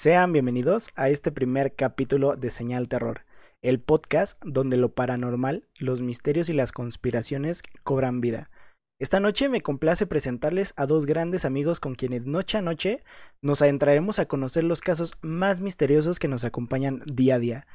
Sean 0.00 0.32
bienvenidos 0.32 0.88
a 0.96 1.10
este 1.10 1.30
primer 1.30 1.74
capítulo 1.74 2.34
de 2.34 2.48
Señal 2.48 2.88
Terror, 2.88 3.26
el 3.60 3.80
podcast 3.80 4.42
donde 4.46 4.78
lo 4.78 4.94
paranormal, 4.94 5.68
los 5.78 6.00
misterios 6.00 6.48
y 6.48 6.54
las 6.54 6.72
conspiraciones 6.72 7.62
cobran 7.82 8.22
vida. 8.22 8.50
Esta 8.98 9.20
noche 9.20 9.50
me 9.50 9.60
complace 9.60 10.06
presentarles 10.06 10.72
a 10.78 10.86
dos 10.86 11.04
grandes 11.04 11.44
amigos 11.44 11.80
con 11.80 11.96
quienes 11.96 12.24
noche 12.24 12.56
a 12.56 12.62
noche 12.62 13.04
nos 13.42 13.60
adentraremos 13.60 14.18
a 14.18 14.24
conocer 14.24 14.64
los 14.64 14.80
casos 14.80 15.18
más 15.20 15.60
misteriosos 15.60 16.18
que 16.18 16.28
nos 16.28 16.46
acompañan 16.46 17.02
día 17.04 17.34
a 17.34 17.38
día. 17.38 17.66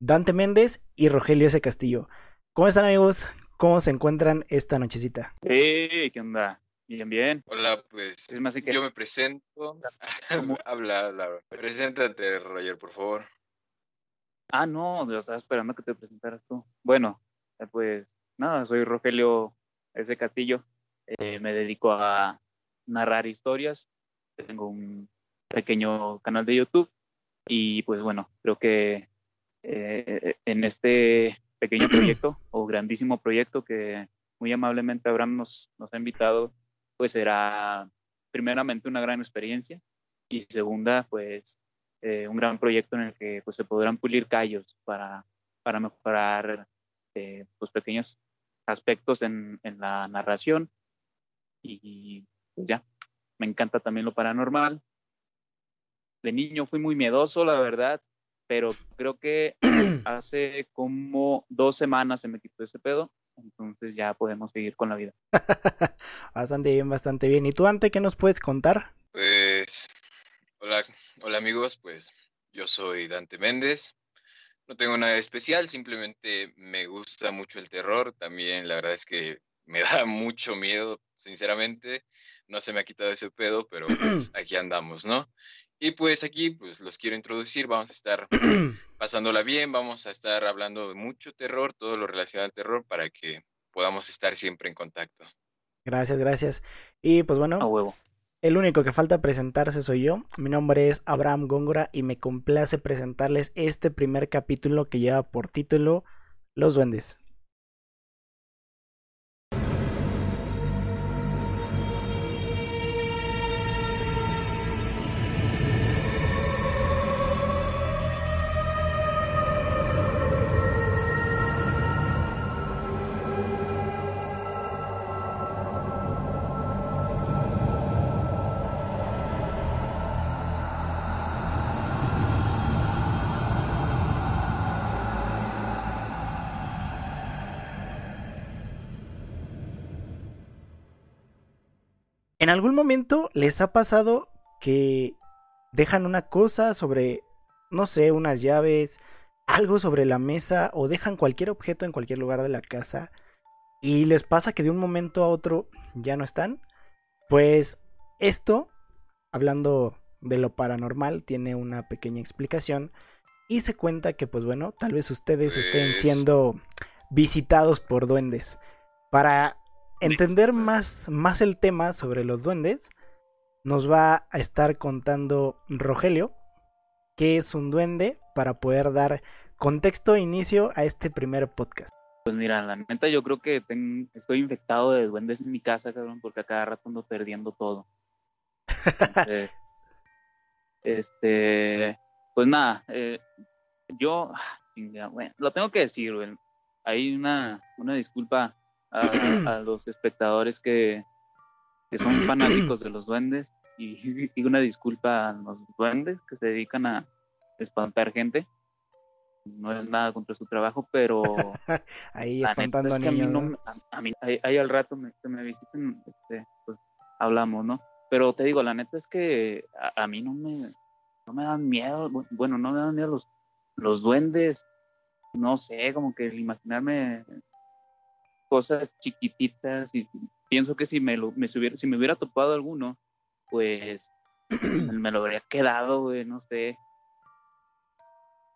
Dante 0.00 0.32
Méndez 0.32 0.80
y 0.96 1.10
Rogelio 1.10 1.48
S. 1.48 1.60
Castillo. 1.60 2.08
¿Cómo 2.54 2.66
están 2.66 2.86
amigos? 2.86 3.26
¿Cómo 3.58 3.80
se 3.80 3.90
encuentran 3.90 4.46
esta 4.48 4.78
nochecita? 4.78 5.34
Hey, 5.42 6.10
¿qué 6.10 6.18
onda? 6.18 6.63
Bien, 6.86 7.08
bien. 7.08 7.42
Hola, 7.46 7.82
pues 7.90 8.28
Es 8.28 8.40
más 8.40 8.54
que 8.54 8.72
yo 8.72 8.82
me 8.82 8.90
presento. 8.90 9.80
habla, 10.66 11.06
habla. 11.06 11.40
Preséntate, 11.48 12.38
Roger, 12.38 12.76
por 12.76 12.90
favor. 12.90 13.24
Ah, 14.52 14.66
no, 14.66 15.10
yo 15.10 15.18
estaba 15.18 15.38
esperando 15.38 15.74
que 15.74 15.82
te 15.82 15.94
presentaras 15.94 16.44
tú. 16.46 16.62
Bueno, 16.82 17.20
eh, 17.58 17.66
pues 17.66 18.12
nada, 18.36 18.66
soy 18.66 18.84
Rogelio 18.84 19.56
S. 19.94 20.14
Castillo. 20.16 20.62
Eh, 21.06 21.40
me 21.40 21.54
dedico 21.54 21.90
a 21.92 22.38
narrar 22.86 23.26
historias. 23.26 23.88
Tengo 24.36 24.68
un 24.68 25.08
pequeño 25.48 26.18
canal 26.20 26.44
de 26.44 26.56
YouTube 26.56 26.90
y 27.46 27.82
pues 27.84 28.02
bueno, 28.02 28.28
creo 28.42 28.58
que 28.58 29.08
eh, 29.62 30.36
en 30.44 30.64
este 30.64 31.38
pequeño 31.58 31.88
proyecto 31.88 32.38
o 32.50 32.66
grandísimo 32.66 33.22
proyecto 33.22 33.64
que 33.64 34.06
muy 34.38 34.52
amablemente 34.52 35.08
Abraham 35.08 35.38
nos, 35.38 35.72
nos 35.78 35.92
ha 35.94 35.96
invitado, 35.96 36.52
pues 36.96 37.12
será 37.12 37.88
primeramente 38.30 38.88
una 38.88 39.00
gran 39.00 39.20
experiencia 39.20 39.80
y 40.28 40.40
segunda, 40.40 41.06
pues 41.08 41.58
eh, 42.02 42.28
un 42.28 42.36
gran 42.36 42.58
proyecto 42.58 42.96
en 42.96 43.02
el 43.02 43.14
que 43.14 43.42
pues, 43.44 43.56
se 43.56 43.64
podrán 43.64 43.98
pulir 43.98 44.26
callos 44.26 44.76
para, 44.84 45.24
para 45.62 45.80
mejorar 45.80 46.66
eh, 47.14 47.46
pues, 47.58 47.70
pequeños 47.70 48.18
aspectos 48.66 49.22
en, 49.22 49.60
en 49.62 49.78
la 49.78 50.08
narración 50.08 50.70
y 51.62 52.24
pues 52.54 52.66
ya, 52.66 52.84
me 53.38 53.46
encanta 53.46 53.80
también 53.80 54.04
lo 54.04 54.12
paranormal. 54.12 54.82
De 56.22 56.32
niño 56.32 56.66
fui 56.66 56.78
muy 56.78 56.94
miedoso, 56.94 57.44
la 57.44 57.60
verdad, 57.60 58.02
pero 58.46 58.70
creo 58.96 59.18
que 59.18 59.56
hace 60.04 60.68
como 60.72 61.46
dos 61.48 61.76
semanas 61.76 62.20
se 62.20 62.28
me 62.28 62.40
quitó 62.40 62.64
ese 62.64 62.78
pedo, 62.78 63.10
entonces 63.36 63.94
ya 63.94 64.14
podemos 64.14 64.52
seguir 64.52 64.76
con 64.76 64.88
la 64.88 64.96
vida. 64.96 65.12
bastante 66.34 66.72
bien, 66.72 66.88
bastante 66.88 67.28
bien. 67.28 67.46
¿Y 67.46 67.52
tú, 67.52 67.66
Ante, 67.66 67.90
qué 67.90 68.00
nos 68.00 68.16
puedes 68.16 68.40
contar? 68.40 68.94
Pues, 69.12 69.88
hola, 70.58 70.82
hola 71.22 71.38
amigos, 71.38 71.76
pues 71.76 72.10
yo 72.52 72.66
soy 72.66 73.08
Dante 73.08 73.38
Méndez. 73.38 73.96
No 74.66 74.76
tengo 74.76 74.96
nada 74.96 75.16
especial, 75.16 75.68
simplemente 75.68 76.54
me 76.56 76.86
gusta 76.86 77.30
mucho 77.30 77.58
el 77.58 77.68
terror. 77.68 78.12
También 78.12 78.66
la 78.66 78.76
verdad 78.76 78.92
es 78.94 79.04
que 79.04 79.38
me 79.66 79.80
da 80.02 80.04
mucho 80.04 80.56
miedo, 80.56 81.00
sinceramente. 81.16 82.04
No 82.46 82.60
se 82.60 82.72
me 82.72 82.80
ha 82.80 82.84
quitado 82.84 83.10
ese 83.10 83.30
pedo, 83.30 83.66
pero 83.68 83.86
pues 83.86 84.30
aquí 84.34 84.56
andamos, 84.56 85.04
¿no? 85.04 85.30
Y 85.78 85.90
pues 85.92 86.24
aquí, 86.24 86.50
pues 86.50 86.80
los 86.80 86.96
quiero 86.96 87.16
introducir, 87.16 87.66
vamos 87.66 87.90
a 87.90 87.92
estar 87.92 88.28
pasándola 89.04 89.42
bien, 89.42 89.70
vamos 89.70 90.06
a 90.06 90.10
estar 90.10 90.46
hablando 90.46 90.88
de 90.88 90.94
mucho 90.94 91.34
terror, 91.34 91.74
todo 91.74 91.98
lo 91.98 92.06
relacionado 92.06 92.46
al 92.46 92.54
terror, 92.54 92.86
para 92.88 93.10
que 93.10 93.42
podamos 93.70 94.08
estar 94.08 94.34
siempre 94.34 94.70
en 94.70 94.74
contacto. 94.74 95.24
Gracias, 95.84 96.18
gracias. 96.18 96.62
Y 97.02 97.22
pues 97.22 97.38
bueno, 97.38 97.58
A 97.60 97.66
huevo. 97.66 97.94
el 98.40 98.56
único 98.56 98.82
que 98.82 98.92
falta 98.92 99.20
presentarse 99.20 99.82
soy 99.82 100.04
yo. 100.04 100.22
Mi 100.38 100.48
nombre 100.48 100.88
es 100.88 101.02
Abraham 101.04 101.48
Góngora 101.48 101.90
y 101.92 102.02
me 102.02 102.18
complace 102.18 102.78
presentarles 102.78 103.52
este 103.56 103.90
primer 103.90 104.30
capítulo 104.30 104.88
que 104.88 105.00
lleva 105.00 105.22
por 105.22 105.48
título 105.48 106.04
Los 106.54 106.74
Duendes. 106.74 107.18
¿En 142.44 142.50
algún 142.50 142.74
momento 142.74 143.30
les 143.32 143.62
ha 143.62 143.72
pasado 143.72 144.28
que 144.60 145.14
dejan 145.72 146.04
una 146.04 146.28
cosa 146.28 146.74
sobre, 146.74 147.22
no 147.70 147.86
sé, 147.86 148.12
unas 148.12 148.42
llaves, 148.42 148.98
algo 149.46 149.78
sobre 149.78 150.04
la 150.04 150.18
mesa 150.18 150.70
o 150.74 150.86
dejan 150.86 151.16
cualquier 151.16 151.48
objeto 151.48 151.86
en 151.86 151.92
cualquier 151.92 152.18
lugar 152.18 152.42
de 152.42 152.50
la 152.50 152.60
casa 152.60 153.10
y 153.80 154.04
les 154.04 154.24
pasa 154.24 154.52
que 154.52 154.62
de 154.62 154.68
un 154.68 154.76
momento 154.76 155.24
a 155.24 155.28
otro 155.28 155.70
ya 155.94 156.18
no 156.18 156.24
están? 156.24 156.60
Pues 157.30 157.78
esto, 158.20 158.68
hablando 159.32 159.96
de 160.20 160.36
lo 160.36 160.54
paranormal, 160.54 161.24
tiene 161.24 161.54
una 161.54 161.88
pequeña 161.88 162.20
explicación 162.20 162.92
y 163.48 163.62
se 163.62 163.72
cuenta 163.74 164.12
que, 164.12 164.26
pues 164.26 164.44
bueno, 164.44 164.72
tal 164.72 164.92
vez 164.92 165.10
ustedes 165.10 165.56
estén 165.56 165.92
Pues- 165.92 166.02
siendo 166.02 166.60
visitados 167.10 167.80
por 167.80 168.06
duendes. 168.06 168.58
Para 169.10 169.56
entender 170.00 170.52
más, 170.52 171.08
más 171.08 171.40
el 171.40 171.56
tema 171.58 171.92
sobre 171.92 172.24
los 172.24 172.42
duendes, 172.42 172.88
nos 173.64 173.90
va 173.90 174.26
a 174.30 174.38
estar 174.38 174.76
contando 174.78 175.56
Rogelio, 175.68 176.32
qué 177.16 177.36
es 177.36 177.54
un 177.54 177.70
duende, 177.70 178.18
para 178.34 178.54
poder 178.60 178.92
dar 178.92 179.22
contexto 179.56 180.14
e 180.14 180.20
inicio 180.20 180.70
a 180.74 180.84
este 180.84 181.10
primer 181.10 181.48
podcast. 181.48 181.90
Pues 182.24 182.36
mira, 182.36 182.62
la 182.62 182.76
neta 182.76 183.08
yo 183.08 183.22
creo 183.22 183.38
que 183.38 183.60
ten- 183.60 184.10
estoy 184.14 184.40
infectado 184.40 184.92
de 184.92 185.06
duendes 185.06 185.40
en 185.40 185.50
mi 185.50 185.60
casa, 185.60 185.92
cabrón, 185.92 186.20
porque 186.20 186.40
a 186.40 186.44
cada 186.44 186.64
rato 186.64 186.88
ando 186.88 187.02
perdiendo 187.02 187.52
todo. 187.52 187.86
Entonces, 188.86 189.50
este, 190.82 191.98
pues 192.34 192.46
nada, 192.46 192.84
eh, 192.88 193.18
yo, 193.98 194.32
ah, 194.34 195.08
bueno, 195.08 195.34
lo 195.38 195.52
tengo 195.52 195.70
que 195.70 195.80
decir, 195.80 196.14
güey. 196.14 196.34
Hay 196.84 197.14
una, 197.14 197.62
una 197.78 197.94
disculpa 197.94 198.54
a, 198.94 199.56
a 199.56 199.58
los 199.60 199.86
espectadores 199.88 200.60
que, 200.60 201.04
que 201.90 201.98
son 201.98 202.14
fanáticos 202.26 202.80
de 202.80 202.90
los 202.90 203.06
duendes 203.06 203.52
y, 203.78 204.30
y 204.34 204.44
una 204.44 204.60
disculpa 204.60 205.28
a 205.30 205.32
los 205.32 205.58
duendes 205.76 206.20
que 206.28 206.36
se 206.36 206.46
dedican 206.46 206.86
a 206.86 207.06
espantar 207.58 208.12
gente. 208.12 208.46
No 209.44 209.78
es 209.78 209.86
nada 209.88 210.12
contra 210.12 210.34
su 210.34 210.46
trabajo, 210.46 210.88
pero 210.90 211.52
Ahí 212.14 212.42
espantando 212.42 212.88
es 212.88 212.98
que 212.98 213.08
a 213.08 213.12
niños. 213.12 213.30
no 213.30 213.40
¿no? 213.42 213.48
me- 213.50 213.56
a, 213.66 213.98
a 213.98 214.00
mí 214.00 214.12
ahí, 214.22 214.40
ahí 214.42 214.56
al 214.56 214.68
rato 214.70 214.96
me, 214.96 215.12
que 215.22 215.28
me 215.28 215.42
visiten 215.42 216.02
este, 216.06 216.46
pues 216.64 216.78
hablamos 217.18 217.64
no 217.64 217.78
pero 218.10 218.32
te 218.32 218.44
digo 218.44 218.62
la 218.62 218.74
neta 218.74 218.96
es 218.96 219.06
que 219.08 219.64
a, 219.96 220.06
mí 220.06 220.22
no 220.22 220.32
me 220.34 220.72
no 221.26 221.32
me 221.32 221.44
dan 221.44 221.68
miedo 221.68 222.08
bu- 222.10 222.26
bueno 222.30 222.56
no 222.58 222.72
me 222.72 222.78
dan 222.80 222.94
miedo 222.94 223.08
los 223.08 223.28
los 223.76 224.02
duendes 224.02 224.64
no 225.34 225.56
sé 225.58 225.92
como 225.92 226.14
que 226.14 226.26
el 226.28 226.38
imaginarme 226.38 227.24
cosas 228.48 228.96
chiquititas 228.98 229.94
y 229.94 230.08
pienso 230.48 230.76
que 230.76 230.86
si 230.86 231.00
me 231.00 231.16
lo 231.16 231.32
me 231.32 231.48
si 231.48 231.58
hubiera, 231.58 231.76
si 231.76 231.86
me 231.86 231.96
hubiera 231.96 232.14
topado 232.16 232.54
alguno 232.54 232.98
pues 233.50 234.10
me 234.62 235.10
lo 235.10 235.20
habría 235.20 235.40
quedado 235.40 236.02
güey 236.02 236.24
no 236.24 236.40
sé 236.40 236.76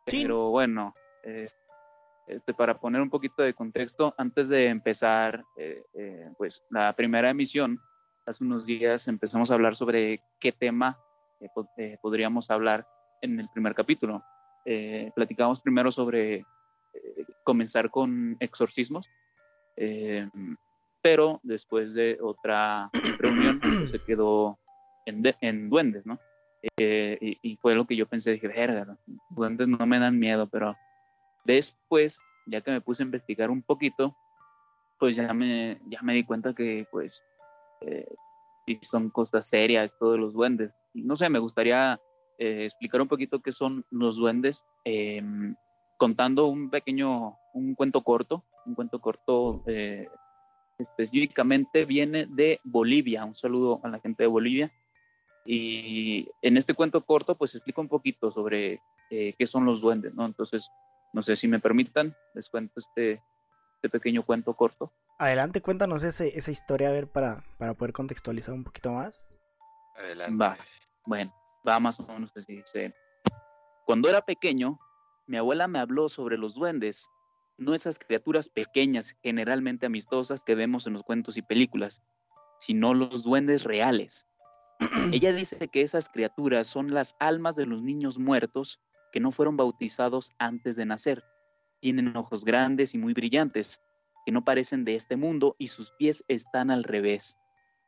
Sí. 0.07 0.23
pero 0.23 0.49
bueno 0.51 0.95
eh, 1.23 1.49
este, 2.29 2.55
para 2.55 2.79
poner 2.79 3.01
un 3.03 3.11
poquito 3.11 3.43
de 3.43 3.53
contexto, 3.55 4.15
antes 4.19 4.49
de 4.49 4.67
empezar 4.69 5.45
eh, 5.57 5.83
eh, 5.95 6.31
pues, 6.37 6.63
la 6.71 6.93
primera 6.95 7.31
emisión, 7.31 7.79
hace 8.27 8.45
unos 8.45 8.67
días 8.67 9.09
empezamos 9.09 9.51
a 9.51 9.55
hablar 9.55 9.75
sobre 9.77 10.23
qué 10.41 10.53
tema 10.53 10.99
po- 11.55 11.69
podríamos 12.03 12.51
hablar 12.51 12.87
en 13.23 13.41
el 13.41 13.49
primer 13.51 13.75
capítulo. 13.75 14.23
Platicamos 15.15 15.61
primero 15.63 15.91
sobre 15.91 16.45
comenzar 17.45 17.91
con 17.91 18.37
exorcismos, 18.41 19.09
eh, 19.79 20.29
pero 21.03 21.41
después 21.43 21.95
de 21.95 22.19
otra 22.21 22.91
reunión 23.19 23.61
pues, 23.61 23.91
se 23.91 24.01
quedó 24.01 24.59
en, 25.07 25.23
de- 25.23 25.37
en 25.41 25.71
duendes, 25.71 26.05
¿no? 26.05 26.19
Eh, 26.77 27.39
y, 27.43 27.57
fue 27.57 27.75
lo 27.75 27.87
que 27.87 27.97
yo 27.97 28.07
pensé, 28.07 28.33
dije, 28.33 28.49
verga, 28.49 28.97
duendes 29.31 29.69
no 29.69 29.87
me 29.87 29.99
dan 30.01 30.19
miedo, 30.19 30.49
pero 30.49 30.77
Después, 31.49 32.21
ya 32.47 32.61
que 32.61 32.71
me 32.71 32.83
puse 32.83 33.03
a 33.03 33.07
investigar 33.07 33.51
un 33.51 33.63
poquito, 33.63 34.15
pues 34.99 35.17
ya 35.17 35.33
me, 35.33 35.81
ya 35.87 36.03
me 36.03 36.13
di 36.13 36.23
cuenta 36.23 36.53
que 36.53 36.87
pues 36.91 37.25
eh, 37.81 38.07
son 38.83 39.09
cosas 39.09 39.49
serias 39.49 39.97
todos 39.99 40.19
los 40.19 40.35
duendes. 40.35 40.77
No 40.93 41.17
sé, 41.17 41.31
me 41.31 41.39
gustaría 41.39 41.99
eh, 42.39 42.65
explicar 42.67 43.01
un 43.01 43.09
poquito 43.09 43.41
qué 43.41 43.51
son 43.51 43.83
los 43.91 44.19
duendes, 44.19 44.63
em, 44.85 45.55
contando 45.97 46.49
un 46.49 46.69
pequeño, 46.69 47.39
un 47.55 47.75
cuento 47.75 48.03
corto, 48.03 48.45
un 48.69 48.75
cuento 48.75 49.01
corto 49.01 49.63
eh, 49.67 50.09
específicamente 50.79 51.85
viene 51.85 52.27
de 52.27 52.61
Bolivia. 52.63 53.25
Un 53.25 53.35
saludo 53.35 53.81
a 53.83 53.89
la 53.89 53.99
gente 54.01 54.23
de 54.23 54.29
Bolivia. 54.29 54.73
Y 55.45 56.29
en 56.43 56.57
este 56.57 56.75
cuento 56.75 57.05
corto, 57.05 57.35
pues 57.35 57.55
explico 57.55 57.81
un 57.81 57.89
poquito 57.89 58.31
sobre 58.31 58.81
eh, 59.11 59.35
qué 59.39 59.47
son 59.47 59.65
los 59.65 59.81
duendes, 59.81 60.15
¿no? 60.15 60.27
Entonces, 60.27 60.71
no 61.15 61.23
sé 61.23 61.37
si 61.37 61.49
me 61.49 61.59
permitan, 61.59 62.15
les 62.35 62.51
cuento 62.51 62.75
este, 62.81 63.23
este 63.77 63.89
pequeño 63.89 64.25
cuento 64.25 64.55
corto. 64.55 64.93
Adelante, 65.19 65.63
cuéntanos 65.63 66.03
ese, 66.05 66.37
esa 66.37 66.51
historia, 66.51 66.89
a 66.89 66.93
ver, 66.93 67.11
para, 67.11 67.43
para 67.59 67.75
poder 67.75 67.93
contextualizar 67.95 68.55
un 68.55 68.63
poquito 68.63 68.93
más. 68.93 69.27
Adelante. 69.97 70.37
Va, 70.37 70.57
bueno, 71.07 71.35
va 71.67 71.81
más 71.81 71.99
o 71.99 72.07
menos 72.07 72.31
así. 72.37 72.57
Dice, 72.57 72.95
cuando 73.87 74.11
era 74.11 74.21
pequeño, 74.21 74.79
mi 75.27 75.39
abuela 75.39 75.67
me 75.67 75.79
habló 75.79 76.11
sobre 76.11 76.37
los 76.37 76.55
duendes, 76.55 77.09
no 77.59 77.75
esas 77.75 77.99
criaturas 77.99 78.49
pequeñas, 78.49 79.17
generalmente 79.23 79.87
amistosas 79.87 80.45
que 80.45 80.55
vemos 80.55 80.87
en 80.87 80.95
los 80.95 81.03
cuentos 81.03 81.37
y 81.37 81.43
películas, 81.43 82.03
sino 82.59 82.95
los 82.95 83.25
duendes 83.25 83.65
reales. 83.65 84.27
Ella 85.13 85.33
dice 85.33 85.69
que 85.69 85.83
esas 85.83 86.09
criaturas 86.09 86.69
son 86.69 86.95
las 86.95 87.17
almas 87.19 87.57
de 87.57 87.67
los 87.67 87.83
niños 87.83 88.19
muertos 88.19 88.81
que 89.13 89.21
no 89.21 89.33
fueron 89.33 89.57
bautizados 89.57 90.31
antes 90.39 90.77
de 90.77 90.87
nacer. 90.87 91.25
Tienen 91.81 92.17
ojos 92.17 92.45
grandes 92.45 92.95
y 92.95 92.99
muy 92.99 93.13
brillantes, 93.13 93.81
que 94.25 94.33
no 94.33 94.45
parecen 94.45 94.85
de 94.85 94.95
este 94.95 95.17
mundo 95.17 95.57
y 95.59 95.69
sus 95.69 95.93
pies 95.99 96.25
están 96.29 96.71
al 96.71 96.85
revés. 96.85 97.39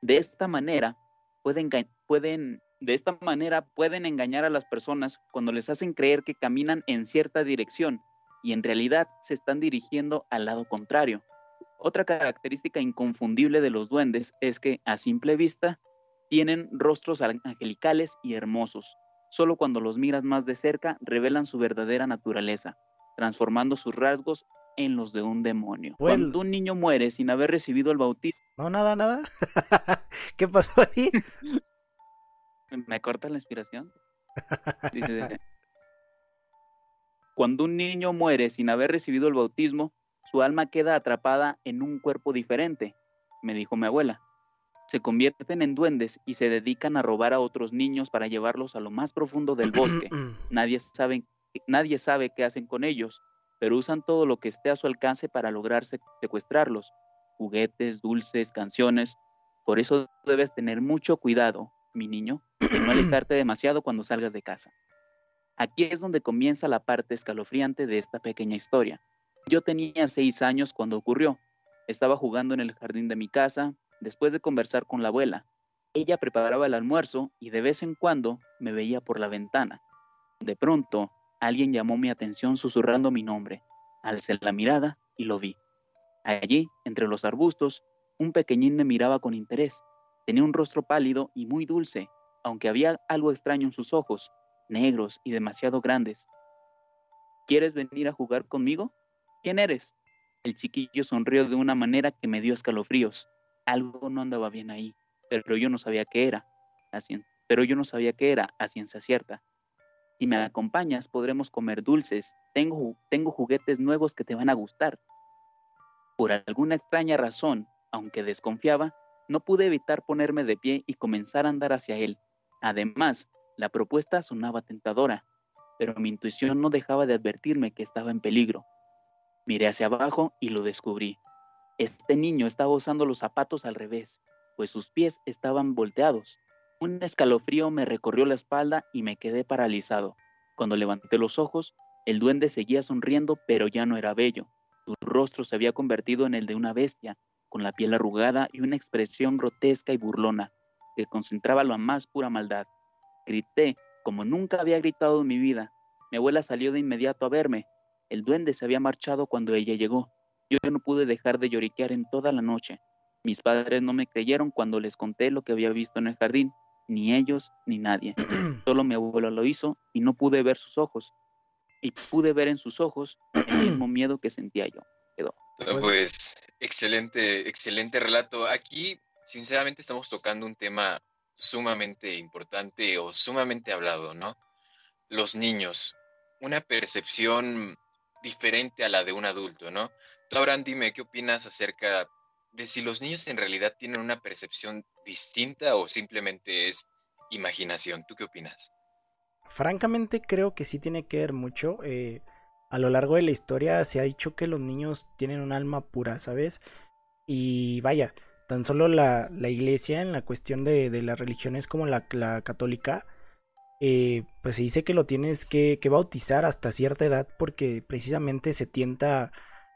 De 0.03 0.17
esta 0.17 0.49
manera 0.49 0.97
pueden, 1.45 1.71
pueden, 2.07 2.61
de 2.81 2.95
esta 2.95 3.17
manera 3.21 3.63
pueden 3.75 4.05
engañar 4.05 4.45
a 4.45 4.51
las 4.51 4.65
personas 4.65 5.21
cuando 5.33 5.53
les 5.53 5.71
hacen 5.71 5.93
creer 5.93 6.25
que 6.25 6.35
caminan 6.35 6.83
en 6.87 7.07
cierta 7.07 7.45
dirección 7.45 8.01
y 8.43 8.53
en 8.53 8.63
realidad 8.63 9.09
se 9.21 9.35
están 9.35 9.61
dirigiendo 9.61 10.27
al 10.31 10.45
lado 10.45 10.65
contrario. 10.65 11.23
Otra 11.79 12.05
característica 12.05 12.81
inconfundible 12.81 13.61
de 13.61 13.71
los 13.71 13.89
duendes 13.89 14.35
es 14.41 14.61
que, 14.61 14.81
a 14.85 14.97
simple 14.97 15.37
vista, 15.37 15.81
tienen 16.29 16.69
rostros 16.73 17.23
angelicales 17.23 18.17
y 18.23 18.35
hermosos. 18.35 18.97
Solo 19.31 19.57
cuando 19.57 19.81
los 19.81 19.97
miras 19.97 20.25
más 20.25 20.45
de 20.45 20.55
cerca 20.55 20.99
revelan 21.01 21.47
su 21.47 21.59
verdadera 21.59 22.07
naturaleza, 22.07 22.77
transformando 23.17 23.77
sus 23.77 23.95
rasgos 23.95 24.47
en 24.77 24.97
los 24.97 25.13
de 25.13 25.23
un 25.23 25.43
demonio. 25.43 25.95
Cuando 25.99 26.41
un 26.41 26.51
niño 26.51 26.75
muere 26.75 27.11
sin 27.11 27.31
haber 27.31 27.51
recibido 27.51 27.93
el 27.93 27.99
bautismo. 27.99 28.39
No, 28.57 28.71
nada, 28.71 28.97
nada. 28.97 29.23
¿Qué 30.37 30.49
pasó 30.49 30.83
ahí? 30.83 31.11
¿Me 32.87 33.01
corta 33.01 33.29
la 33.29 33.37
inspiración? 33.37 33.93
Dice, 34.93 35.41
cuando 37.41 37.65
un 37.65 37.79
niño 37.79 38.13
muere 38.13 38.51
sin 38.51 38.69
haber 38.69 38.93
recibido 38.93 39.27
el 39.27 39.33
bautismo, 39.33 39.95
su 40.31 40.43
alma 40.43 40.67
queda 40.67 40.95
atrapada 40.95 41.59
en 41.65 41.81
un 41.81 41.99
cuerpo 41.99 42.35
diferente, 42.35 42.95
me 43.43 43.55
dijo 43.55 43.77
mi 43.77 43.87
abuela 43.87 44.21
se 44.87 45.01
convierten 45.01 45.63
en 45.63 45.75
duendes 45.75 46.21
y 46.27 46.35
se 46.35 46.51
dedican 46.51 46.99
a 46.99 47.03
robar 47.03 47.33
a 47.33 47.41
otros 47.41 47.73
niños 47.73 48.11
para 48.11 48.27
llevarlos 48.27 48.77
a 48.77 48.81
lo 48.81 48.91
más 48.91 49.15
profundo 49.15 49.55
del 49.55 49.71
bosque. 49.71 50.11
nadie, 50.51 50.81
sabe, 50.81 51.23
nadie 51.67 51.99
sabe 51.99 52.31
qué 52.37 52.45
hacen 52.45 52.67
con 52.67 52.85
ellos, 52.85 53.23
pero 53.59 53.77
usan 53.77 54.03
todo 54.05 54.27
lo 54.27 54.39
que 54.39 54.49
esté 54.49 54.69
a 54.69 54.77
su 54.77 54.89
alcance 54.89 55.29
para 55.29 55.51
lograr 55.51 55.85
secuestrarlos. 56.21 56.93
Juguetes, 57.39 58.03
dulces, 58.03 58.53
canciones. 58.53 59.17
Por 59.65 59.79
eso 59.79 60.11
debes 60.27 60.53
tener 60.53 60.83
mucho 60.83 61.17
cuidado, 61.17 61.73
mi 61.95 62.07
niño, 62.09 62.43
de 62.59 62.81
no 62.81 62.91
alejarte 63.25 63.35
demasiado 63.35 63.81
cuando 63.81 64.03
salgas 64.03 64.35
de 64.35 64.43
casa. 64.43 64.73
Aquí 65.61 65.85
es 65.85 66.01
donde 66.01 66.23
comienza 66.23 66.69
la 66.69 66.83
parte 66.83 67.13
escalofriante 67.13 67.87
de 67.87 67.99
esta 67.99 68.19
pequeña 68.19 68.57
historia. 68.57 68.99
Yo 69.47 69.61
tenía 69.61 70.09
seis 70.09 70.41
años 70.41 70.73
cuando 70.73 70.97
ocurrió. 70.97 71.39
Estaba 71.87 72.17
jugando 72.17 72.55
en 72.55 72.61
el 72.61 72.73
jardín 72.73 73.09
de 73.09 73.17
mi 73.17 73.29
casa, 73.29 73.75
después 74.01 74.33
de 74.33 74.41
conversar 74.41 74.87
con 74.87 75.03
la 75.03 75.09
abuela. 75.09 75.45
Ella 75.93 76.17
preparaba 76.17 76.67
el 76.67 76.73
almuerzo 76.73 77.31
y 77.39 77.51
de 77.51 77.61
vez 77.61 77.83
en 77.83 77.95
cuando 77.95 78.41
me 78.59 78.73
veía 78.73 79.03
por 79.03 79.21
la 79.21 79.29
ventana. 79.29 79.83
De 80.41 80.57
pronto, 80.57 81.13
alguien 81.41 81.75
llamó 81.75 81.99
mi 81.99 82.09
atención 82.09 82.57
susurrando 82.57 83.11
mi 83.11 83.23
nombre. 83.23 83.63
Alcé 84.03 84.39
la 84.41 84.53
mirada 84.53 84.97
y 85.15 85.25
lo 85.25 85.39
vi. 85.39 85.59
Allí, 86.25 86.69
entre 86.87 87.07
los 87.07 87.27
arbustos, 87.27 87.85
un 88.19 88.33
pequeñín 88.33 88.77
me 88.77 88.85
miraba 88.85 89.19
con 89.19 89.35
interés. 89.35 89.85
Tenía 90.25 90.43
un 90.43 90.55
rostro 90.55 90.81
pálido 90.81 91.31
y 91.35 91.45
muy 91.45 91.67
dulce, 91.67 92.09
aunque 92.45 92.71
había 92.71 92.99
algo 93.11 93.31
extraño 93.31 93.67
en 93.67 93.73
sus 93.73 93.93
ojos, 93.93 94.33
negros 94.71 95.21
y 95.25 95.33
demasiado 95.33 95.81
grandes. 95.81 96.27
¿Quieres 97.47 97.75
venir 97.75 98.09
a 98.09 98.13
jugar 98.13 98.47
conmigo? 98.47 98.93
¿Quién 99.43 99.59
eres? 99.59 99.95
El 100.45 100.55
chiquillo 100.55 101.05
sonrió 101.05 101.45
de 101.47 101.55
una 101.55 101.75
manera 101.75 102.11
que 102.13 102.29
me 102.29 102.41
dio 102.41 102.55
escalofríos 102.55 103.29
algo 103.71 104.11
no 104.11 104.21
andaba 104.21 104.51
bien 104.51 104.71
ahí, 104.71 104.95
pero 105.29 105.57
yo 105.57 105.71
no 105.71 105.79
sabía 105.79 106.05
qué 106.05 106.27
era, 106.27 106.47
pero 107.47 107.65
yo 107.65 107.77
no 107.77 107.85
sabía 107.85 108.13
qué 108.13 108.33
era 108.33 108.55
a 108.59 108.69
ciencia 108.69 109.01
cierta. 109.01 109.43
Si 110.19 110.27
me 110.27 110.37
acompañas, 110.37 111.09
podremos 111.09 111.51
comer 111.51 111.83
dulces. 111.83 112.35
Tengo, 112.53 112.97
tengo 113.09 113.31
juguetes 113.31 113.81
nuevos 113.81 114.15
que 114.15 114.25
te 114.25 114.35
van 114.35 114.51
a 114.51 114.55
gustar. 114.55 114.99
Por 116.17 116.33
alguna 116.33 116.75
extraña 116.75 117.17
razón, 117.17 117.67
aunque 117.91 118.23
desconfiaba, 118.23 118.95
no 119.29 119.41
pude 119.41 119.67
evitar 119.67 120.05
ponerme 120.05 120.45
de 120.45 120.57
pie 120.57 120.85
y 120.87 120.95
comenzar 120.95 121.47
a 121.47 121.49
andar 121.49 121.73
hacia 121.73 121.97
él. 121.97 122.19
Además, 122.61 123.31
la 123.61 123.69
propuesta 123.69 124.23
sonaba 124.23 124.63
tentadora, 124.63 125.27
pero 125.79 125.95
mi 125.97 126.09
intuición 126.09 126.63
no 126.63 126.71
dejaba 126.71 127.05
de 127.05 127.13
advertirme 127.13 127.73
que 127.73 127.83
estaba 127.83 128.11
en 128.11 128.21
peligro. 128.21 128.65
Miré 129.45 129.69
hacia 129.69 129.85
abajo 129.85 130.33
y 130.41 130.49
lo 130.49 130.63
descubrí. 130.63 131.19
Este 131.77 132.17
niño 132.17 132.47
estaba 132.47 132.73
usando 132.73 133.05
los 133.05 133.19
zapatos 133.19 133.67
al 133.67 133.75
revés, 133.75 134.23
pues 134.57 134.71
sus 134.71 134.91
pies 134.91 135.21
estaban 135.27 135.75
volteados. 135.75 136.39
Un 136.81 137.03
escalofrío 137.03 137.71
me 137.71 137.85
recorrió 137.85 138.25
la 138.25 138.35
espalda 138.35 138.87
y 138.95 139.03
me 139.03 139.17
quedé 139.17 139.45
paralizado. 139.45 140.17
Cuando 140.57 140.77
levanté 140.77 141.19
los 141.19 141.39
ojos, 141.39 141.75
el 142.07 142.19
duende 142.19 142.49
seguía 142.49 142.83
sonriendo, 142.83 143.39
pero 143.47 143.69
ya 143.69 143.85
no 143.85 143.99
era 143.99 144.15
bello. 144.15 144.49
Su 144.87 144.95
rostro 145.03 145.45
se 145.45 145.55
había 145.55 145.73
convertido 145.73 146.25
en 146.25 146.33
el 146.33 146.47
de 146.47 146.55
una 146.55 146.73
bestia, 146.73 147.19
con 147.51 147.63
la 147.63 147.73
piel 147.73 147.93
arrugada 147.93 148.49
y 148.53 148.63
una 148.63 148.77
expresión 148.77 149.37
grotesca 149.37 149.93
y 149.93 149.99
burlona, 149.99 150.51
que 150.97 151.05
concentraba 151.05 151.63
la 151.63 151.77
más 151.77 152.07
pura 152.07 152.31
maldad. 152.31 152.67
Grité 153.31 153.77
como 154.03 154.25
nunca 154.25 154.61
había 154.61 154.81
gritado 154.81 155.21
en 155.21 155.29
mi 155.29 155.39
vida. 155.39 155.73
Mi 156.11 156.19
abuela 156.19 156.43
salió 156.43 156.73
de 156.73 156.81
inmediato 156.81 157.27
a 157.27 157.29
verme. 157.29 157.65
El 158.09 158.25
duende 158.25 158.55
se 158.55 158.65
había 158.65 158.81
marchado 158.81 159.27
cuando 159.27 159.55
ella 159.55 159.75
llegó. 159.75 160.11
Yo 160.51 160.59
no 160.69 160.81
pude 160.81 161.07
dejar 161.07 161.39
de 161.39 161.49
lloriquear 161.49 161.93
en 161.93 162.07
toda 162.11 162.33
la 162.33 162.43
noche. 162.43 162.81
Mis 163.23 163.41
padres 163.41 163.83
no 163.83 163.93
me 163.93 164.09
creyeron 164.09 164.51
cuando 164.51 164.81
les 164.81 164.97
conté 164.97 165.31
lo 165.31 165.43
que 165.43 165.53
había 165.53 165.71
visto 165.71 166.01
en 166.01 166.09
el 166.09 166.17
jardín, 166.17 166.51
ni 166.89 167.15
ellos 167.15 167.53
ni 167.67 167.79
nadie. 167.79 168.17
Solo 168.67 168.83
mi 168.83 168.97
abuelo 168.97 169.31
lo 169.31 169.45
hizo 169.45 169.79
y 169.93 170.01
no 170.01 170.15
pude 170.15 170.43
ver 170.43 170.57
sus 170.57 170.77
ojos. 170.77 171.15
Y 171.83 171.93
pude 171.93 172.33
ver 172.33 172.49
en 172.49 172.57
sus 172.57 172.81
ojos 172.81 173.17
el 173.33 173.59
mismo 173.59 173.87
miedo 173.89 174.19
que 174.19 174.31
sentía 174.31 174.67
yo. 174.67 174.81
Quedó. 175.17 175.33
Pues 175.81 176.35
excelente, 176.59 177.49
excelente 177.49 178.01
relato. 178.01 178.49
Aquí, 178.49 178.99
sinceramente, 179.23 179.83
estamos 179.83 180.09
tocando 180.09 180.47
un 180.47 180.57
tema 180.57 181.01
sumamente 181.41 182.15
importante 182.15 182.99
o 182.99 183.13
sumamente 183.13 183.73
hablado, 183.73 184.15
¿no? 184.15 184.37
Los 185.09 185.35
niños, 185.35 185.97
una 186.41 186.61
percepción 186.61 187.75
diferente 188.23 188.85
a 188.85 188.89
la 188.89 189.05
de 189.05 189.13
un 189.13 189.25
adulto, 189.25 189.71
¿no? 189.71 189.91
Abraham, 190.31 190.63
dime, 190.63 190.93
¿qué 190.93 191.03
opinas 191.03 191.47
acerca 191.47 192.09
de 192.53 192.67
si 192.67 192.83
los 192.83 193.01
niños 193.01 193.27
en 193.27 193.37
realidad 193.37 193.75
tienen 193.79 194.01
una 194.01 194.21
percepción 194.21 194.85
distinta 195.05 195.77
o 195.77 195.89
simplemente 195.89 196.69
es 196.69 196.87
imaginación? 197.31 198.05
¿Tú 198.07 198.15
qué 198.15 198.25
opinas? 198.25 198.73
Francamente 199.49 200.21
creo 200.21 200.55
que 200.55 200.65
sí 200.65 200.79
tiene 200.79 201.07
que 201.07 201.19
ver 201.19 201.33
mucho. 201.33 201.79
Eh, 201.83 202.23
a 202.71 202.79
lo 202.79 202.91
largo 202.91 203.17
de 203.17 203.23
la 203.23 203.33
historia 203.33 203.85
se 203.85 203.99
ha 203.99 204.05
dicho 204.05 204.37
que 204.37 204.47
los 204.47 204.61
niños 204.61 205.09
tienen 205.17 205.41
un 205.41 205.53
alma 205.53 205.81
pura, 205.81 206.19
¿sabes? 206.21 206.61
Y 207.27 207.81
vaya, 207.81 208.15
tan 208.51 208.65
solo 208.65 208.89
la, 208.89 209.31
iglesia 209.49 210.03
en 210.03 210.11
la 210.11 210.23
cuestión 210.23 210.65
de, 210.65 210.91
las 211.05 211.21
religiones 211.21 211.69
como 211.69 211.87
la, 211.87 212.09
católica, 212.43 213.07
eh, 213.81 214.25
pues 214.43 214.57
se 214.57 214.63
dice 214.63 214.83
que 214.83 214.93
lo 214.93 215.07
tienes 215.07 215.47
que, 215.47 215.79
que, 215.81 215.89
bautizar 215.89 216.45
hasta 216.45 216.73
cierta 216.73 217.05
edad 217.05 217.29
porque 217.39 217.81
precisamente 217.87 218.53
se 218.53 218.67
tienta 218.67 219.31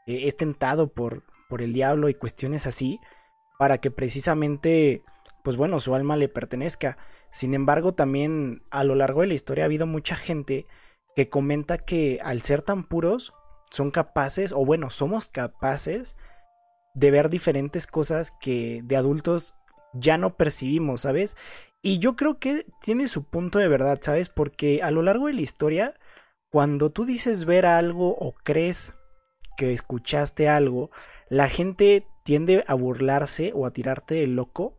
eh, 0.07 0.27
es 0.27 0.35
tentado 0.35 0.89
por, 0.89 1.23
por 1.47 1.61
el 1.61 1.71
diablo 1.71 2.09
y 2.09 2.15
cuestiones 2.15 2.67
así, 2.67 2.99
para 3.57 3.77
que 3.77 3.91
precisamente, 3.91 5.03
pues 5.41 5.55
bueno, 5.55 5.79
su 5.79 5.95
alma 5.95 6.17
le 6.17 6.27
pertenezca. 6.27 6.97
Sin 7.31 7.53
embargo, 7.53 7.93
también 7.93 8.61
a 8.71 8.83
lo 8.83 8.95
largo 8.95 9.21
de 9.21 9.27
la 9.27 9.35
historia 9.35 9.63
ha 9.63 9.67
habido 9.67 9.87
mucha 9.87 10.17
gente 10.17 10.67
que 11.15 11.29
comenta 11.29 11.77
que 11.77 12.19
al 12.21 12.41
ser 12.41 12.61
tan 12.61 12.83
puros, 12.83 13.31
son 13.71 13.89
capaces, 13.89 14.51
o 14.51 14.65
bueno, 14.65 14.89
somos 14.89 15.29
capaces 15.29 16.17
de 16.95 17.11
ver 17.11 17.29
diferentes 17.29 17.85
cosas 17.85 18.31
que 18.39 18.81
de 18.83 18.95
adultos 18.95 19.53
ya 19.93 20.17
no 20.17 20.35
percibimos, 20.35 21.01
¿sabes? 21.01 21.37
Y 21.81 21.99
yo 21.99 22.15
creo 22.15 22.39
que 22.39 22.65
tiene 22.81 23.07
su 23.07 23.23
punto 23.23 23.59
de 23.59 23.67
verdad, 23.67 23.99
¿sabes? 24.01 24.29
Porque 24.29 24.81
a 24.81 24.89
lo 24.89 25.03
largo 25.03 25.27
de 25.27 25.33
la 25.33 25.41
historia, 25.41 25.93
cuando 26.49 26.89
tú 26.89 27.05
dices 27.05 27.45
ver 27.45 27.65
algo 27.65 28.15
o 28.17 28.33
crees 28.43 28.93
que 29.57 29.71
escuchaste 29.71 30.49
algo, 30.49 30.89
la 31.29 31.47
gente 31.47 32.07
tiende 32.23 32.63
a 32.67 32.73
burlarse 32.73 33.51
o 33.53 33.65
a 33.65 33.71
tirarte 33.71 34.15
de 34.15 34.27
loco. 34.27 34.77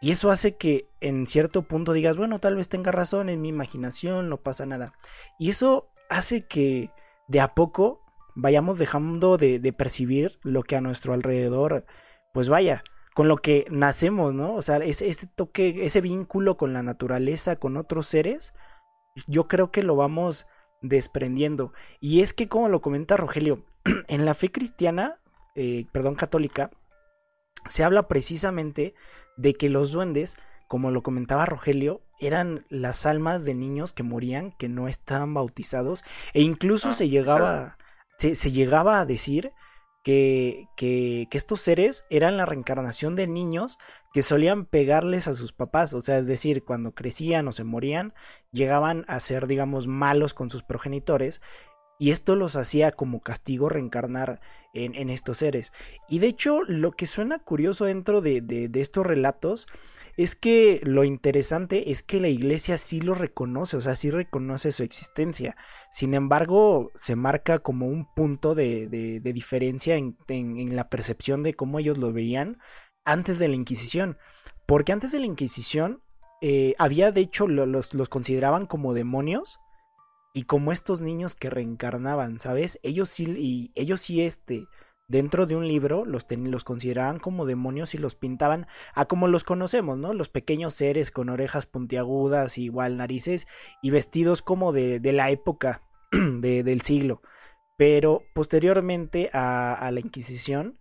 Y 0.00 0.10
eso 0.10 0.30
hace 0.30 0.56
que 0.56 0.88
en 1.00 1.26
cierto 1.26 1.62
punto 1.62 1.92
digas, 1.92 2.16
bueno, 2.16 2.38
tal 2.38 2.56
vez 2.56 2.68
tenga 2.68 2.92
razón, 2.92 3.28
en 3.28 3.40
mi 3.40 3.48
imaginación, 3.48 4.28
no 4.28 4.38
pasa 4.38 4.64
nada. 4.64 4.94
Y 5.38 5.50
eso 5.50 5.90
hace 6.08 6.46
que 6.46 6.90
de 7.28 7.40
a 7.40 7.54
poco 7.54 8.01
vayamos 8.34 8.78
dejando 8.78 9.36
de, 9.36 9.72
percibir 9.76 10.38
lo 10.42 10.62
que 10.62 10.76
a 10.76 10.80
nuestro 10.80 11.12
alrededor, 11.12 11.84
pues 12.32 12.48
vaya, 12.48 12.82
con 13.14 13.28
lo 13.28 13.36
que 13.36 13.66
nacemos, 13.70 14.34
¿no? 14.34 14.54
O 14.54 14.62
sea, 14.62 14.76
ese, 14.78 15.08
ese 15.08 15.26
toque, 15.26 15.84
ese 15.84 16.00
vínculo 16.00 16.56
con 16.56 16.72
la 16.72 16.82
naturaleza, 16.82 17.56
con 17.56 17.76
otros 17.76 18.06
seres, 18.06 18.54
yo 19.26 19.48
creo 19.48 19.70
que 19.70 19.82
lo 19.82 19.96
vamos 19.96 20.46
desprendiendo. 20.80 21.72
Y 22.00 22.20
es 22.20 22.32
que, 22.32 22.48
como 22.48 22.68
lo 22.68 22.80
comenta 22.80 23.16
Rogelio, 23.16 23.64
en 24.08 24.24
la 24.24 24.34
fe 24.34 24.50
cristiana, 24.50 25.18
eh, 25.54 25.86
perdón, 25.92 26.14
católica, 26.14 26.70
se 27.66 27.84
habla 27.84 28.08
precisamente 28.08 28.94
de 29.36 29.54
que 29.54 29.70
los 29.70 29.92
duendes, 29.92 30.36
como 30.68 30.90
lo 30.90 31.02
comentaba 31.02 31.46
Rogelio, 31.46 32.02
eran 32.18 32.66
las 32.68 33.06
almas 33.06 33.44
de 33.44 33.54
niños 33.54 33.92
que 33.92 34.02
morían, 34.02 34.52
que 34.52 34.68
no 34.68 34.88
estaban 34.88 35.34
bautizados, 35.34 36.04
e 36.32 36.42
incluso 36.42 36.90
ah, 36.90 36.92
se 36.92 37.08
llegaba, 37.08 37.76
se, 38.30 38.50
llegaba 38.50 39.00
a 39.00 39.06
decir 39.06 39.52
que, 40.02 40.68
que, 40.76 41.28
estos 41.32 41.60
seres 41.60 42.04
eran 42.10 42.36
la 42.36 42.46
reencarnación 42.46 43.16
de 43.16 43.26
niños 43.26 43.78
que 44.12 44.22
solían 44.22 44.66
pegarles 44.66 45.28
a 45.28 45.34
sus 45.34 45.52
papás, 45.52 45.94
o 45.94 46.00
sea, 46.00 46.18
es 46.18 46.26
decir, 46.26 46.64
cuando 46.64 46.92
crecían 46.92 47.48
o 47.48 47.52
se 47.52 47.64
morían, 47.64 48.14
llegaban 48.52 49.04
a 49.08 49.20
ser, 49.20 49.46
digamos, 49.46 49.86
malos 49.86 50.34
con 50.34 50.50
sus 50.50 50.62
progenitores, 50.62 51.40
y 51.98 52.10
esto 52.10 52.34
los 52.34 52.56
hacía 52.56 52.90
como 52.90 53.20
castigo 53.20 53.68
reencarnar 53.68 54.40
en, 54.74 55.08
estos 55.08 55.38
seres. 55.38 55.72
Y 56.08 56.18
de 56.18 56.26
hecho, 56.26 56.62
lo 56.64 56.92
que 56.92 57.06
suena 57.06 57.38
curioso 57.38 57.84
dentro 57.84 58.20
de, 58.20 58.40
de, 58.40 58.68
de 58.68 58.80
estos 58.80 59.06
relatos 59.06 59.68
es 60.16 60.36
que 60.36 60.80
lo 60.84 61.04
interesante 61.04 61.90
es 61.90 62.02
que 62.02 62.20
la 62.20 62.28
iglesia 62.28 62.76
sí 62.76 63.00
lo 63.00 63.14
reconoce, 63.14 63.76
o 63.76 63.80
sea, 63.80 63.96
sí 63.96 64.10
reconoce 64.10 64.70
su 64.70 64.82
existencia. 64.82 65.56
Sin 65.90 66.14
embargo, 66.14 66.90
se 66.94 67.16
marca 67.16 67.60
como 67.60 67.86
un 67.86 68.06
punto 68.14 68.54
de, 68.54 68.88
de, 68.88 69.32
diferencia 69.32 69.96
en, 69.96 70.16
en, 70.28 70.76
la 70.76 70.90
percepción 70.90 71.42
de 71.42 71.54
cómo 71.54 71.78
ellos 71.78 71.98
lo 71.98 72.12
veían 72.12 72.58
antes 73.04 73.38
de 73.38 73.48
la 73.48 73.54
Inquisición. 73.54 74.18
Porque 74.66 74.92
antes 74.92 75.12
de 75.12 75.20
la 75.20 75.26
Inquisición 75.26 76.02
eh, 76.42 76.74
había, 76.78 77.10
de 77.10 77.22
hecho, 77.22 77.48
los, 77.48 77.94
los 77.94 78.08
consideraban 78.08 78.66
como 78.66 78.92
demonios 78.92 79.60
y 80.34 80.44
como 80.44 80.72
estos 80.72 81.00
niños 81.00 81.36
que 81.36 81.50
reencarnaban, 81.50 82.38
¿sabes? 82.38 82.78
Ellos 82.82 83.08
sí, 83.08 83.24
y 83.38 83.72
ellos 83.74 84.00
sí, 84.00 84.22
este, 84.22 84.66
dentro 85.12 85.44
de 85.44 85.54
un 85.54 85.68
libro 85.68 86.06
los, 86.06 86.26
los 86.30 86.64
consideraban 86.64 87.18
como 87.18 87.44
demonios 87.44 87.94
y 87.94 87.98
los 87.98 88.14
pintaban 88.14 88.66
a 88.94 89.04
como 89.04 89.28
los 89.28 89.44
conocemos, 89.44 89.98
¿no? 89.98 90.14
Los 90.14 90.30
pequeños 90.30 90.72
seres 90.72 91.10
con 91.10 91.28
orejas 91.28 91.66
puntiagudas, 91.66 92.56
igual 92.56 92.96
narices 92.96 93.46
y 93.82 93.90
vestidos 93.90 94.40
como 94.40 94.72
de, 94.72 95.00
de 95.00 95.12
la 95.12 95.30
época 95.30 95.82
de, 96.12 96.62
del 96.62 96.80
siglo. 96.80 97.20
Pero 97.76 98.22
posteriormente 98.34 99.28
a, 99.34 99.74
a 99.74 99.92
la 99.92 100.00
Inquisición 100.00 100.78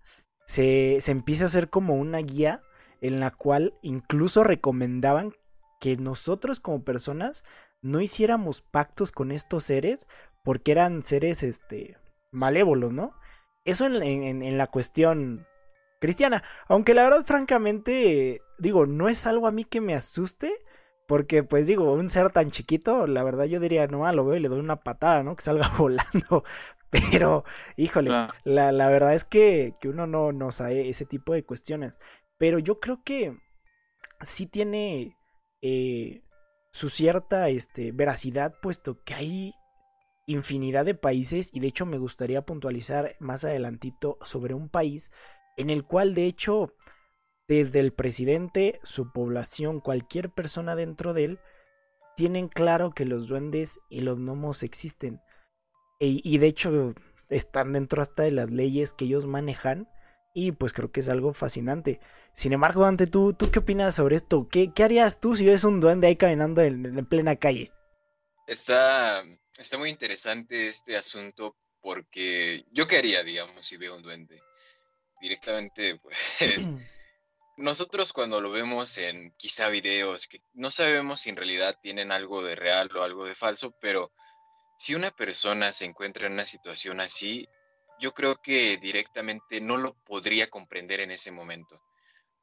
se, 0.48 1.00
se 1.02 1.12
empieza 1.12 1.44
a 1.44 1.48
hacer 1.48 1.70
como 1.70 1.96
una 1.96 2.20
guía 2.20 2.62
en 3.02 3.20
la 3.20 3.32
cual 3.32 3.74
incluso 3.82 4.46
recomendaban 4.46 5.34
que 5.82 5.98
nosotros 5.98 6.62
como 6.62 6.86
personas 6.86 7.44
no 7.82 8.00
hiciéramos 8.00 8.62
pactos 8.62 9.12
con 9.12 9.34
estos 9.34 9.66
seres 9.66 10.08
porque 10.42 10.72
eran 10.72 11.04
seres 11.04 11.44
este 11.44 11.98
malévolos, 12.32 12.94
¿no? 12.94 13.14
Eso 13.66 13.86
en, 13.86 14.58
la 14.58 14.68
cuestión 14.68 15.48
cristiana. 16.00 16.44
Aunque 16.68 16.94
la 16.94 17.04
verdad, 17.04 17.26
francamente, 17.26 18.42
digo, 18.58 18.86
no 18.86 19.08
es 19.08 19.26
algo 19.28 19.48
a 19.48 19.52
mí 19.52 19.66
que 19.66 19.82
me 19.82 19.94
asuste. 19.94 20.54
Porque, 21.08 21.44
pues 21.44 21.68
digo, 21.68 21.92
un 21.94 22.08
ser 22.08 22.32
tan 22.32 22.52
chiquito, 22.52 23.06
la 23.06 23.24
verdad 23.24 23.44
yo 23.44 23.60
diría, 23.60 23.86
no, 23.88 24.10
lo 24.14 24.26
veo 24.26 24.38
y 24.38 24.40
le 24.40 24.48
doy 24.48 24.60
una 24.62 24.78
patada, 24.78 25.24
¿no? 25.24 25.36
Que 25.36 25.44
salga 25.44 25.68
volando. 25.78 26.44
Pero, 26.90 27.44
híjole, 27.76 28.12
la, 28.44 28.72
la, 28.72 28.88
verdad 28.88 29.14
es 29.14 29.26
que, 29.26 29.74
que 29.82 29.90
uno 29.90 30.08
no, 30.08 30.32
no 30.32 30.52
sabe 30.52 30.88
ese 30.88 31.06
tipo 31.06 31.34
de 31.34 31.44
cuestiones. 31.44 32.00
Pero 32.38 32.60
yo 32.60 32.80
creo 32.80 33.04
que 33.04 33.38
sí 34.22 34.48
tiene 34.48 35.18
eh, 35.62 36.24
su 36.72 36.90
cierta 36.90 37.50
este, 37.50 37.92
veracidad, 37.92 38.56
puesto 38.62 39.04
que 39.04 39.14
hay 39.14 39.54
infinidad 40.32 40.86
de 40.86 40.96
países 40.96 41.50
y 41.54 41.60
de 41.60 41.68
hecho 41.68 41.86
me 41.86 41.98
gustaría 41.98 42.42
puntualizar 42.42 43.16
más 43.20 43.44
adelantito 43.44 44.18
sobre 44.24 44.54
un 44.54 44.70
país 44.70 45.12
en 45.58 45.70
el 45.70 45.84
cual 45.84 46.16
de 46.16 46.26
hecho 46.26 46.74
desde 47.48 47.80
el 47.80 47.92
presidente, 47.92 48.80
su 48.84 49.12
población, 49.12 49.82
cualquier 49.82 50.30
persona 50.30 50.76
dentro 50.76 51.14
de 51.14 51.26
él, 51.26 51.40
tienen 52.16 52.48
claro 52.48 52.92
que 52.92 53.06
los 53.06 53.28
duendes 53.28 53.80
y 53.90 54.02
los 54.02 54.20
gnomos 54.20 54.64
existen. 54.64 55.22
Y 56.00 56.38
de 56.38 56.48
hecho 56.48 56.94
están 57.30 57.74
dentro 57.74 58.02
hasta 58.02 58.24
de 58.24 58.32
las 58.32 58.50
leyes 58.50 58.94
que 58.94 59.06
ellos 59.06 59.26
manejan. 59.26 59.90
Y 60.34 60.54
pues 60.54 60.72
creo 60.72 60.92
que 60.94 61.02
es 61.02 61.10
algo 61.10 61.34
fascinante. 61.34 62.00
Sin 62.34 62.54
embargo, 62.54 62.84
Dante, 62.84 63.06
¿tú, 63.06 63.34
tú 63.34 63.52
qué 63.52 63.60
opinas 63.60 63.96
sobre 63.96 64.16
esto? 64.16 64.48
¿Qué, 64.48 64.72
qué 64.74 64.84
harías 64.84 65.20
tú 65.20 65.36
si 65.36 65.46
ves 65.46 65.66
un 65.66 65.82
duende 65.82 66.08
ahí 66.08 66.16
caminando 66.16 66.62
en 66.62 67.06
plena 67.06 67.36
calle? 67.36 67.74
Está, 68.48 69.24
está 69.58 69.78
muy 69.78 69.90
interesante 69.90 70.68
este 70.68 70.96
asunto 70.96 71.58
porque 71.82 72.64
yo 72.72 72.88
qué 72.88 72.98
haría, 72.98 73.24
digamos, 73.24 73.66
si 73.66 73.78
veo 73.78 73.96
un 73.96 74.04
duende. 74.04 74.42
Directamente, 75.20 75.98
pues, 76.00 76.18
nosotros 77.58 78.14
cuando 78.14 78.42
lo 78.42 78.52
vemos 78.52 78.98
en 78.98 79.32
quizá 79.38 79.70
videos 79.70 80.28
que 80.28 80.42
no 80.54 80.72
sabemos 80.72 81.22
si 81.22 81.30
en 81.30 81.38
realidad 81.38 81.78
tienen 81.82 82.12
algo 82.12 82.44
de 82.44 82.56
real 82.56 82.90
o 82.96 83.04
algo 83.04 83.26
de 83.26 83.36
falso, 83.36 83.76
pero 83.80 84.12
si 84.78 84.96
una 84.96 85.12
persona 85.12 85.72
se 85.74 85.86
encuentra 85.86 86.28
en 86.28 86.34
una 86.34 86.46
situación 86.46 87.02
así, 87.02 87.48
yo 88.00 88.14
creo 88.14 88.42
que 88.42 88.78
directamente 88.78 89.62
no 89.62 89.78
lo 89.78 89.94
podría 90.04 90.50
comprender 90.50 91.02
en 91.02 91.12
ese 91.12 91.30
momento, 91.30 91.84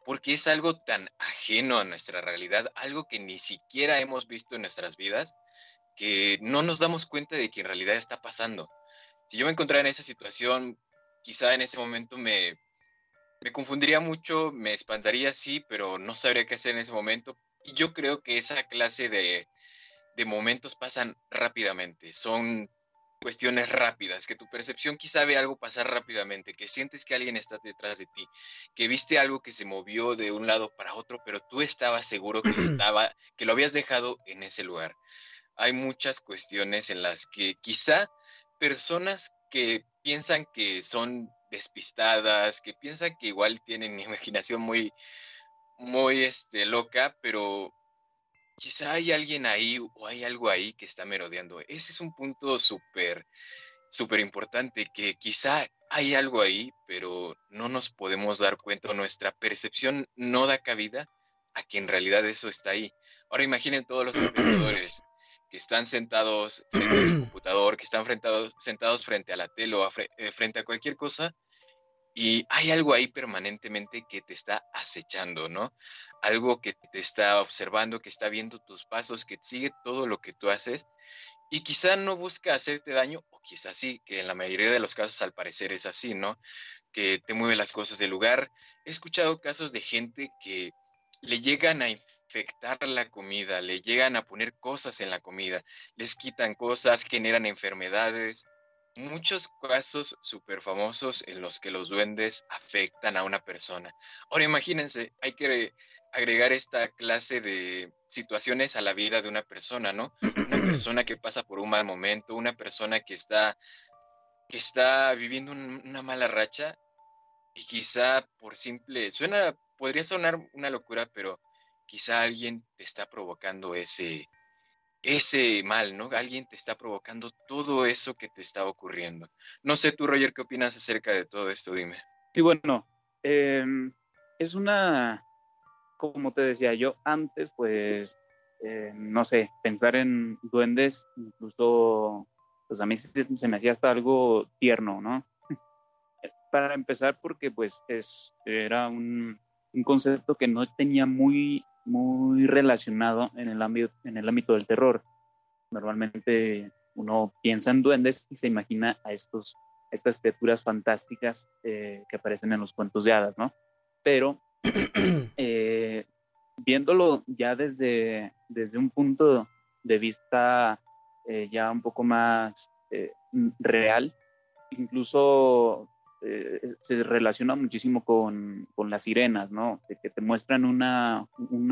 porque 0.04 0.34
es 0.34 0.46
algo 0.46 0.80
tan 0.84 1.10
ajeno 1.18 1.78
a 1.78 1.84
nuestra 1.84 2.20
realidad, 2.20 2.70
algo 2.76 3.06
que 3.08 3.18
ni 3.18 3.40
siquiera 3.40 4.00
hemos 4.00 4.28
visto 4.28 4.54
en 4.54 4.60
nuestras 4.62 4.96
vidas, 4.96 5.34
que 5.98 6.38
no 6.40 6.62
nos 6.62 6.78
damos 6.78 7.06
cuenta 7.06 7.34
de 7.34 7.50
que 7.50 7.60
en 7.60 7.66
realidad 7.66 7.96
está 7.96 8.22
pasando. 8.22 8.70
Si 9.26 9.36
yo 9.36 9.44
me 9.44 9.52
encontrara 9.52 9.80
en 9.80 9.88
esa 9.88 10.04
situación, 10.04 10.78
quizá 11.24 11.54
en 11.54 11.60
ese 11.60 11.76
momento 11.76 12.16
me, 12.16 12.56
me 13.40 13.50
confundiría 13.50 13.98
mucho, 13.98 14.52
me 14.52 14.72
espantaría, 14.72 15.34
sí, 15.34 15.62
pero 15.68 15.98
no 15.98 16.14
sabría 16.14 16.46
qué 16.46 16.54
hacer 16.54 16.72
en 16.72 16.78
ese 16.78 16.92
momento. 16.92 17.36
Y 17.64 17.72
yo 17.72 17.92
creo 17.92 18.22
que 18.22 18.38
esa 18.38 18.62
clase 18.68 19.08
de, 19.08 19.48
de 20.16 20.24
momentos 20.24 20.76
pasan 20.76 21.16
rápidamente, 21.30 22.12
son 22.12 22.70
cuestiones 23.20 23.68
rápidas, 23.68 24.28
que 24.28 24.36
tu 24.36 24.48
percepción 24.48 24.96
quizá 24.96 25.24
ve 25.24 25.36
algo 25.36 25.58
pasar 25.58 25.90
rápidamente, 25.90 26.52
que 26.52 26.68
sientes 26.68 27.04
que 27.04 27.16
alguien 27.16 27.36
está 27.36 27.58
detrás 27.64 27.98
de 27.98 28.06
ti, 28.14 28.24
que 28.76 28.86
viste 28.86 29.18
algo 29.18 29.40
que 29.40 29.52
se 29.52 29.64
movió 29.64 30.14
de 30.14 30.30
un 30.30 30.46
lado 30.46 30.72
para 30.76 30.94
otro, 30.94 31.20
pero 31.26 31.40
tú 31.40 31.60
estabas 31.60 32.06
seguro 32.06 32.40
que 32.40 32.50
estaba, 32.84 33.12
que 33.36 33.44
lo 33.44 33.52
habías 33.54 33.72
dejado 33.72 34.18
en 34.26 34.44
ese 34.44 34.62
lugar 34.62 34.94
hay 35.58 35.72
muchas 35.72 36.20
cuestiones 36.20 36.88
en 36.88 37.02
las 37.02 37.26
que 37.26 37.56
quizá 37.56 38.08
personas 38.58 39.34
que 39.50 39.84
piensan 40.02 40.46
que 40.54 40.82
son 40.82 41.28
despistadas, 41.50 42.60
que 42.60 42.74
piensan 42.74 43.16
que 43.18 43.28
igual 43.28 43.60
tienen 43.62 44.00
imaginación 44.00 44.60
muy, 44.60 44.92
muy 45.78 46.24
este, 46.24 46.64
loca, 46.64 47.16
pero 47.20 47.74
quizá 48.56 48.92
hay 48.92 49.12
alguien 49.12 49.46
ahí 49.46 49.78
o 49.78 50.06
hay 50.06 50.24
algo 50.24 50.48
ahí 50.48 50.72
que 50.72 50.84
está 50.84 51.04
merodeando. 51.04 51.60
Ese 51.66 51.92
es 51.92 52.00
un 52.00 52.14
punto 52.14 52.58
súper, 52.58 53.26
súper 53.90 54.20
importante, 54.20 54.86
que 54.94 55.14
quizá 55.14 55.66
hay 55.90 56.14
algo 56.14 56.40
ahí, 56.40 56.70
pero 56.86 57.36
no 57.50 57.68
nos 57.68 57.88
podemos 57.90 58.38
dar 58.38 58.58
cuenta, 58.58 58.94
nuestra 58.94 59.32
percepción 59.32 60.06
no 60.14 60.46
da 60.46 60.58
cabida 60.58 61.08
a 61.54 61.64
que 61.64 61.78
en 61.78 61.88
realidad 61.88 62.24
eso 62.26 62.48
está 62.48 62.70
ahí. 62.70 62.92
Ahora 63.30 63.42
imaginen 63.42 63.84
todos 63.84 64.04
los 64.04 64.16
espectadores 64.16 65.02
que 65.48 65.56
están 65.56 65.86
sentados 65.86 66.66
frente 66.70 67.00
a 67.00 67.04
su 67.04 67.20
computador, 67.20 67.76
que 67.76 67.84
están 67.84 68.04
sentados 68.58 69.04
frente 69.04 69.32
a 69.32 69.36
la 69.36 69.48
tele 69.48 69.76
o 69.76 69.88
eh, 70.16 70.32
frente 70.32 70.60
a 70.60 70.64
cualquier 70.64 70.96
cosa, 70.96 71.34
y 72.14 72.44
hay 72.48 72.72
algo 72.72 72.94
ahí 72.94 73.06
permanentemente 73.06 74.04
que 74.08 74.22
te 74.22 74.32
está 74.32 74.64
acechando, 74.74 75.48
¿no? 75.48 75.72
Algo 76.20 76.60
que 76.60 76.74
te 76.92 76.98
está 76.98 77.40
observando, 77.40 78.00
que 78.00 78.08
está 78.08 78.28
viendo 78.28 78.58
tus 78.58 78.84
pasos, 78.84 79.24
que 79.24 79.38
sigue 79.40 79.70
todo 79.84 80.06
lo 80.06 80.18
que 80.18 80.32
tú 80.32 80.50
haces, 80.50 80.86
y 81.50 81.60
quizá 81.60 81.96
no 81.96 82.16
busca 82.16 82.54
hacerte 82.54 82.92
daño, 82.92 83.20
o 83.30 83.40
quizá 83.40 83.72
sí, 83.72 84.02
que 84.04 84.20
en 84.20 84.26
la 84.26 84.34
mayoría 84.34 84.70
de 84.70 84.80
los 84.80 84.94
casos 84.94 85.22
al 85.22 85.32
parecer 85.32 85.72
es 85.72 85.86
así, 85.86 86.14
¿no? 86.14 86.38
Que 86.92 87.20
te 87.24 87.34
mueve 87.34 87.56
las 87.56 87.72
cosas 87.72 87.98
del 87.98 88.10
lugar. 88.10 88.50
He 88.84 88.90
escuchado 88.90 89.40
casos 89.40 89.72
de 89.72 89.80
gente 89.80 90.30
que 90.42 90.72
le 91.22 91.40
llegan 91.40 91.82
a 91.82 91.88
afectar 92.28 92.86
la 92.86 93.08
comida, 93.08 93.62
le 93.62 93.80
llegan 93.80 94.14
a 94.16 94.22
poner 94.22 94.52
cosas 94.54 95.00
en 95.00 95.10
la 95.10 95.20
comida, 95.20 95.64
les 95.96 96.14
quitan 96.14 96.54
cosas, 96.54 97.04
generan 97.04 97.46
enfermedades. 97.46 98.44
Muchos 98.96 99.48
casos 99.62 100.16
súper 100.20 100.60
famosos 100.60 101.24
en 101.26 101.40
los 101.40 101.58
que 101.58 101.70
los 101.70 101.88
duendes 101.88 102.44
afectan 102.50 103.16
a 103.16 103.22
una 103.22 103.42
persona. 103.44 103.94
Ahora 104.30 104.44
imagínense, 104.44 105.12
hay 105.22 105.32
que 105.32 105.72
agregar 106.12 106.52
esta 106.52 106.88
clase 106.88 107.40
de 107.40 107.92
situaciones 108.08 108.76
a 108.76 108.82
la 108.82 108.92
vida 108.92 109.22
de 109.22 109.28
una 109.28 109.42
persona, 109.42 109.92
¿no? 109.92 110.12
Una 110.20 110.60
persona 110.72 111.04
que 111.04 111.16
pasa 111.16 111.44
por 111.44 111.60
un 111.60 111.70
mal 111.70 111.84
momento, 111.84 112.34
una 112.34 112.54
persona 112.54 113.00
que 113.00 113.14
está, 113.14 113.56
que 114.48 114.58
está 114.58 115.14
viviendo 115.14 115.52
una 115.52 116.02
mala 116.02 116.28
racha 116.28 116.76
y 117.54 117.64
quizá 117.64 118.26
por 118.38 118.56
simple, 118.56 119.12
suena, 119.12 119.56
podría 119.78 120.04
sonar 120.04 120.38
una 120.52 120.70
locura, 120.70 121.06
pero 121.12 121.40
quizá 121.88 122.22
alguien 122.22 122.62
te 122.76 122.84
está 122.84 123.08
provocando 123.08 123.74
ese, 123.74 124.28
ese 125.02 125.62
mal, 125.64 125.96
¿no? 125.96 126.10
Alguien 126.12 126.46
te 126.46 126.54
está 126.54 126.76
provocando 126.76 127.30
todo 127.48 127.86
eso 127.86 128.14
que 128.14 128.28
te 128.28 128.42
está 128.42 128.66
ocurriendo. 128.66 129.26
No 129.62 129.74
sé 129.74 129.92
tú, 129.92 130.06
Roger, 130.06 130.34
¿qué 130.34 130.42
opinas 130.42 130.76
acerca 130.76 131.12
de 131.12 131.24
todo 131.24 131.48
esto? 131.50 131.72
Dime. 131.72 131.96
Y 132.34 132.42
bueno, 132.42 132.86
em, 133.22 133.92
es 134.38 134.54
una, 134.54 135.24
como 135.96 136.32
te 136.32 136.42
decía 136.42 136.74
yo 136.74 136.96
antes, 137.04 137.50
pues, 137.56 138.18
eh, 138.62 138.92
no 138.94 139.24
sé, 139.24 139.50
pensar 139.62 139.96
en 139.96 140.38
duendes, 140.42 141.06
incluso, 141.16 142.28
pues 142.68 142.82
a 142.82 142.86
mí 142.86 142.98
se, 142.98 143.48
me 143.48 143.56
hacía 143.56 143.72
hasta 143.72 143.90
algo 143.90 144.46
tierno, 144.58 145.00
¿no? 145.00 145.24
Para 146.52 146.74
empezar, 146.74 147.18
porque 147.22 147.50
pues 147.50 147.80
es, 147.88 148.34
era 148.44 148.88
un, 148.88 149.40
un 149.72 149.82
concepto 149.84 150.34
que 150.34 150.48
no 150.48 150.66
tenía 150.74 151.06
muy 151.06 151.64
muy 151.88 152.46
relacionado 152.46 153.30
en 153.36 153.48
el 153.48 153.62
ámbito, 153.62 153.92
en 154.04 154.16
el 154.16 154.28
ámbito 154.28 154.52
del 154.52 154.66
terror. 154.66 155.02
Normalmente 155.70 156.70
uno 156.94 157.32
piensa 157.42 157.70
en 157.70 157.82
duendes 157.82 158.26
y 158.30 158.34
se 158.34 158.46
imagina 158.46 158.98
a 159.04 159.12
estos, 159.12 159.56
estas 159.90 160.18
criaturas 160.18 160.62
fantásticas 160.62 161.48
eh, 161.62 162.04
que 162.08 162.16
aparecen 162.16 162.52
en 162.52 162.60
los 162.60 162.72
cuentos 162.72 163.04
de 163.04 163.12
hadas, 163.12 163.38
¿no? 163.38 163.52
Pero 164.02 164.38
eh, 165.36 166.04
viéndolo 166.58 167.24
ya 167.26 167.56
desde, 167.56 168.32
desde 168.48 168.78
un 168.78 168.90
punto 168.90 169.48
de 169.82 169.98
vista 169.98 170.80
eh, 171.26 171.48
ya 171.50 171.70
un 171.70 171.82
poco 171.82 172.04
más 172.04 172.70
real, 173.58 174.14
incluso 174.70 175.88
eh, 176.20 176.74
se 176.80 177.02
relaciona 177.04 177.54
muchísimo 177.54 178.04
con, 178.04 178.66
las 178.76 179.02
sirenas, 179.04 179.50
¿no? 179.50 179.80
que 180.02 180.10
te 180.10 180.20
muestran 180.20 180.64
una, 180.64 181.28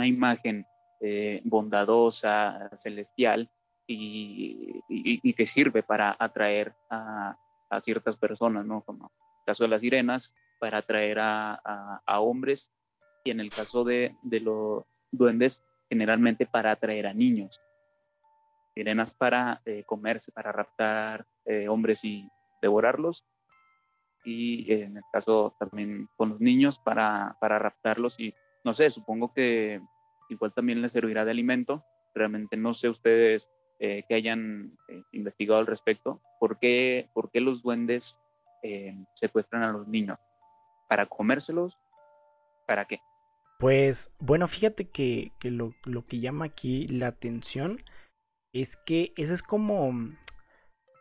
imagen 0.06 0.64
eh, 1.00 1.40
bondadosa, 1.44 2.70
celestial, 2.76 3.50
y, 3.88 5.32
que 5.32 5.46
sirve 5.46 5.82
para 5.82 6.16
atraer 6.18 6.74
a, 6.90 7.36
ciertas 7.80 8.16
personas, 8.16 8.64
¿no? 8.64 8.82
Como 8.82 9.06
el 9.06 9.44
caso 9.44 9.64
de 9.64 9.68
las 9.68 9.80
sirenas, 9.80 10.34
para 10.58 10.78
atraer 10.78 11.18
a, 11.20 12.00
hombres, 12.20 12.72
y 13.24 13.30
en 13.30 13.40
el 13.40 13.50
caso 13.50 13.84
de, 13.84 14.14
los 14.22 14.84
duendes, 15.10 15.64
generalmente 15.88 16.46
para 16.46 16.72
atraer 16.72 17.06
a 17.06 17.14
niños. 17.14 17.60
Sirenas 18.74 19.14
para 19.14 19.60
eh, 19.64 19.84
comerse, 19.84 20.32
para 20.32 20.52
raptar 20.52 21.26
hombres 21.68 22.04
y 22.04 22.28
devorarlos, 22.60 23.24
y 24.26 24.71
en 24.73 24.97
el 24.97 25.04
caso 25.12 25.54
también 25.59 26.09
con 26.16 26.30
los 26.30 26.40
niños 26.40 26.78
para, 26.80 27.37
para 27.40 27.61
raptarlos 27.61 28.18
y 28.18 28.35
no 28.64 28.75
sé, 28.75 28.90
supongo 28.90 29.33
que 29.33 29.80
igual 30.28 30.52
también 30.52 30.83
les 30.83 30.92
servirá 30.92 31.25
de 31.25 31.30
alimento. 31.30 31.85
Realmente 32.12 32.56
no 32.56 32.75
sé 32.75 32.88
ustedes 32.88 33.49
eh, 33.78 34.02
que 34.09 34.16
hayan 34.16 34.76
eh, 34.88 35.02
investigado 35.12 35.61
al 35.61 35.68
respecto. 35.68 36.21
¿Por 36.40 36.59
qué, 36.59 37.09
por 37.14 37.30
qué 37.30 37.40
los 37.40 37.62
duendes 37.62 38.19
eh, 38.65 38.97
secuestran 39.15 39.62
a 39.62 39.71
los 39.71 39.86
niños? 39.86 40.19
¿Para 40.89 41.06
comérselos? 41.06 41.78
¿Para 42.67 42.86
qué? 42.86 42.99
Pues 43.60 44.10
bueno, 44.19 44.49
fíjate 44.49 44.91
que, 44.91 45.30
que 45.39 45.52
lo, 45.52 45.73
lo, 45.84 46.04
que 46.04 46.19
llama 46.19 46.47
aquí 46.47 46.89
la 46.89 47.06
atención 47.06 47.84
es 48.52 48.76
que 48.76 49.12
ese 49.17 49.34
es 49.34 49.45
como, 49.45 49.93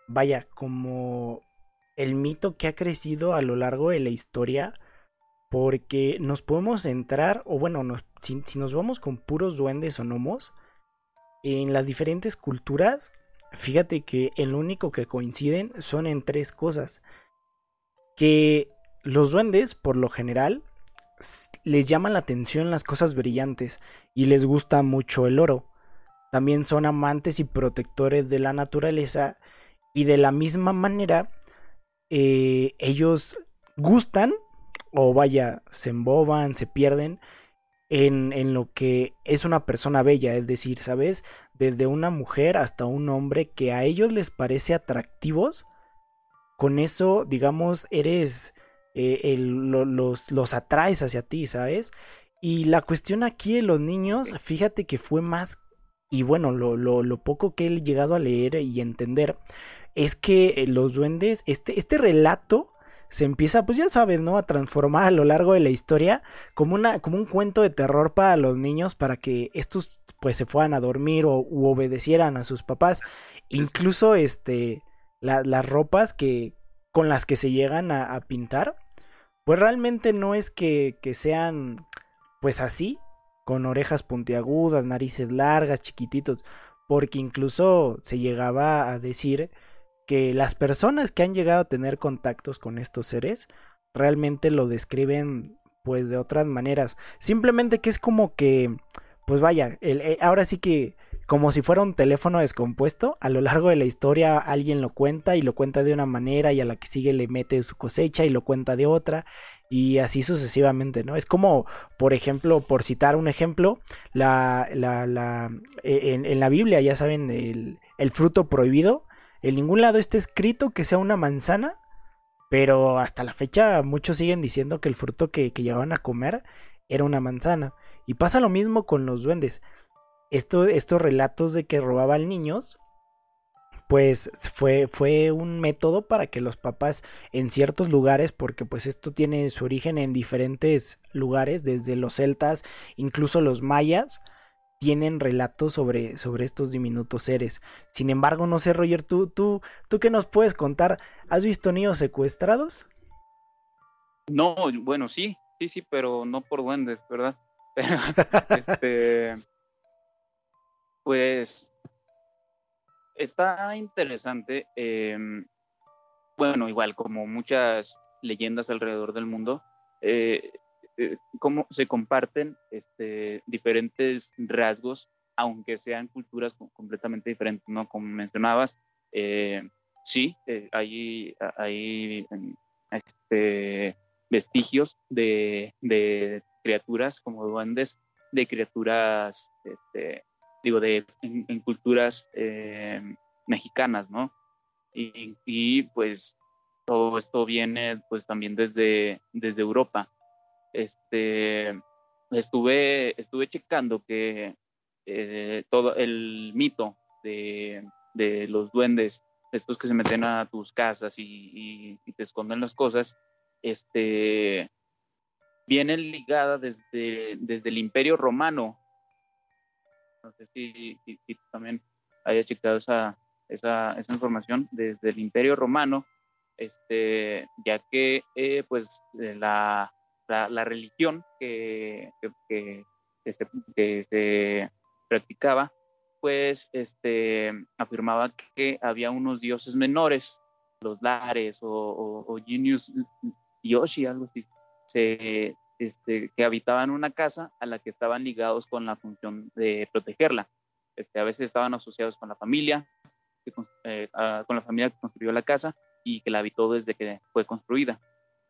vaya, 0.07 0.47
como 0.53 1.41
el 1.95 2.15
mito 2.15 2.57
que 2.57 2.67
ha 2.67 2.75
crecido 2.75 3.33
a 3.33 3.41
lo 3.41 3.55
largo 3.55 3.89
de 3.89 3.99
la 3.99 4.09
historia 4.09 4.73
porque 5.49 6.17
nos 6.19 6.41
podemos 6.41 6.81
centrar, 6.81 7.41
o 7.45 7.57
bueno, 7.57 7.81
si, 8.21 8.59
nos 8.59 8.73
vamos 8.73 8.99
con 8.99 9.17
puros 9.17 9.55
duendes 9.55 9.99
o 9.99 10.03
gnomos, 10.03 10.53
en 11.43 11.71
las 11.71 11.85
diferentes 11.85 12.35
culturas, 12.35 13.13
fíjate 13.51 14.01
que 14.01 14.31
el 14.35 14.55
único 14.55 14.91
que 14.91 15.05
coinciden 15.05 15.71
son 15.77 16.07
en 16.07 16.23
tres 16.23 16.51
cosas. 16.51 17.01
Que 18.17 18.69
los 19.03 19.31
duendes, 19.31 19.75
por 19.75 19.95
lo 19.95 20.09
general, 20.09 20.63
les 21.63 21.87
llaman 21.87 22.13
la 22.13 22.19
atención 22.19 22.71
las 22.71 22.83
cosas 22.83 23.13
brillantes 23.13 23.79
y 24.13 24.25
les 24.25 24.43
gusta 24.45 24.81
mucho 24.81 25.27
el 25.27 25.39
oro. 25.39 25.65
También 26.31 26.65
son 26.65 26.85
amantes 26.85 27.39
y 27.39 27.43
protectores 27.43 28.29
de 28.29 28.39
la 28.39 28.51
naturaleza 28.51 29.37
y 29.93 30.03
de 30.03 30.17
la 30.17 30.31
misma 30.31 30.73
manera 30.73 31.29
eh, 32.09 32.73
ellos 32.79 33.37
gustan 33.77 34.33
o 34.91 35.13
vaya, 35.13 35.63
se 35.69 35.89
emboban, 35.89 36.55
se 36.55 36.67
pierden 36.67 37.19
en, 37.89 38.33
en, 38.33 38.53
lo 38.53 38.71
que 38.73 39.13
es 39.25 39.45
una 39.45 39.65
persona 39.65 40.03
bella, 40.03 40.35
es 40.35 40.47
decir, 40.47 40.79
¿sabes? 40.79 41.23
Desde 41.53 41.85
una 41.87 42.09
mujer 42.09 42.57
hasta 42.57 42.85
un 42.85 43.09
hombre 43.09 43.49
que 43.49 43.73
a 43.73 43.83
ellos 43.83 44.11
les 44.11 44.31
parece 44.31 44.73
atractivos, 44.73 45.65
con 46.57 46.79
eso, 46.79 47.25
digamos, 47.25 47.87
eres, 47.91 48.53
eh, 48.93 49.35
los, 49.37 50.31
los 50.31 50.53
atraes 50.53 51.03
hacia 51.03 51.21
ti, 51.21 51.47
¿sabes? 51.47 51.91
Y 52.41 52.65
la 52.65 52.81
cuestión 52.81 53.23
aquí 53.23 53.55
de 53.55 53.61
los 53.61 53.79
niños, 53.79 54.37
fíjate 54.39 54.85
que 54.85 54.97
fue 54.97 55.21
más, 55.21 55.59
y 56.09 56.23
bueno, 56.23 56.51
lo, 56.51 56.77
lo, 56.77 57.03
lo 57.03 57.23
poco 57.23 57.55
que 57.55 57.67
he 57.67 57.81
llegado 57.81 58.15
a 58.15 58.19
leer 58.19 58.55
y 58.55 58.79
entender, 58.79 59.37
es 59.95 60.15
que 60.15 60.55
eh, 60.57 60.67
los 60.67 60.93
duendes, 60.93 61.43
este, 61.47 61.79
este 61.79 61.97
relato 61.97 62.71
se 63.09 63.25
empieza, 63.25 63.65
pues 63.65 63.77
ya 63.77 63.89
sabes, 63.89 64.19
¿no? 64.19 64.37
A 64.37 64.45
transformar 64.45 65.05
a 65.05 65.11
lo 65.11 65.23
largo 65.23 65.53
de 65.53 65.61
la 65.61 65.69
historia 65.69 66.21
como, 66.53 66.75
una, 66.75 66.99
como 66.99 67.17
un 67.17 67.25
cuento 67.25 67.61
de 67.61 67.69
terror 67.69 68.13
para 68.13 68.35
los 68.35 68.57
niños, 68.57 68.95
para 68.95 69.15
que 69.17 69.51
estos 69.53 70.01
pues 70.19 70.37
se 70.37 70.45
fueran 70.45 70.73
a 70.73 70.79
dormir 70.79 71.25
o 71.25 71.45
obedecieran 71.49 72.35
a 72.35 72.43
sus 72.43 72.63
papás. 72.63 73.01
Incluso 73.49 74.15
este, 74.15 74.81
las 75.21 75.69
ropas 75.69 76.13
que, 76.13 76.53
con 76.91 77.09
las 77.09 77.25
que 77.25 77.35
se 77.35 77.51
llegan 77.51 77.91
a, 77.91 78.19
pintar, 78.21 78.75
pues 79.43 79.59
realmente 79.59 80.13
no 80.13 80.35
es 80.35 80.49
que, 80.49 80.97
que 81.01 81.13
sean 81.13 81.85
pues 82.41 82.61
así, 82.61 82.97
con 83.45 83.65
orejas 83.65 84.03
puntiagudas, 84.03 84.85
narices 84.85 85.31
largas, 85.31 85.81
chiquititos, 85.81 86.43
porque 86.87 87.19
incluso 87.19 87.99
se 88.01 88.17
llegaba 88.19 88.91
a 88.91 88.99
decir 88.99 89.51
que 90.05 90.33
las 90.33 90.55
personas 90.55 91.11
que 91.11 91.23
han 91.23 91.33
llegado 91.33 91.61
a 91.61 91.69
tener 91.69 91.97
contactos 91.97 92.59
con 92.59 92.77
estos 92.77 93.07
seres 93.07 93.47
realmente 93.93 94.51
lo 94.51 94.67
describen 94.67 95.57
pues 95.83 96.09
de 96.09 96.17
otras 96.17 96.45
maneras. 96.45 96.97
Simplemente 97.19 97.79
que 97.79 97.89
es 97.89 97.99
como 97.99 98.35
que, 98.35 98.75
pues 99.27 99.41
vaya, 99.41 99.77
el, 99.81 100.01
eh, 100.01 100.17
ahora 100.21 100.45
sí 100.45 100.57
que 100.57 100.95
como 101.27 101.51
si 101.51 101.63
fuera 101.63 101.81
un 101.81 101.95
teléfono 101.95 102.39
descompuesto, 102.39 103.17
a 103.19 103.29
lo 103.29 103.41
largo 103.41 103.69
de 103.69 103.75
la 103.75 103.85
historia 103.85 104.37
alguien 104.37 104.81
lo 104.81 104.93
cuenta 104.93 105.35
y 105.35 105.41
lo 105.41 105.55
cuenta 105.55 105.83
de 105.83 105.93
una 105.93 106.05
manera 106.05 106.53
y 106.53 106.61
a 106.61 106.65
la 106.65 106.75
que 106.75 106.87
sigue 106.87 107.13
le 107.13 107.27
mete 107.27 107.63
su 107.63 107.75
cosecha 107.75 108.25
y 108.25 108.29
lo 108.29 108.43
cuenta 108.43 108.75
de 108.75 108.85
otra 108.85 109.25
y 109.69 109.97
así 109.97 110.21
sucesivamente, 110.21 111.03
¿no? 111.03 111.15
Es 111.15 111.25
como, 111.25 111.65
por 111.97 112.13
ejemplo, 112.13 112.61
por 112.61 112.83
citar 112.83 113.15
un 113.15 113.27
ejemplo, 113.27 113.79
la, 114.13 114.69
la, 114.73 115.49
eh, 115.83 116.13
en, 116.13 116.25
en 116.25 116.39
la 116.39 116.49
Biblia, 116.49 116.81
ya 116.81 116.95
saben, 116.95 117.31
el, 117.31 117.79
el 117.97 118.11
fruto 118.11 118.47
prohibido, 118.47 119.05
en 119.45 119.53
ningún 119.53 119.79
lado 119.79 119.99
está 119.99 120.17
escrito 120.17 120.71
que 120.71 120.83
sea 120.83 120.97
una 120.97 121.17
manzana, 121.17 121.79
pero 122.49 122.97
hasta 122.97 123.23
la 123.23 123.35
fecha 123.35 123.83
muchos 123.83 124.17
siguen 124.17 124.41
diciendo 124.41 124.81
que 124.81 124.89
el 124.89 124.95
fruto 124.95 125.29
que, 125.29 125.51
llevaban 125.51 125.93
a 125.93 125.97
comer 125.97 126.41
era 126.89 127.03
una 127.03 127.19
manzana. 127.19 127.75
Y 128.07 128.15
pasa 128.15 128.39
lo 128.39 128.49
mismo 128.49 128.87
con 128.87 129.05
los 129.05 129.21
duendes. 129.21 129.61
estos 130.31 130.99
relatos 130.99 131.53
de 131.53 131.67
que 131.67 131.79
robaban 131.79 132.27
niños, 132.27 132.79
pues 133.87 134.31
fue, 134.51 134.87
fue 134.87 135.31
un 135.31 135.59
método 135.59 136.07
para 136.07 136.25
que 136.25 136.41
los 136.41 136.57
papás 136.57 137.03
en 137.31 137.51
ciertos 137.51 137.89
lugares, 137.89 138.31
porque 138.31 138.65
pues 138.65 138.87
esto 138.87 139.11
tiene 139.11 139.47
su 139.51 139.63
origen 139.63 139.99
en 139.99 140.11
diferentes 140.11 140.99
lugares, 141.13 141.63
desde 141.63 141.95
los 141.95 142.15
celtas, 142.15 142.63
incluso 142.95 143.41
los 143.41 143.61
mayas, 143.61 144.21
tienen 144.79 145.19
relatos 145.19 145.73
sobre, 145.73 146.17
sobre 146.17 146.45
estos 146.45 146.71
diminutos 146.71 147.23
seres. 147.23 147.61
Sin 147.91 148.09
embargo, 148.09 148.47
no 148.47 148.59
sé, 148.59 148.73
Roger, 148.73 149.03
¿tú, 149.03 149.27
tú, 149.27 149.61
¿tú 149.89 149.99
qué 149.99 150.09
nos 150.09 150.25
puedes 150.25 150.53
contar? 150.53 150.99
¿Has 151.29 151.45
visto 151.45 151.71
niños 151.71 151.97
secuestrados? 151.97 152.87
No, 154.27 154.55
bueno, 154.81 155.07
sí, 155.07 155.37
sí, 155.59 155.69
sí, 155.69 155.81
pero 155.81 156.25
no 156.25 156.41
por 156.41 156.63
duendes, 156.63 157.03
¿verdad? 157.09 157.35
este, 158.49 159.35
pues 161.03 161.69
está 163.15 163.75
interesante. 163.75 164.67
Em, 164.75 165.45
bueno, 166.37 166.67
igual 166.67 166.95
como 166.95 167.27
muchas 167.27 168.01
leyendas 168.21 168.69
alrededor 168.69 169.13
del 169.13 169.25
mundo, 169.25 169.63
eh, 170.01 170.51
eh, 170.97 171.17
cómo 171.39 171.67
se 171.69 171.87
comparten 171.87 172.55
este, 172.71 173.41
diferentes 173.45 174.31
rasgos, 174.37 175.09
aunque 175.35 175.75
sean 175.77 176.07
culturas 176.07 176.53
completamente 176.73 177.29
diferentes, 177.29 177.67
¿no? 177.67 177.87
Como 177.89 178.07
mencionabas, 178.07 178.77
eh, 179.11 179.61
sí, 180.05 180.35
hay, 180.71 181.35
hay 181.57 182.25
este, 182.91 183.97
vestigios 184.29 184.97
de, 185.09 185.73
criaturas 186.63 187.19
como 187.19 187.45
duendes, 187.45 187.99
de 188.31 188.47
criaturas, 188.47 189.51
este, 189.65 190.23
digo, 190.63 190.79
de, 190.79 191.05
en, 191.21 191.59
culturas 191.59 192.29
mexicanas, 193.47 194.09
¿no? 194.09 194.31
Y, 194.93 195.83
pues 195.93 196.37
todo 196.85 197.17
esto 197.17 197.45
viene 197.45 198.01
pues 198.09 198.25
también 198.25 198.55
desde, 198.55 199.19
desde 199.33 199.61
Europa 199.61 200.09
este, 200.83 201.79
estuve, 202.31 203.19
estuve 203.19 203.47
checando 203.47 204.03
que 204.03 204.55
eh, 205.05 205.63
todo 205.69 205.95
el 205.95 206.51
mito 206.55 206.97
de, 207.23 207.83
los 208.47 208.71
duendes, 208.71 209.23
estos 209.51 209.77
que 209.77 209.87
se 209.87 209.93
meten 209.93 210.23
a 210.23 210.47
tus 210.49 210.73
casas 210.73 211.15
y, 211.17 211.99
te 212.15 212.23
esconden 212.23 212.61
las 212.61 212.73
cosas, 212.73 213.17
este, 213.61 214.69
viene 215.67 215.97
ligada 215.97 216.57
desde, 216.57 217.35
desde 217.39 217.69
el 217.69 217.77
Imperio 217.77 218.17
Romano. 218.17 218.79
No 220.23 220.31
sé 220.33 220.47
si, 220.53 220.97
también 221.51 221.81
haya 222.23 222.43
checado 222.43 222.77
esa, 222.77 223.17
esa, 223.49 223.95
información 224.09 224.67
desde 224.71 225.09
el 225.09 225.19
Imperio 225.19 225.55
Romano, 225.55 226.05
este, 226.57 227.47
ya 227.65 227.79
que 227.91 228.23
eh, 228.35 228.63
pues 228.67 229.01
la, 229.13 229.91
la, 230.27 230.63
religión 230.63 231.23
que, 231.39 232.11
que, 232.49 232.85
se, 233.25 234.71
practicaba, 235.07 235.71
pues 236.21 236.69
este, 236.73 237.53
afirmaba 237.77 238.33
que 238.55 238.79
había 238.81 239.11
unos 239.11 239.39
dioses 239.41 239.75
menores, 239.75 240.41
los 240.81 241.01
Lares 241.01 241.61
o, 241.61 242.25
o, 242.27 242.37
Genius 242.45 242.91
Yoshi, 243.63 244.05
algo 244.05 244.25
así, 244.25 244.45
este, 245.79 246.31
que 246.35 246.43
habitaban 246.43 246.89
una 246.89 247.11
casa 247.11 247.51
a 247.59 247.65
la 247.65 247.79
que 247.79 247.89
estaban 247.89 248.23
ligados 248.23 248.67
con 248.67 248.85
la 248.85 248.95
función 248.95 249.51
de 249.55 249.87
protegerla. 249.91 250.49
Este, 250.95 251.19
a 251.19 251.23
veces 251.23 251.45
estaban 251.45 251.73
asociados 251.73 252.17
con 252.17 252.29
la 252.29 252.35
familia, 252.35 252.87
eh, 253.83 254.09
con 254.47 254.55
la 254.55 254.61
familia 254.61 254.89
que 254.89 254.99
construyó 254.99 255.31
la 255.31 255.41
casa 255.41 255.75
y 256.03 256.21
que 256.21 256.31
la 256.31 256.39
habitó 256.39 256.71
desde 256.71 256.93
que 256.93 257.19
fue 257.33 257.45
construida. 257.45 257.99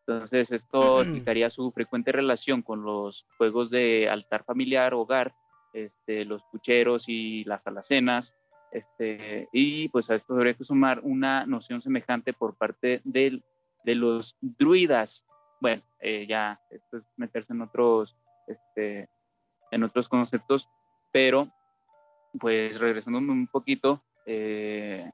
Entonces, 0.07 0.51
esto 0.51 1.01
explicaría 1.01 1.49
su 1.49 1.71
frecuente 1.71 2.11
relación 2.11 2.61
con 2.61 2.83
los 2.83 3.25
juegos 3.37 3.71
de 3.71 4.07
altar 4.07 4.43
familiar, 4.43 4.93
hogar, 4.93 5.33
este, 5.73 6.25
los 6.25 6.43
pucheros 6.43 7.09
y 7.09 7.43
las 7.45 7.65
alacenas. 7.65 8.35
Este, 8.71 9.49
y 9.51 9.87
pues 9.89 10.09
a 10.11 10.15
esto 10.15 10.35
habría 10.35 10.53
que 10.53 10.63
sumar 10.63 10.99
una 11.01 11.45
noción 11.47 11.81
semejante 11.81 12.33
por 12.33 12.55
parte 12.55 13.01
de, 13.03 13.41
de 13.83 13.95
los 13.95 14.37
druidas. 14.41 15.25
Bueno, 15.59 15.81
eh, 15.99 16.27
ya 16.27 16.61
esto 16.69 16.97
es 16.97 17.03
meterse 17.15 17.53
en 17.53 17.61
otros, 17.61 18.15
este, 18.47 19.09
en 19.71 19.83
otros 19.83 20.07
conceptos, 20.07 20.69
pero 21.11 21.49
pues 22.39 22.79
regresándome 22.79 23.31
un 23.31 23.47
poquito, 23.47 24.03
eh, 24.25 25.09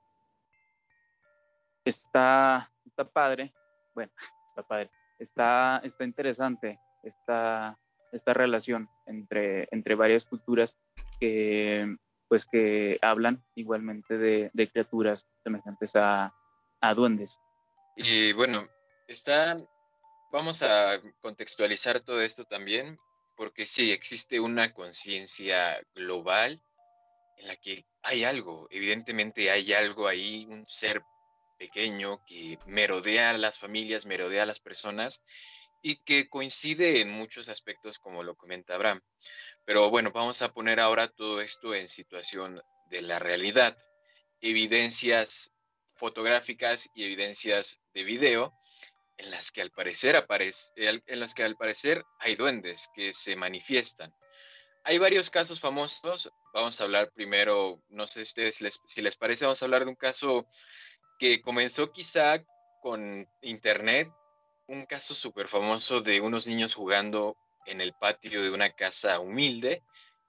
está, 1.85 2.69
está 2.85 3.05
padre, 3.05 3.53
bueno, 3.93 4.11
está 4.51 4.63
padre. 4.63 4.89
Está, 5.17 5.81
está 5.83 6.03
interesante 6.03 6.79
esta, 7.03 7.77
esta 8.11 8.33
relación 8.33 8.89
entre, 9.05 9.67
entre 9.71 9.95
varias 9.95 10.25
culturas 10.25 10.77
que, 11.19 11.95
pues, 12.27 12.45
que 12.45 12.99
hablan 13.01 13.43
igualmente 13.55 14.17
de, 14.17 14.69
criaturas 14.71 15.27
semejantes 15.43 15.95
a, 15.95 16.33
duendes. 16.95 17.39
Y 17.95 18.33
bueno, 18.33 18.67
está, 19.07 19.57
vamos 20.31 20.63
a 20.63 20.99
contextualizar 21.21 21.99
todo 21.99 22.21
esto 22.21 22.43
también, 22.43 22.97
porque 23.37 23.65
sí, 23.65 23.91
existe 23.91 24.39
una 24.39 24.73
conciencia 24.73 25.79
global 25.93 26.59
en 27.37 27.47
la 27.47 27.55
que 27.55 27.85
hay 28.01 28.23
algo, 28.23 28.67
evidentemente 28.71 29.51
hay 29.51 29.73
algo 29.73 30.07
ahí, 30.07 30.47
un 30.49 30.67
ser 30.67 31.03
pequeño 31.61 32.25
que 32.25 32.57
merodea 32.65 33.29
a 33.29 33.37
las 33.37 33.59
familias, 33.59 34.07
merodea 34.07 34.41
a 34.41 34.45
las 34.47 34.59
personas 34.59 35.23
y 35.83 35.97
que 35.97 36.27
coincide 36.27 37.01
en 37.01 37.11
muchos 37.11 37.49
aspectos 37.49 37.99
como 37.99 38.23
lo 38.23 38.35
comenta 38.35 38.73
Abraham. 38.73 38.99
Pero 39.63 39.91
bueno, 39.91 40.11
vamos 40.11 40.41
a 40.41 40.51
poner 40.51 40.79
ahora 40.79 41.07
todo 41.07 41.39
esto 41.39 41.75
en 41.75 41.87
situación 41.87 42.59
de 42.89 43.03
la 43.03 43.19
realidad. 43.19 43.77
Evidencias 44.39 45.53
fotográficas 45.97 46.89
y 46.95 47.03
evidencias 47.03 47.79
de 47.93 48.05
video 48.05 48.57
en 49.17 49.29
las 49.29 49.51
que 49.51 49.61
al 49.61 49.69
parecer 49.69 50.15
aparece, 50.15 50.73
en 50.75 51.19
las 51.19 51.35
que 51.35 51.43
al 51.43 51.57
parecer 51.57 52.03
hay 52.17 52.35
duendes 52.35 52.89
que 52.95 53.13
se 53.13 53.35
manifiestan. 53.35 54.11
Hay 54.83 54.97
varios 54.97 55.29
casos 55.29 55.59
famosos. 55.59 56.33
Vamos 56.53 56.81
a 56.81 56.85
hablar 56.85 57.11
primero, 57.11 57.83
no 57.89 58.07
sé 58.07 58.25
si, 58.25 58.41
ustedes 58.41 58.81
si 58.87 59.01
les 59.03 59.15
parece, 59.15 59.45
vamos 59.45 59.61
a 59.61 59.65
hablar 59.65 59.83
de 59.83 59.91
un 59.91 59.95
caso 59.95 60.47
que 61.21 61.39
comenzó 61.39 61.91
quizá 61.91 62.43
con 62.81 63.29
internet, 63.43 64.11
un 64.65 64.87
caso 64.87 65.13
súper 65.13 65.47
famoso 65.47 66.01
de 66.01 66.19
unos 66.19 66.47
niños 66.47 66.73
jugando 66.73 67.37
en 67.67 67.79
el 67.79 67.93
patio 67.93 68.41
de 68.41 68.49
una 68.49 68.71
casa 68.71 69.19
humilde. 69.19 69.83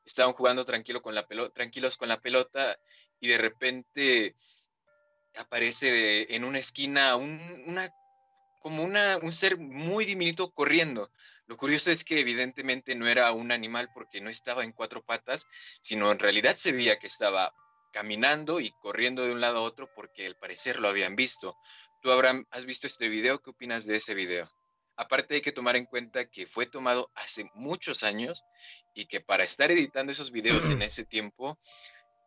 Estaban 0.04 0.34
jugando 0.34 0.64
tranquilo 0.64 1.00
con 1.00 1.14
la 1.14 1.26
pelota, 1.26 1.54
tranquilos 1.54 1.96
con 1.96 2.10
la 2.10 2.20
pelota 2.20 2.76
y 3.20 3.28
de 3.28 3.38
repente 3.38 4.36
aparece 5.38 6.36
en 6.36 6.44
una 6.44 6.58
esquina 6.58 7.16
un, 7.16 7.40
como 8.60 8.84
una, 8.84 9.16
un 9.16 9.32
ser 9.32 9.56
muy 9.56 10.04
diminuto 10.04 10.52
corriendo. 10.52 11.10
Lo 11.46 11.56
curioso 11.56 11.90
es 11.90 12.04
que 12.04 12.20
evidentemente 12.20 12.94
no 12.96 13.08
era 13.08 13.32
un 13.32 13.50
animal 13.50 13.88
porque 13.94 14.20
no 14.20 14.28
estaba 14.28 14.62
en 14.62 14.72
cuatro 14.72 15.02
patas, 15.02 15.46
sino 15.80 16.12
en 16.12 16.18
realidad 16.18 16.54
se 16.56 16.72
veía 16.72 16.98
que 16.98 17.06
estaba 17.06 17.54
caminando 17.92 18.58
y 18.58 18.70
corriendo 18.80 19.24
de 19.24 19.32
un 19.32 19.40
lado 19.40 19.58
a 19.58 19.62
otro 19.62 19.88
porque 19.94 20.26
al 20.26 20.36
parecer 20.36 20.80
lo 20.80 20.88
habían 20.88 21.14
visto. 21.14 21.56
Tú, 22.00 22.10
Abraham, 22.10 22.44
has 22.50 22.64
visto 22.64 22.86
este 22.86 23.08
video, 23.08 23.40
¿qué 23.40 23.50
opinas 23.50 23.86
de 23.86 23.96
ese 23.96 24.14
video? 24.14 24.50
Aparte 24.96 25.36
hay 25.36 25.40
que 25.40 25.52
tomar 25.52 25.76
en 25.76 25.86
cuenta 25.86 26.28
que 26.28 26.46
fue 26.46 26.66
tomado 26.66 27.10
hace 27.14 27.48
muchos 27.54 28.02
años 28.02 28.44
y 28.94 29.06
que 29.06 29.20
para 29.20 29.44
estar 29.44 29.70
editando 29.70 30.12
esos 30.12 30.32
videos 30.32 30.66
en 30.66 30.82
ese 30.82 31.04
tiempo 31.04 31.58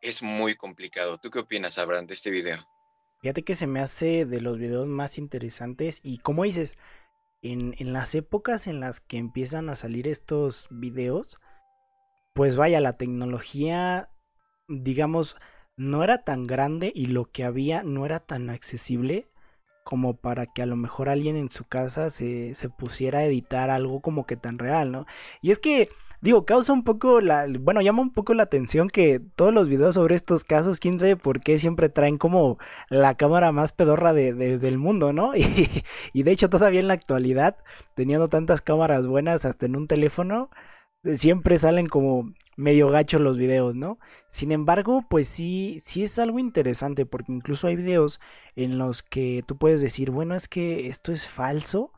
es 0.01 0.21
muy 0.21 0.55
complicado. 0.55 1.17
¿Tú 1.17 1.29
qué 1.29 1.39
opinas, 1.39 1.77
Abraham, 1.77 2.07
de 2.07 2.13
este 2.13 2.31
video? 2.31 2.65
Fíjate 3.21 3.43
que 3.43 3.55
se 3.55 3.67
me 3.67 3.79
hace 3.79 4.25
de 4.25 4.39
los 4.39 4.57
videos 4.57 4.87
más 4.87 5.17
interesantes 5.17 5.99
y 6.03 6.19
como 6.19 6.43
dices, 6.43 6.77
en, 7.41 7.75
en 7.79 7.91
las 7.91 8.15
épocas 8.15 8.67
en 8.67 8.79
las 8.79 9.01
que 9.01 9.17
empiezan 9.17 9.69
a 9.69 9.75
salir 9.75 10.07
estos 10.07 10.67
videos, 10.69 11.37
pues 12.33 12.55
vaya, 12.55 12.81
la 12.81 12.97
tecnología, 12.97 14.09
digamos, 14.67 15.37
no 15.77 16.03
era 16.03 16.19
tan 16.23 16.45
grande 16.45 16.91
y 16.95 17.07
lo 17.07 17.25
que 17.25 17.43
había 17.43 17.83
no 17.83 18.05
era 18.05 18.19
tan 18.19 18.49
accesible 18.49 19.27
como 19.85 20.15
para 20.15 20.47
que 20.47 20.63
a 20.63 20.65
lo 20.65 20.75
mejor 20.75 21.09
alguien 21.09 21.37
en 21.37 21.49
su 21.49 21.63
casa 21.65 22.09
se, 22.09 22.55
se 22.55 22.69
pusiera 22.69 23.19
a 23.19 23.25
editar 23.25 23.69
algo 23.69 24.01
como 24.01 24.25
que 24.25 24.35
tan 24.35 24.57
real, 24.57 24.91
¿no? 24.91 25.05
Y 25.41 25.51
es 25.51 25.59
que, 25.59 25.89
digo, 26.21 26.43
causa 26.43 26.73
un 26.73 26.83
poco 26.83 27.21
la, 27.21 27.45
bueno, 27.59 27.81
llama 27.81 28.01
un 28.01 28.11
poco 28.11 28.33
la 28.33 28.43
atención 28.43 28.89
que 28.89 29.21
todos 29.35 29.53
los 29.53 29.69
videos 29.69 29.93
sobre 29.95 30.15
estos 30.15 30.43
casos, 30.43 30.79
quién 30.79 30.97
sabe 30.99 31.15
por 31.17 31.39
qué 31.39 31.59
siempre 31.59 31.89
traen 31.89 32.17
como 32.17 32.57
la 32.89 33.15
cámara 33.15 33.51
más 33.51 33.73
pedorra 33.73 34.13
de, 34.13 34.33
del 34.33 34.77
mundo, 34.79 35.13
¿no? 35.13 35.33
Y, 35.35 35.83
y 36.13 36.23
de 36.23 36.31
hecho 36.31 36.49
todavía 36.49 36.79
en 36.79 36.87
la 36.87 36.95
actualidad, 36.95 37.57
teniendo 37.93 38.27
tantas 38.27 38.61
cámaras 38.61 39.05
buenas 39.05 39.45
hasta 39.45 39.67
en 39.67 39.75
un 39.75 39.87
teléfono, 39.87 40.49
siempre 41.17 41.57
salen 41.57 41.87
como 41.87 42.33
medio 42.57 42.89
gacho 42.89 43.19
los 43.19 43.37
videos, 43.37 43.75
¿no? 43.75 43.99
Sin 44.29 44.51
embargo, 44.51 45.03
pues 45.09 45.27
sí, 45.27 45.81
sí 45.83 46.03
es 46.03 46.17
algo 46.19 46.39
interesante 46.39 47.05
porque 47.05 47.31
incluso 47.31 47.67
hay 47.67 47.75
videos 47.75 48.19
en 48.55 48.77
los 48.77 49.03
que 49.03 49.43
tú 49.45 49.57
puedes 49.57 49.81
decir, 49.81 50.11
bueno, 50.11 50.35
es 50.35 50.47
que 50.47 50.87
esto 50.87 51.11
es 51.11 51.27
falso, 51.27 51.91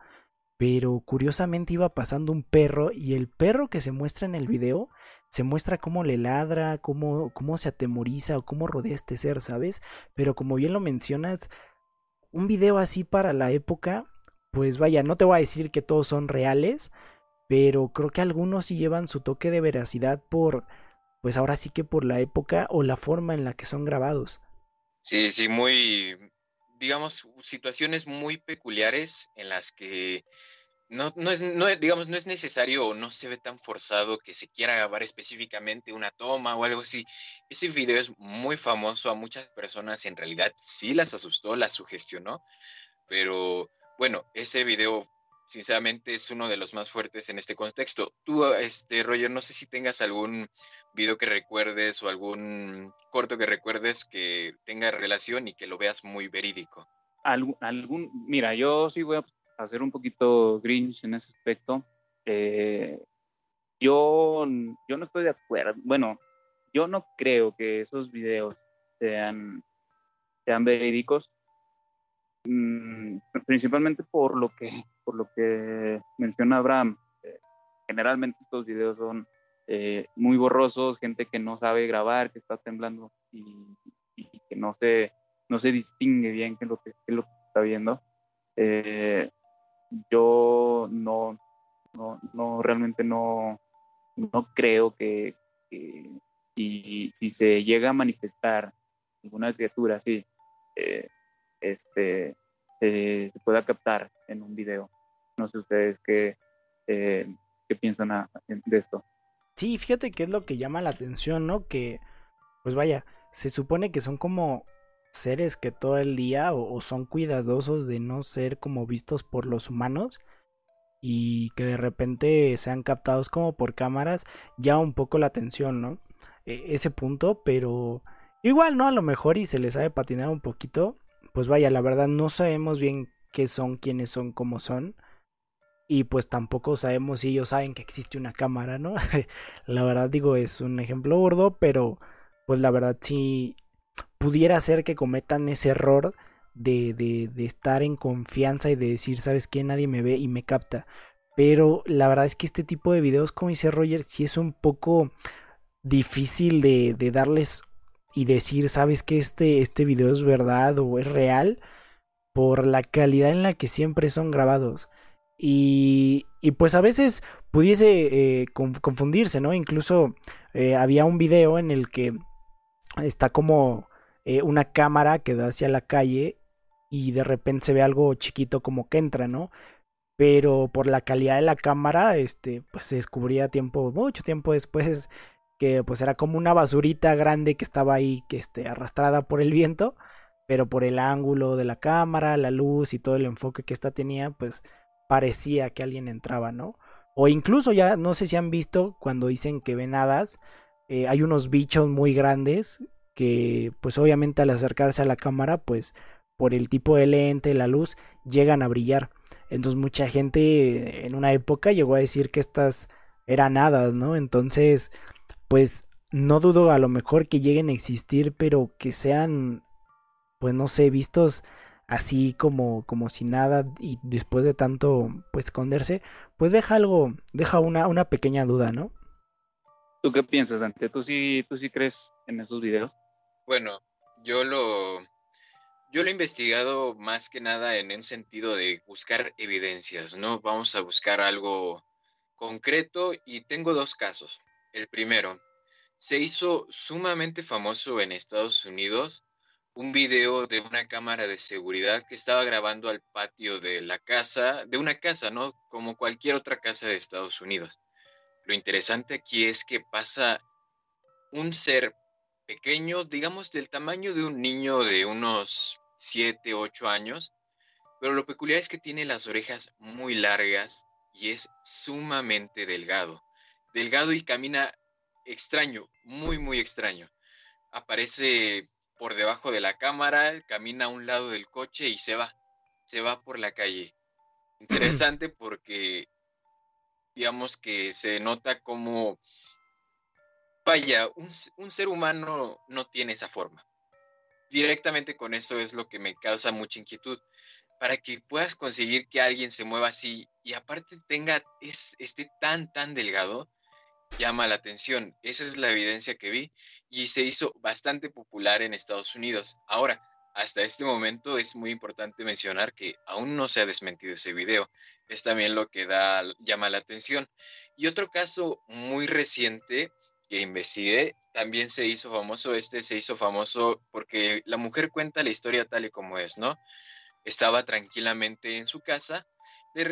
pero 0.58 1.02
curiosamente 1.06 1.74
iba 1.74 1.90
pasando 1.90 2.32
un 2.32 2.44
perro 2.44 2.92
y 2.92 3.14
el 3.14 3.28
perro 3.28 3.70
que 3.70 3.82
se 3.82 3.92
muestra 3.92 4.26
en 4.26 4.36
el 4.36 4.48
video 4.48 4.90
se 5.30 5.44
muestra 5.44 5.78
cómo 5.78 6.04
le 6.04 6.18
ladra, 6.18 6.78
cómo, 6.78 7.32
cómo 7.32 7.58
se 7.58 7.70
atemoriza 7.70 8.38
o 8.38 8.46
cómo 8.46 8.68
rodea 8.68 8.96
este 8.96 9.18
ser, 9.18 9.42
¿sabes? 9.42 9.82
Pero 10.16 10.36
como 10.36 10.56
bien 10.56 10.74
lo 10.74 10.80
mencionas, 10.80 11.50
un 12.32 12.48
video 12.48 12.78
así 12.78 13.04
para 13.04 13.34
la 13.34 13.52
época, 13.52 14.06
pues 14.52 14.78
vaya, 14.78 15.04
no 15.04 15.18
te 15.18 15.26
voy 15.26 15.38
a 15.38 15.40
decir 15.40 15.72
que 15.72 15.82
todos 15.82 16.08
son 16.08 16.28
reales, 16.28 16.92
pero 17.48 17.90
creo 17.90 18.10
que 18.10 18.22
algunos 18.22 18.66
sí 18.66 18.78
llevan 18.78 19.08
su 19.08 19.22
toque 19.22 19.52
de 19.52 19.62
veracidad 19.62 20.22
por, 20.22 20.66
pues 21.22 21.38
ahora 21.38 21.56
sí 21.56 21.70
que 21.70 21.84
por 21.84 22.06
la 22.06 22.20
época 22.20 22.68
o 22.70 22.84
la 22.84 22.98
forma 22.98 23.34
en 23.34 23.44
la 23.44 23.54
que 23.54 23.66
son 23.66 23.86
grabados. 23.86 24.42
Sí, 25.02 25.32
sí, 25.32 25.48
muy, 25.48 26.18
digamos, 26.80 27.28
situaciones 27.40 28.08
muy 28.08 28.38
peculiares 28.38 29.30
en 29.36 29.50
las 29.50 29.72
que 29.72 30.26
no, 30.90 31.14
no 31.16 31.32
es, 31.32 31.42
digamos, 31.80 32.08
no 32.08 32.18
es 32.18 32.28
necesario 32.28 32.88
o 32.88 32.94
no 32.94 33.12
se 33.12 33.28
ve 33.28 33.38
tan 33.38 33.60
forzado 33.60 34.20
que 34.20 34.34
se 34.34 34.48
quiera 34.50 34.76
grabar 34.76 35.04
específicamente 35.04 35.94
una 35.94 36.12
toma 36.12 36.56
o 36.56 36.64
algo 36.64 36.82
así. 36.82 37.06
Ese 37.50 37.68
video 37.70 37.98
es 37.98 38.10
muy 38.18 38.58
famoso 38.58 39.10
a 39.10 39.16
muchas 39.16 39.48
personas, 39.50 40.06
en 40.06 40.16
realidad 40.16 40.54
sí 40.58 40.94
las 40.94 41.14
asustó, 41.14 41.56
las 41.56 41.74
sugestionó, 41.74 42.42
pero 43.08 43.70
bueno, 43.98 44.26
ese 44.34 44.64
video 44.64 45.04
sinceramente 45.48 46.14
es 46.14 46.30
uno 46.30 46.50
de 46.50 46.58
los 46.58 46.74
más 46.74 46.92
fuertes 46.92 47.30
en 47.30 47.40
este 47.40 47.56
contexto. 47.56 48.12
Tú, 48.24 48.44
este, 48.54 49.02
Roger, 49.02 49.32
no 49.32 49.42
sé 49.42 49.54
si 49.54 49.66
tengas 49.66 50.02
algún 50.02 50.48
video 50.94 51.18
que 51.18 51.26
recuerdes 51.26 52.04
o 52.04 52.10
algún 52.10 52.94
corto 53.12 53.38
que 53.38 53.46
recuerdes 53.46 54.04
que 54.04 54.56
tenga 54.66 54.92
relación 54.92 55.48
y 55.48 55.54
que 55.54 55.68
lo 55.68 55.78
veas 55.78 56.04
muy 56.04 56.28
verídico. 56.28 56.86
Algún, 57.24 57.56
algún 57.62 58.12
mira, 58.28 58.56
yo 58.56 58.90
sí 58.90 59.04
voy 59.04 59.18
a 59.18 59.26
hacer 59.58 59.82
un 59.82 59.90
poquito 59.90 60.60
grinch 60.60 61.06
en 61.06 61.14
ese 61.14 61.32
aspecto. 61.38 61.86
Eh, 62.26 63.00
yo, 63.80 64.46
yo 64.90 64.98
no 64.98 65.06
estoy 65.06 65.24
de 65.24 65.30
acuerdo. 65.30 65.76
Bueno, 65.78 66.20
yo 66.74 66.88
no 66.88 67.06
creo 67.18 67.56
que 67.56 67.80
esos 67.80 68.12
videos 68.12 68.56
sean, 69.00 69.64
sean 70.44 70.66
verídicos, 70.66 71.32
mm, 72.44 73.20
principalmente 73.46 74.04
por 74.04 74.36
lo 74.38 74.50
que, 74.50 74.84
por 75.08 75.16
lo 75.16 75.32
que 75.34 76.02
menciona 76.18 76.58
Abraham. 76.58 76.98
Eh, 77.24 77.40
generalmente 77.88 78.40
estos 78.42 78.66
videos 78.66 78.98
son 78.98 79.26
eh, 79.66 80.08
muy 80.18 80.36
borrosos, 80.36 81.00
gente 81.00 81.28
que 81.28 81.40
no 81.40 81.56
sabe 81.56 81.88
grabar, 81.88 82.30
que 82.30 82.40
está 82.40 82.58
temblando 82.58 83.14
y, 83.32 83.74
que 84.50 84.56
no 84.58 84.74
se, 84.74 85.14
no 85.48 85.60
se 85.60 85.72
distingue 85.72 86.32
bien 86.32 86.58
qué 86.58 86.66
es 86.66 86.70
lo 86.70 86.82
que, 86.82 86.94
lo 87.08 87.26
está 87.48 87.62
viendo. 87.62 88.02
Eh, 88.58 89.30
yo 90.12 90.90
no, 90.92 91.40
no, 91.94 92.20
no, 92.34 92.62
realmente 92.62 93.06
no, 93.06 93.62
no 94.18 94.50
creo 94.54 94.94
que, 94.94 95.36
si, 96.54 97.14
si, 97.16 97.32
se 97.32 97.64
llega 97.64 97.92
a 97.92 97.94
manifestar 97.94 98.74
alguna 99.24 99.54
criatura 99.54 99.96
así, 99.96 100.26
eh, 100.76 101.08
este, 101.62 102.36
se, 102.80 103.32
pueda 103.44 103.66
captar 103.66 104.12
en 104.28 104.42
un 104.42 104.56
video. 104.56 104.90
No 105.38 105.48
sé 105.48 105.60
ustedes 105.60 106.00
qué, 106.06 106.38
eh, 106.88 107.28
qué 107.68 107.76
piensan 107.76 108.10
de 108.48 108.78
esto. 108.78 109.04
Sí, 109.56 109.78
fíjate 109.78 110.12
que 110.12 110.24
es 110.24 110.30
lo 110.30 110.46
que 110.46 110.58
llama 110.58 110.82
la 110.82 110.92
atención, 110.92 111.48
¿no? 111.48 111.68
Que, 111.68 112.00
pues 112.64 112.76
vaya, 112.76 113.06
se 113.32 113.50
supone 113.50 113.92
que 113.92 114.02
son 114.02 114.18
como 114.18 114.66
seres 115.12 115.58
que 115.58 115.72
todo 115.72 115.98
el 115.98 116.16
día 116.16 116.54
o, 116.54 116.80
son 116.82 117.06
cuidadosos 117.06 117.88
de 117.88 118.00
no 118.00 118.24
ser 118.24 118.60
como 118.60 118.86
vistos 118.86 119.24
por 119.24 119.46
los 119.46 119.70
humanos 119.70 120.20
y 121.02 121.52
que 121.52 121.66
de 121.66 121.78
repente 121.78 122.56
sean 122.58 122.84
captados 122.84 123.30
como 123.30 123.56
por 123.56 123.74
cámaras, 123.76 124.26
ya 124.58 124.78
un 124.78 124.94
poco 124.94 125.18
la 125.18 125.28
atención, 125.28 125.82
¿no? 125.82 126.00
E, 126.46 126.74
ese 126.76 126.92
punto, 126.92 127.42
pero 127.44 128.04
igual, 128.44 128.78
¿no? 128.78 128.88
A 128.88 128.92
lo 128.92 129.02
mejor 129.02 129.38
y 129.38 129.46
se 129.46 129.60
les 129.60 129.74
sabe 129.74 129.90
patinar 129.90 130.30
un 130.30 130.42
poquito, 130.42 130.98
pues 131.34 131.48
vaya, 131.48 131.70
la 131.72 131.82
verdad 131.82 132.08
no 132.08 132.30
sabemos 132.30 132.80
bien 132.80 133.10
qué 133.32 133.48
son, 133.48 133.78
quiénes 133.78 134.10
son, 134.10 134.32
cómo 134.32 134.60
son. 134.60 134.96
Y 135.88 136.04
pues 136.06 136.28
tampoco 136.28 136.76
sabemos 136.76 137.22
si 137.22 137.30
ellos 137.30 137.50
saben 137.50 137.74
que 137.74 137.82
existe 137.82 138.18
una 138.18 138.34
cámara, 138.34 138.78
¿no? 138.78 138.96
la 139.66 139.84
verdad 139.84 140.10
digo, 140.10 140.36
es 140.36 140.62
un 140.62 140.80
ejemplo 140.80 141.18
gordo, 141.18 141.58
pero 141.58 141.98
pues 142.46 142.60
la 142.60 142.72
verdad 142.72 142.98
sí 143.02 143.56
pudiera 144.18 144.60
ser 144.62 144.84
que 144.84 144.96
cometan 144.96 145.50
ese 145.50 145.70
error 145.70 146.16
de, 146.54 146.94
de, 146.94 147.30
de, 147.34 147.46
estar 147.46 147.84
en 147.84 147.96
confianza 147.96 148.70
y 148.72 148.76
de 148.76 148.90
decir, 148.90 149.20
¿sabes 149.22 149.48
qué? 149.48 149.64
Nadie 149.64 149.88
me 149.88 150.02
ve 150.02 150.18
y 150.18 150.28
me 150.28 150.44
capta. 150.44 150.88
Pero 151.36 151.84
la 151.86 152.08
verdad 152.08 152.26
es 152.26 152.36
que 152.36 152.48
este 152.48 152.64
tipo 152.64 152.94
de 152.94 153.02
videos, 153.02 153.32
como 153.32 153.50
dice 153.50 153.72
Roger, 153.72 154.04
sí 154.04 154.24
es 154.24 154.38
un 154.38 154.54
poco 154.54 155.12
difícil 155.84 156.62
de, 156.62 156.96
de 156.98 157.12
darles 157.12 157.62
y 158.16 158.26
decir, 158.26 158.70
¿sabes 158.70 159.04
que 159.04 159.20
este, 159.20 159.60
este 159.60 159.86
video 159.86 160.12
es 160.12 160.24
verdad 160.24 160.80
o 160.80 161.00
es 161.00 161.06
real? 161.08 161.60
Por 162.34 162.66
la 162.66 162.82
calidad 162.82 163.30
en 163.32 163.44
la 163.44 163.54
que 163.54 163.68
siempre 163.68 164.10
son 164.10 164.32
grabados. 164.32 164.90
Y, 165.38 166.26
y 166.42 166.52
pues 166.52 166.74
a 166.76 166.82
veces 166.82 167.22
pudiese 167.52 168.42
eh, 168.42 168.46
confundirse, 168.54 169.42
¿no? 169.42 169.54
Incluso 169.54 170.16
eh, 170.54 170.76
había 170.76 171.06
un 171.06 171.18
video 171.18 171.60
en 171.60 171.72
el 171.72 171.90
que 171.90 172.14
está 173.04 173.30
como 173.30 173.90
eh, 174.26 174.42
una 174.42 174.66
cámara 174.72 175.20
que 175.20 175.36
da 175.36 175.48
hacia 175.48 175.70
la 175.70 175.82
calle 175.82 176.38
y 176.90 177.12
de 177.12 177.24
repente 177.24 177.68
se 177.68 177.74
ve 177.74 177.82
algo 177.82 178.14
chiquito 178.16 178.62
como 178.62 178.90
que 178.90 178.98
entra, 178.98 179.28
¿no? 179.28 179.52
Pero 180.18 180.70
por 180.74 180.88
la 180.88 181.02
calidad 181.02 181.36
de 181.36 181.44
la 181.44 181.56
cámara, 181.56 182.18
este, 182.18 182.64
pues 182.72 182.86
se 182.86 182.96
descubría 182.96 183.50
tiempo, 183.50 183.92
mucho 183.92 184.24
tiempo 184.24 184.54
después, 184.54 185.10
que 185.60 185.84
pues 185.84 186.02
era 186.02 186.16
como 186.16 186.38
una 186.38 186.54
basurita 186.54 187.16
grande 187.16 187.56
que 187.56 187.66
estaba 187.66 187.94
ahí, 187.96 188.24
que 188.30 188.38
este, 188.38 188.68
arrastrada 188.68 189.24
por 189.24 189.42
el 189.42 189.52
viento, 189.52 189.96
pero 190.48 190.68
por 190.68 190.84
el 190.84 191.00
ángulo 191.00 191.56
de 191.58 191.66
la 191.66 191.78
cámara, 191.78 192.38
la 192.38 192.52
luz 192.52 192.94
y 192.94 193.00
todo 193.00 193.16
el 193.16 193.26
enfoque 193.26 193.64
que 193.64 193.74
esta 193.74 193.92
tenía, 193.92 194.32
pues 194.32 194.64
parecía 195.08 195.70
que 195.70 195.84
alguien 195.84 196.08
entraba, 196.08 196.52
¿no? 196.52 196.76
O 197.16 197.28
incluso 197.28 197.74
ya, 197.74 197.98
no 197.98 198.14
sé 198.14 198.28
si 198.28 198.36
han 198.36 198.52
visto 198.52 198.96
cuando 199.00 199.28
dicen 199.28 199.62
que 199.62 199.76
ven 199.76 199.96
hadas, 199.96 200.38
eh, 200.90 201.08
hay 201.08 201.22
unos 201.22 201.50
bichos 201.50 201.88
muy 201.88 202.14
grandes 202.14 202.88
que 203.16 203.72
pues 203.82 203.98
obviamente 203.98 204.44
al 204.44 204.52
acercarse 204.52 205.02
a 205.02 205.06
la 205.06 205.16
cámara 205.16 205.58
pues 205.58 205.96
por 206.38 206.54
el 206.54 206.70
tipo 206.70 206.96
de 206.96 207.08
lente, 207.08 207.54
la 207.56 207.68
luz, 207.68 207.98
llegan 208.26 208.62
a 208.62 208.68
brillar. 208.68 209.10
Entonces 209.50 209.80
mucha 209.80 210.08
gente 210.08 211.08
en 211.08 211.16
una 211.16 211.34
época 211.34 211.72
llegó 211.72 211.96
a 211.96 212.00
decir 212.00 212.30
que 212.30 212.40
estas 212.40 212.90
eran 213.26 213.58
hadas, 213.58 213.94
¿no? 213.94 214.16
Entonces, 214.16 214.92
pues 215.48 215.84
no 216.12 216.40
dudo 216.40 216.72
a 216.72 216.80
lo 216.80 216.90
mejor 216.90 217.28
que 217.28 217.42
lleguen 217.42 217.70
a 217.70 217.74
existir, 217.74 218.34
pero 218.34 218.72
que 218.78 218.92
sean, 218.92 219.64
pues 220.40 220.54
no 220.54 220.68
sé, 220.68 220.90
vistos 220.90 221.44
así 221.88 222.34
como, 222.34 222.86
como 222.86 223.10
si 223.10 223.24
nada 223.26 223.66
y 223.80 223.98
después 224.04 224.44
de 224.44 224.54
tanto, 224.54 225.10
pues 225.32 225.46
esconderse, 225.46 226.02
pues 226.38 226.52
deja 226.52 226.76
algo, 226.76 227.14
deja 227.34 227.60
una, 227.60 227.88
una 227.88 228.06
pequeña 228.06 228.46
duda, 228.46 228.72
¿no? 228.72 228.92
¿Tú 230.04 230.12
qué 230.12 230.24
piensas, 230.24 230.60
Dante? 230.60 230.90
¿Tú 230.90 231.02
sí, 231.02 231.46
¿Tú 231.50 231.58
sí 231.58 231.70
crees 231.70 232.14
en 232.28 232.40
esos 232.40 232.62
videos? 232.62 232.92
Bueno, 233.46 233.82
yo 234.24 234.44
lo, 234.44 235.00
yo 235.92 236.04
lo 236.04 236.10
he 236.10 236.12
investigado 236.12 236.94
más 236.96 237.30
que 237.30 237.42
nada 237.42 237.78
en 237.78 237.92
un 237.92 238.04
sentido 238.04 238.56
de 238.56 238.84
buscar 238.86 239.34
evidencias, 239.38 240.16
¿no? 240.16 240.40
Vamos 240.42 240.76
a 240.76 240.82
buscar 240.82 241.22
algo 241.22 241.84
concreto 242.36 243.14
y 243.26 243.42
tengo 243.42 243.74
dos 243.74 243.96
casos. 243.96 244.40
El 244.74 244.88
primero, 244.88 245.40
se 245.98 246.20
hizo 246.20 246.68
sumamente 246.70 247.42
famoso 247.42 248.00
en 248.00 248.12
Estados 248.12 248.66
Unidos 248.66 249.24
un 249.78 249.92
video 249.92 250.48
de 250.48 250.60
una 250.60 250.88
cámara 250.88 251.28
de 251.28 251.38
seguridad 251.38 252.02
que 252.02 252.16
estaba 252.16 252.44
grabando 252.44 252.90
al 252.90 253.00
patio 253.00 253.60
de 253.60 253.82
la 253.82 254.00
casa, 254.00 254.66
de 254.66 254.80
una 254.80 255.00
casa, 255.00 255.30
¿no? 255.30 255.54
Como 255.70 255.96
cualquier 255.96 256.34
otra 256.34 256.60
casa 256.60 256.88
de 256.88 256.96
Estados 256.96 257.42
Unidos. 257.42 257.80
Lo 258.46 258.56
interesante 258.56 259.14
aquí 259.14 259.46
es 259.46 259.64
que 259.64 259.82
pasa 259.82 260.42
un 261.32 261.54
ser 261.54 261.94
pequeño, 262.48 263.04
digamos 263.04 263.52
del 263.52 263.70
tamaño 263.70 264.16
de 264.16 264.24
un 264.24 264.42
niño 264.42 264.80
de 264.80 265.06
unos 265.06 265.80
7, 265.98 266.56
8 266.56 266.90
años, 266.90 267.32
pero 268.02 268.16
lo 268.16 268.26
peculiar 268.26 268.58
es 268.58 268.70
que 268.70 268.80
tiene 268.80 269.06
las 269.06 269.28
orejas 269.28 269.72
muy 269.78 270.16
largas 270.16 270.88
y 271.14 271.30
es 271.30 271.48
sumamente 271.64 272.66
delgado. 272.66 273.22
Delgado 273.76 274.12
y 274.12 274.24
camina 274.24 274.74
extraño, 275.24 275.88
muy, 276.04 276.40
muy 276.40 276.60
extraño. 276.60 277.12
Aparece 277.72 278.68
por 278.98 279.16
debajo 279.16 279.52
de 279.52 279.62
la 279.62 279.78
cámara, 279.78 280.42
camina 280.48 280.86
a 280.86 280.90
un 280.90 281.06
lado 281.06 281.30
del 281.30 281.48
coche 281.48 281.88
y 281.88 281.98
se 281.98 282.16
va, 282.16 282.36
se 282.86 283.02
va 283.02 283.22
por 283.22 283.40
la 283.40 283.52
calle. 283.52 283.96
Interesante 284.60 285.30
porque 285.30 286.10
digamos 287.16 287.58
que 287.58 287.94
se 287.94 288.20
nota 288.20 288.62
como 288.62 289.20
vaya, 290.68 291.10
un, 291.16 291.72
ser 291.72 291.88
humano 291.88 292.60
no 292.68 292.86
tiene 292.86 293.14
esa 293.14 293.30
forma. 293.30 293.66
Directamente 294.52 295.16
con 295.16 295.34
eso 295.34 295.60
es 295.60 295.74
lo 295.74 295.88
que 295.88 295.98
me 295.98 296.16
causa 296.16 296.52
mucha 296.52 296.80
inquietud. 296.80 297.20
Para 297.80 297.96
que 297.98 298.20
puedas 298.20 298.56
conseguir 298.56 299.08
que 299.08 299.22
alguien 299.22 299.52
se 299.52 299.64
mueva 299.64 299.90
así 299.90 300.28
y 300.44 300.54
aparte 300.54 300.98
tenga, 301.08 301.40
es, 301.62 301.96
esté 302.00 302.30
tan, 302.42 302.72
tan 302.74 302.94
delgado, 302.96 303.50
llama 304.18 304.48
la 304.48 304.56
atención. 304.56 305.16
Esa 305.22 305.46
es 305.46 305.58
la 305.58 305.72
evidencia 305.72 306.16
que 306.16 306.30
vi 306.30 306.52
y 306.90 307.08
se 307.08 307.22
hizo 307.22 307.54
bastante 307.60 308.10
popular 308.10 308.62
en 308.62 308.74
Estados 308.74 309.16
Unidos. 309.16 309.60
Ahora, 309.68 310.02
hasta 310.34 310.62
este 310.62 310.86
momento 310.86 311.38
es 311.38 311.56
muy 311.56 311.72
importante 311.72 312.24
mencionar 312.24 312.74
que 312.74 312.96
aún 313.06 313.36
no 313.36 313.48
se 313.48 313.62
ha 313.62 313.66
desmentido 313.66 314.14
ese 314.14 314.34
video. 314.34 314.70
Es 315.08 315.24
también 315.24 315.56
lo 315.56 315.68
que 315.70 315.86
da, 315.86 316.24
llama 316.40 316.70
la 316.70 316.78
atención. 316.78 317.28
Y 317.76 317.88
otro 317.88 318.10
caso 318.10 318.60
muy 318.68 319.08
reciente 319.08 319.92
que 320.30 320.42
investigué, 320.42 321.16
también 321.34 321.70
se 321.70 321.86
hizo 321.86 322.12
famoso, 322.12 322.54
este 322.56 322.84
se 322.84 322.98
hizo 322.98 323.16
famoso 323.16 323.82
porque 323.92 324.42
la 324.46 324.58
mujer 324.58 324.90
cuenta 324.90 325.24
la 325.24 325.30
historia 325.30 325.66
tal 325.66 325.86
y 325.86 325.90
como 325.90 326.18
es, 326.18 326.38
¿no? 326.38 326.58
Estaba 327.24 327.64
tranquilamente 327.64 328.58
en 328.58 328.68
su 328.68 328.82
casa 328.82 329.26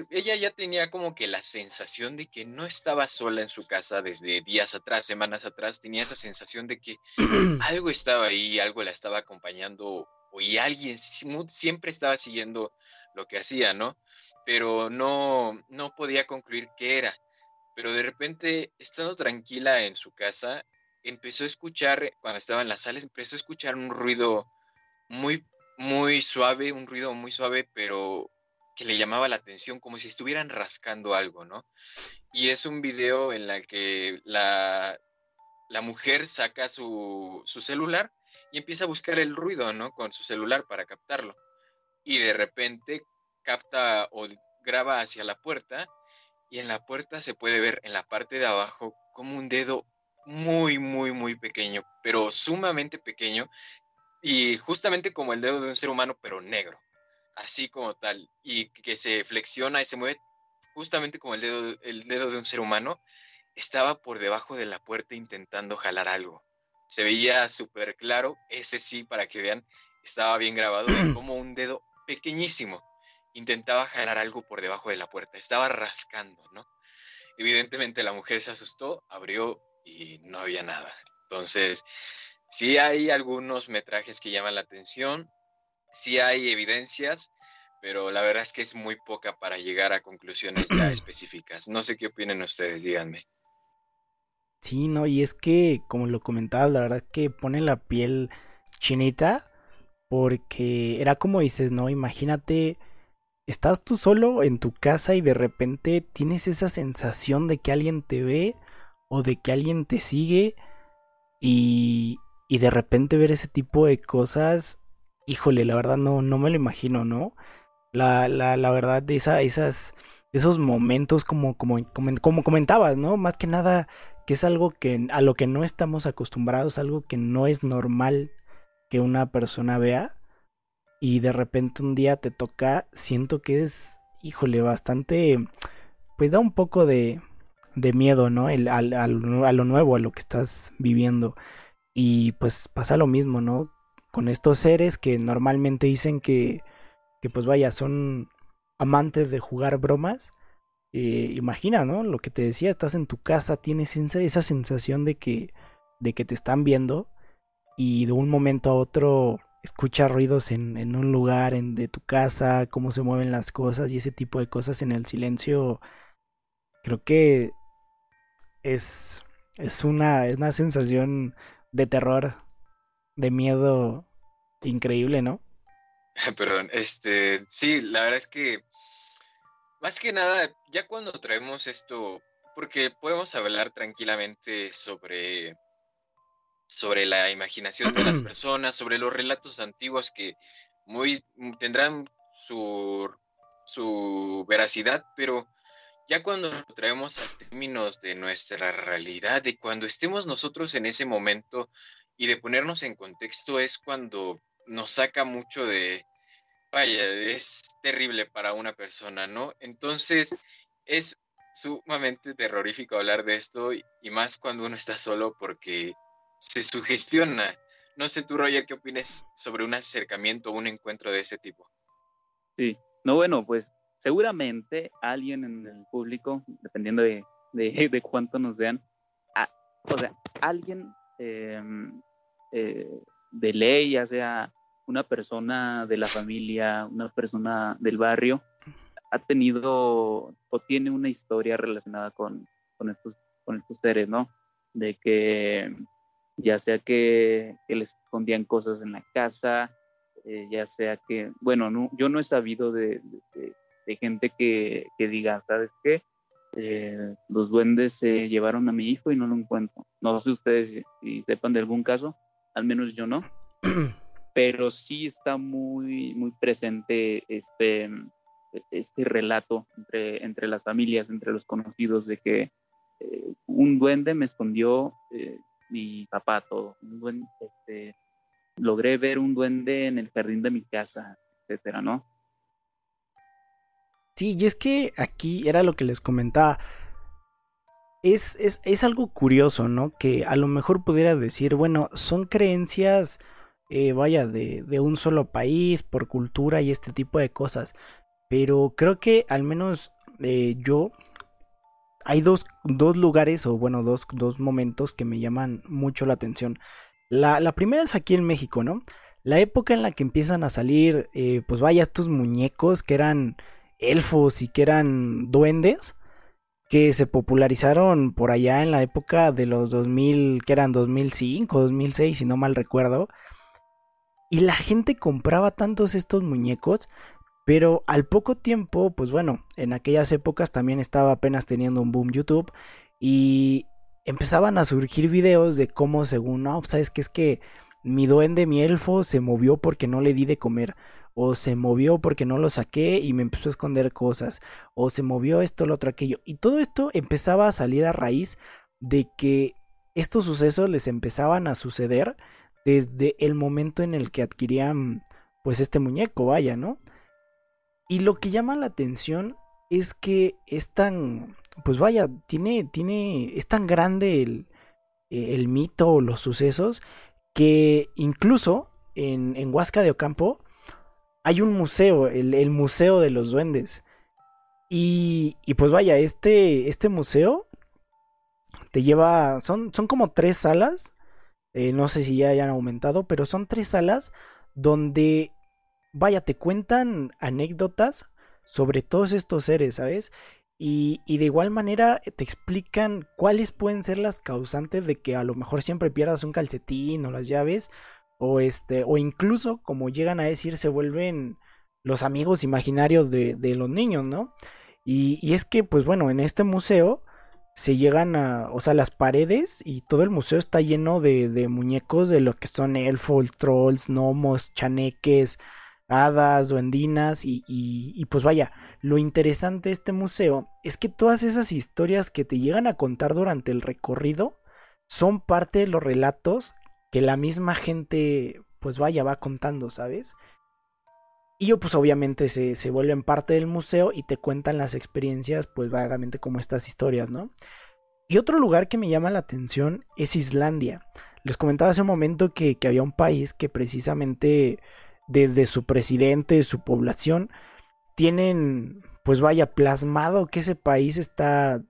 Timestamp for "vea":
129.77-130.15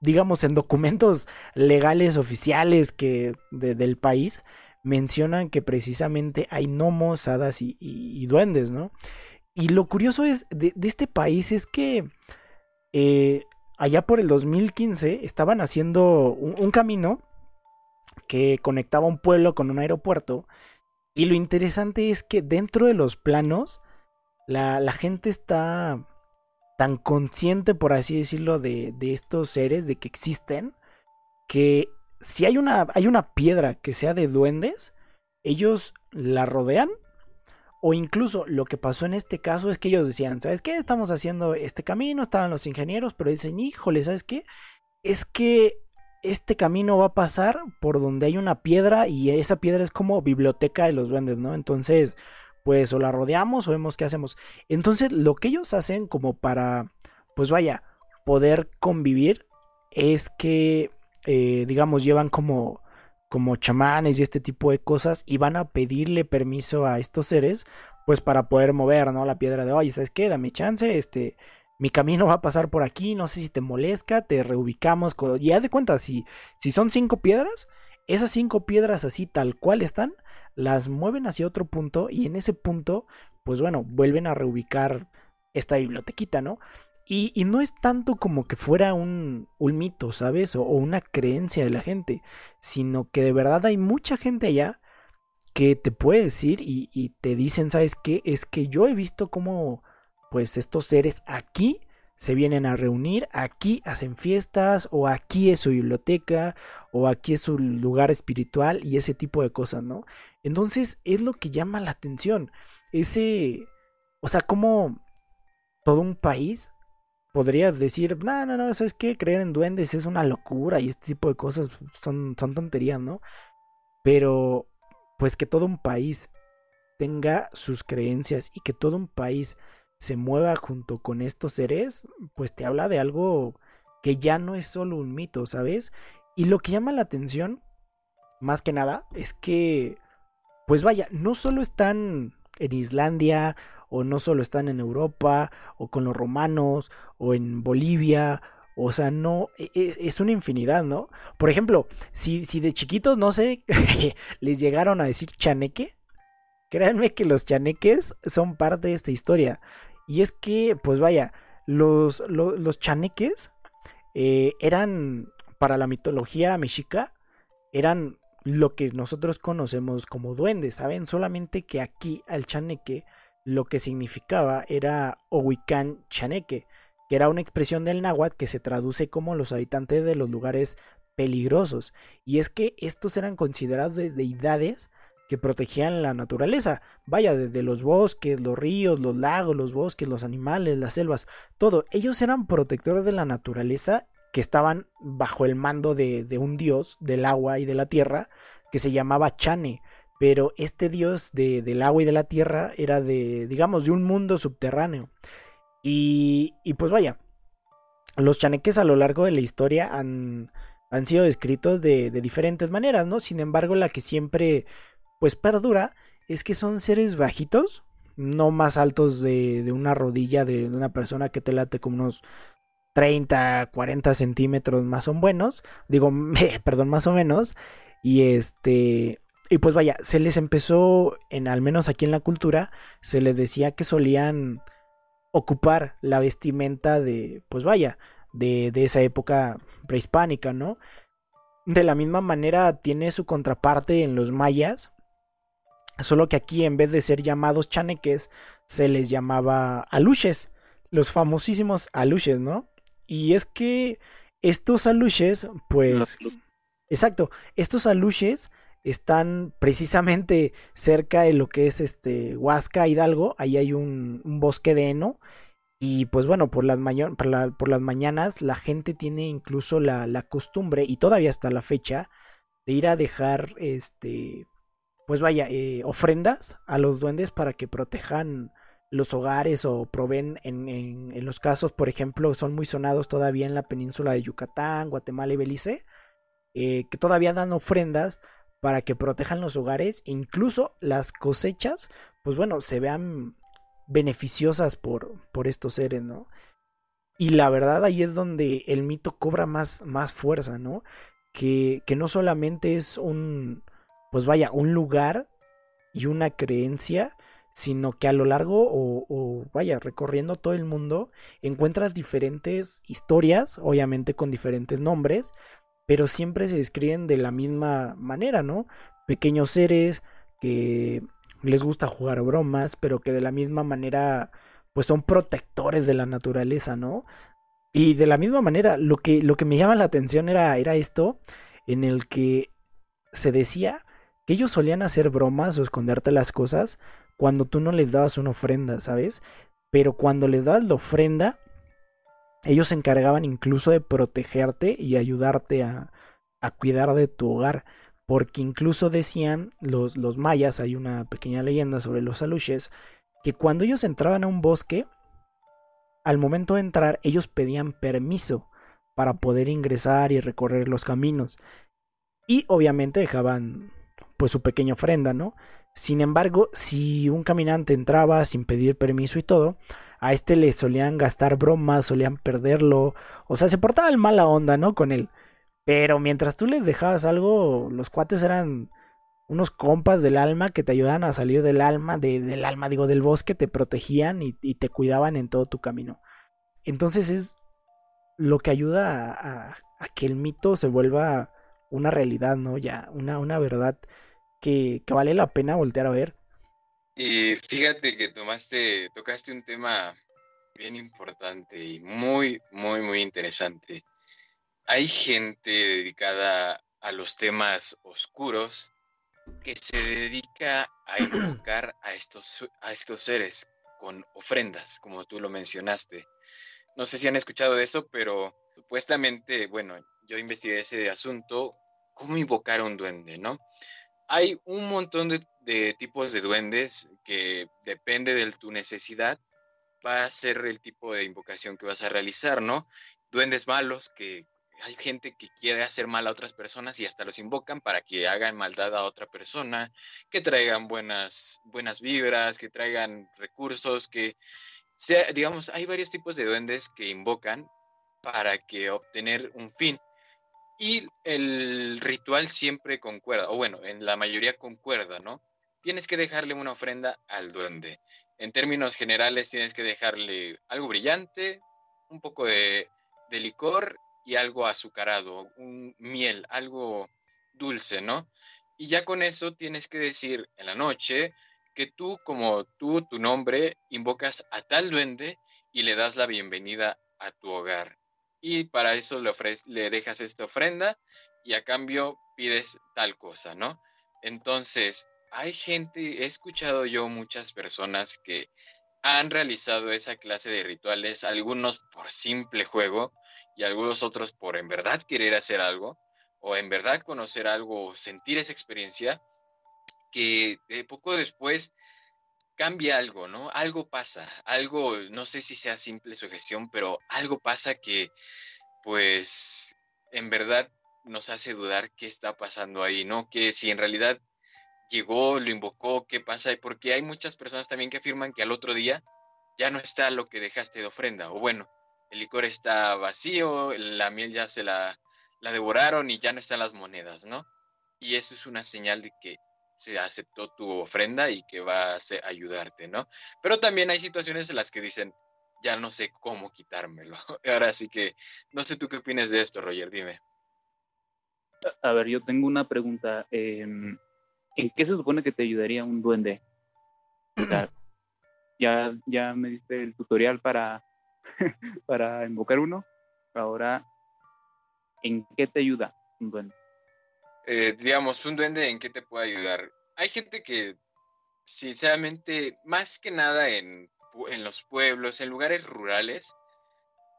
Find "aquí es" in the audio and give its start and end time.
105.08-105.60, 107.08-107.40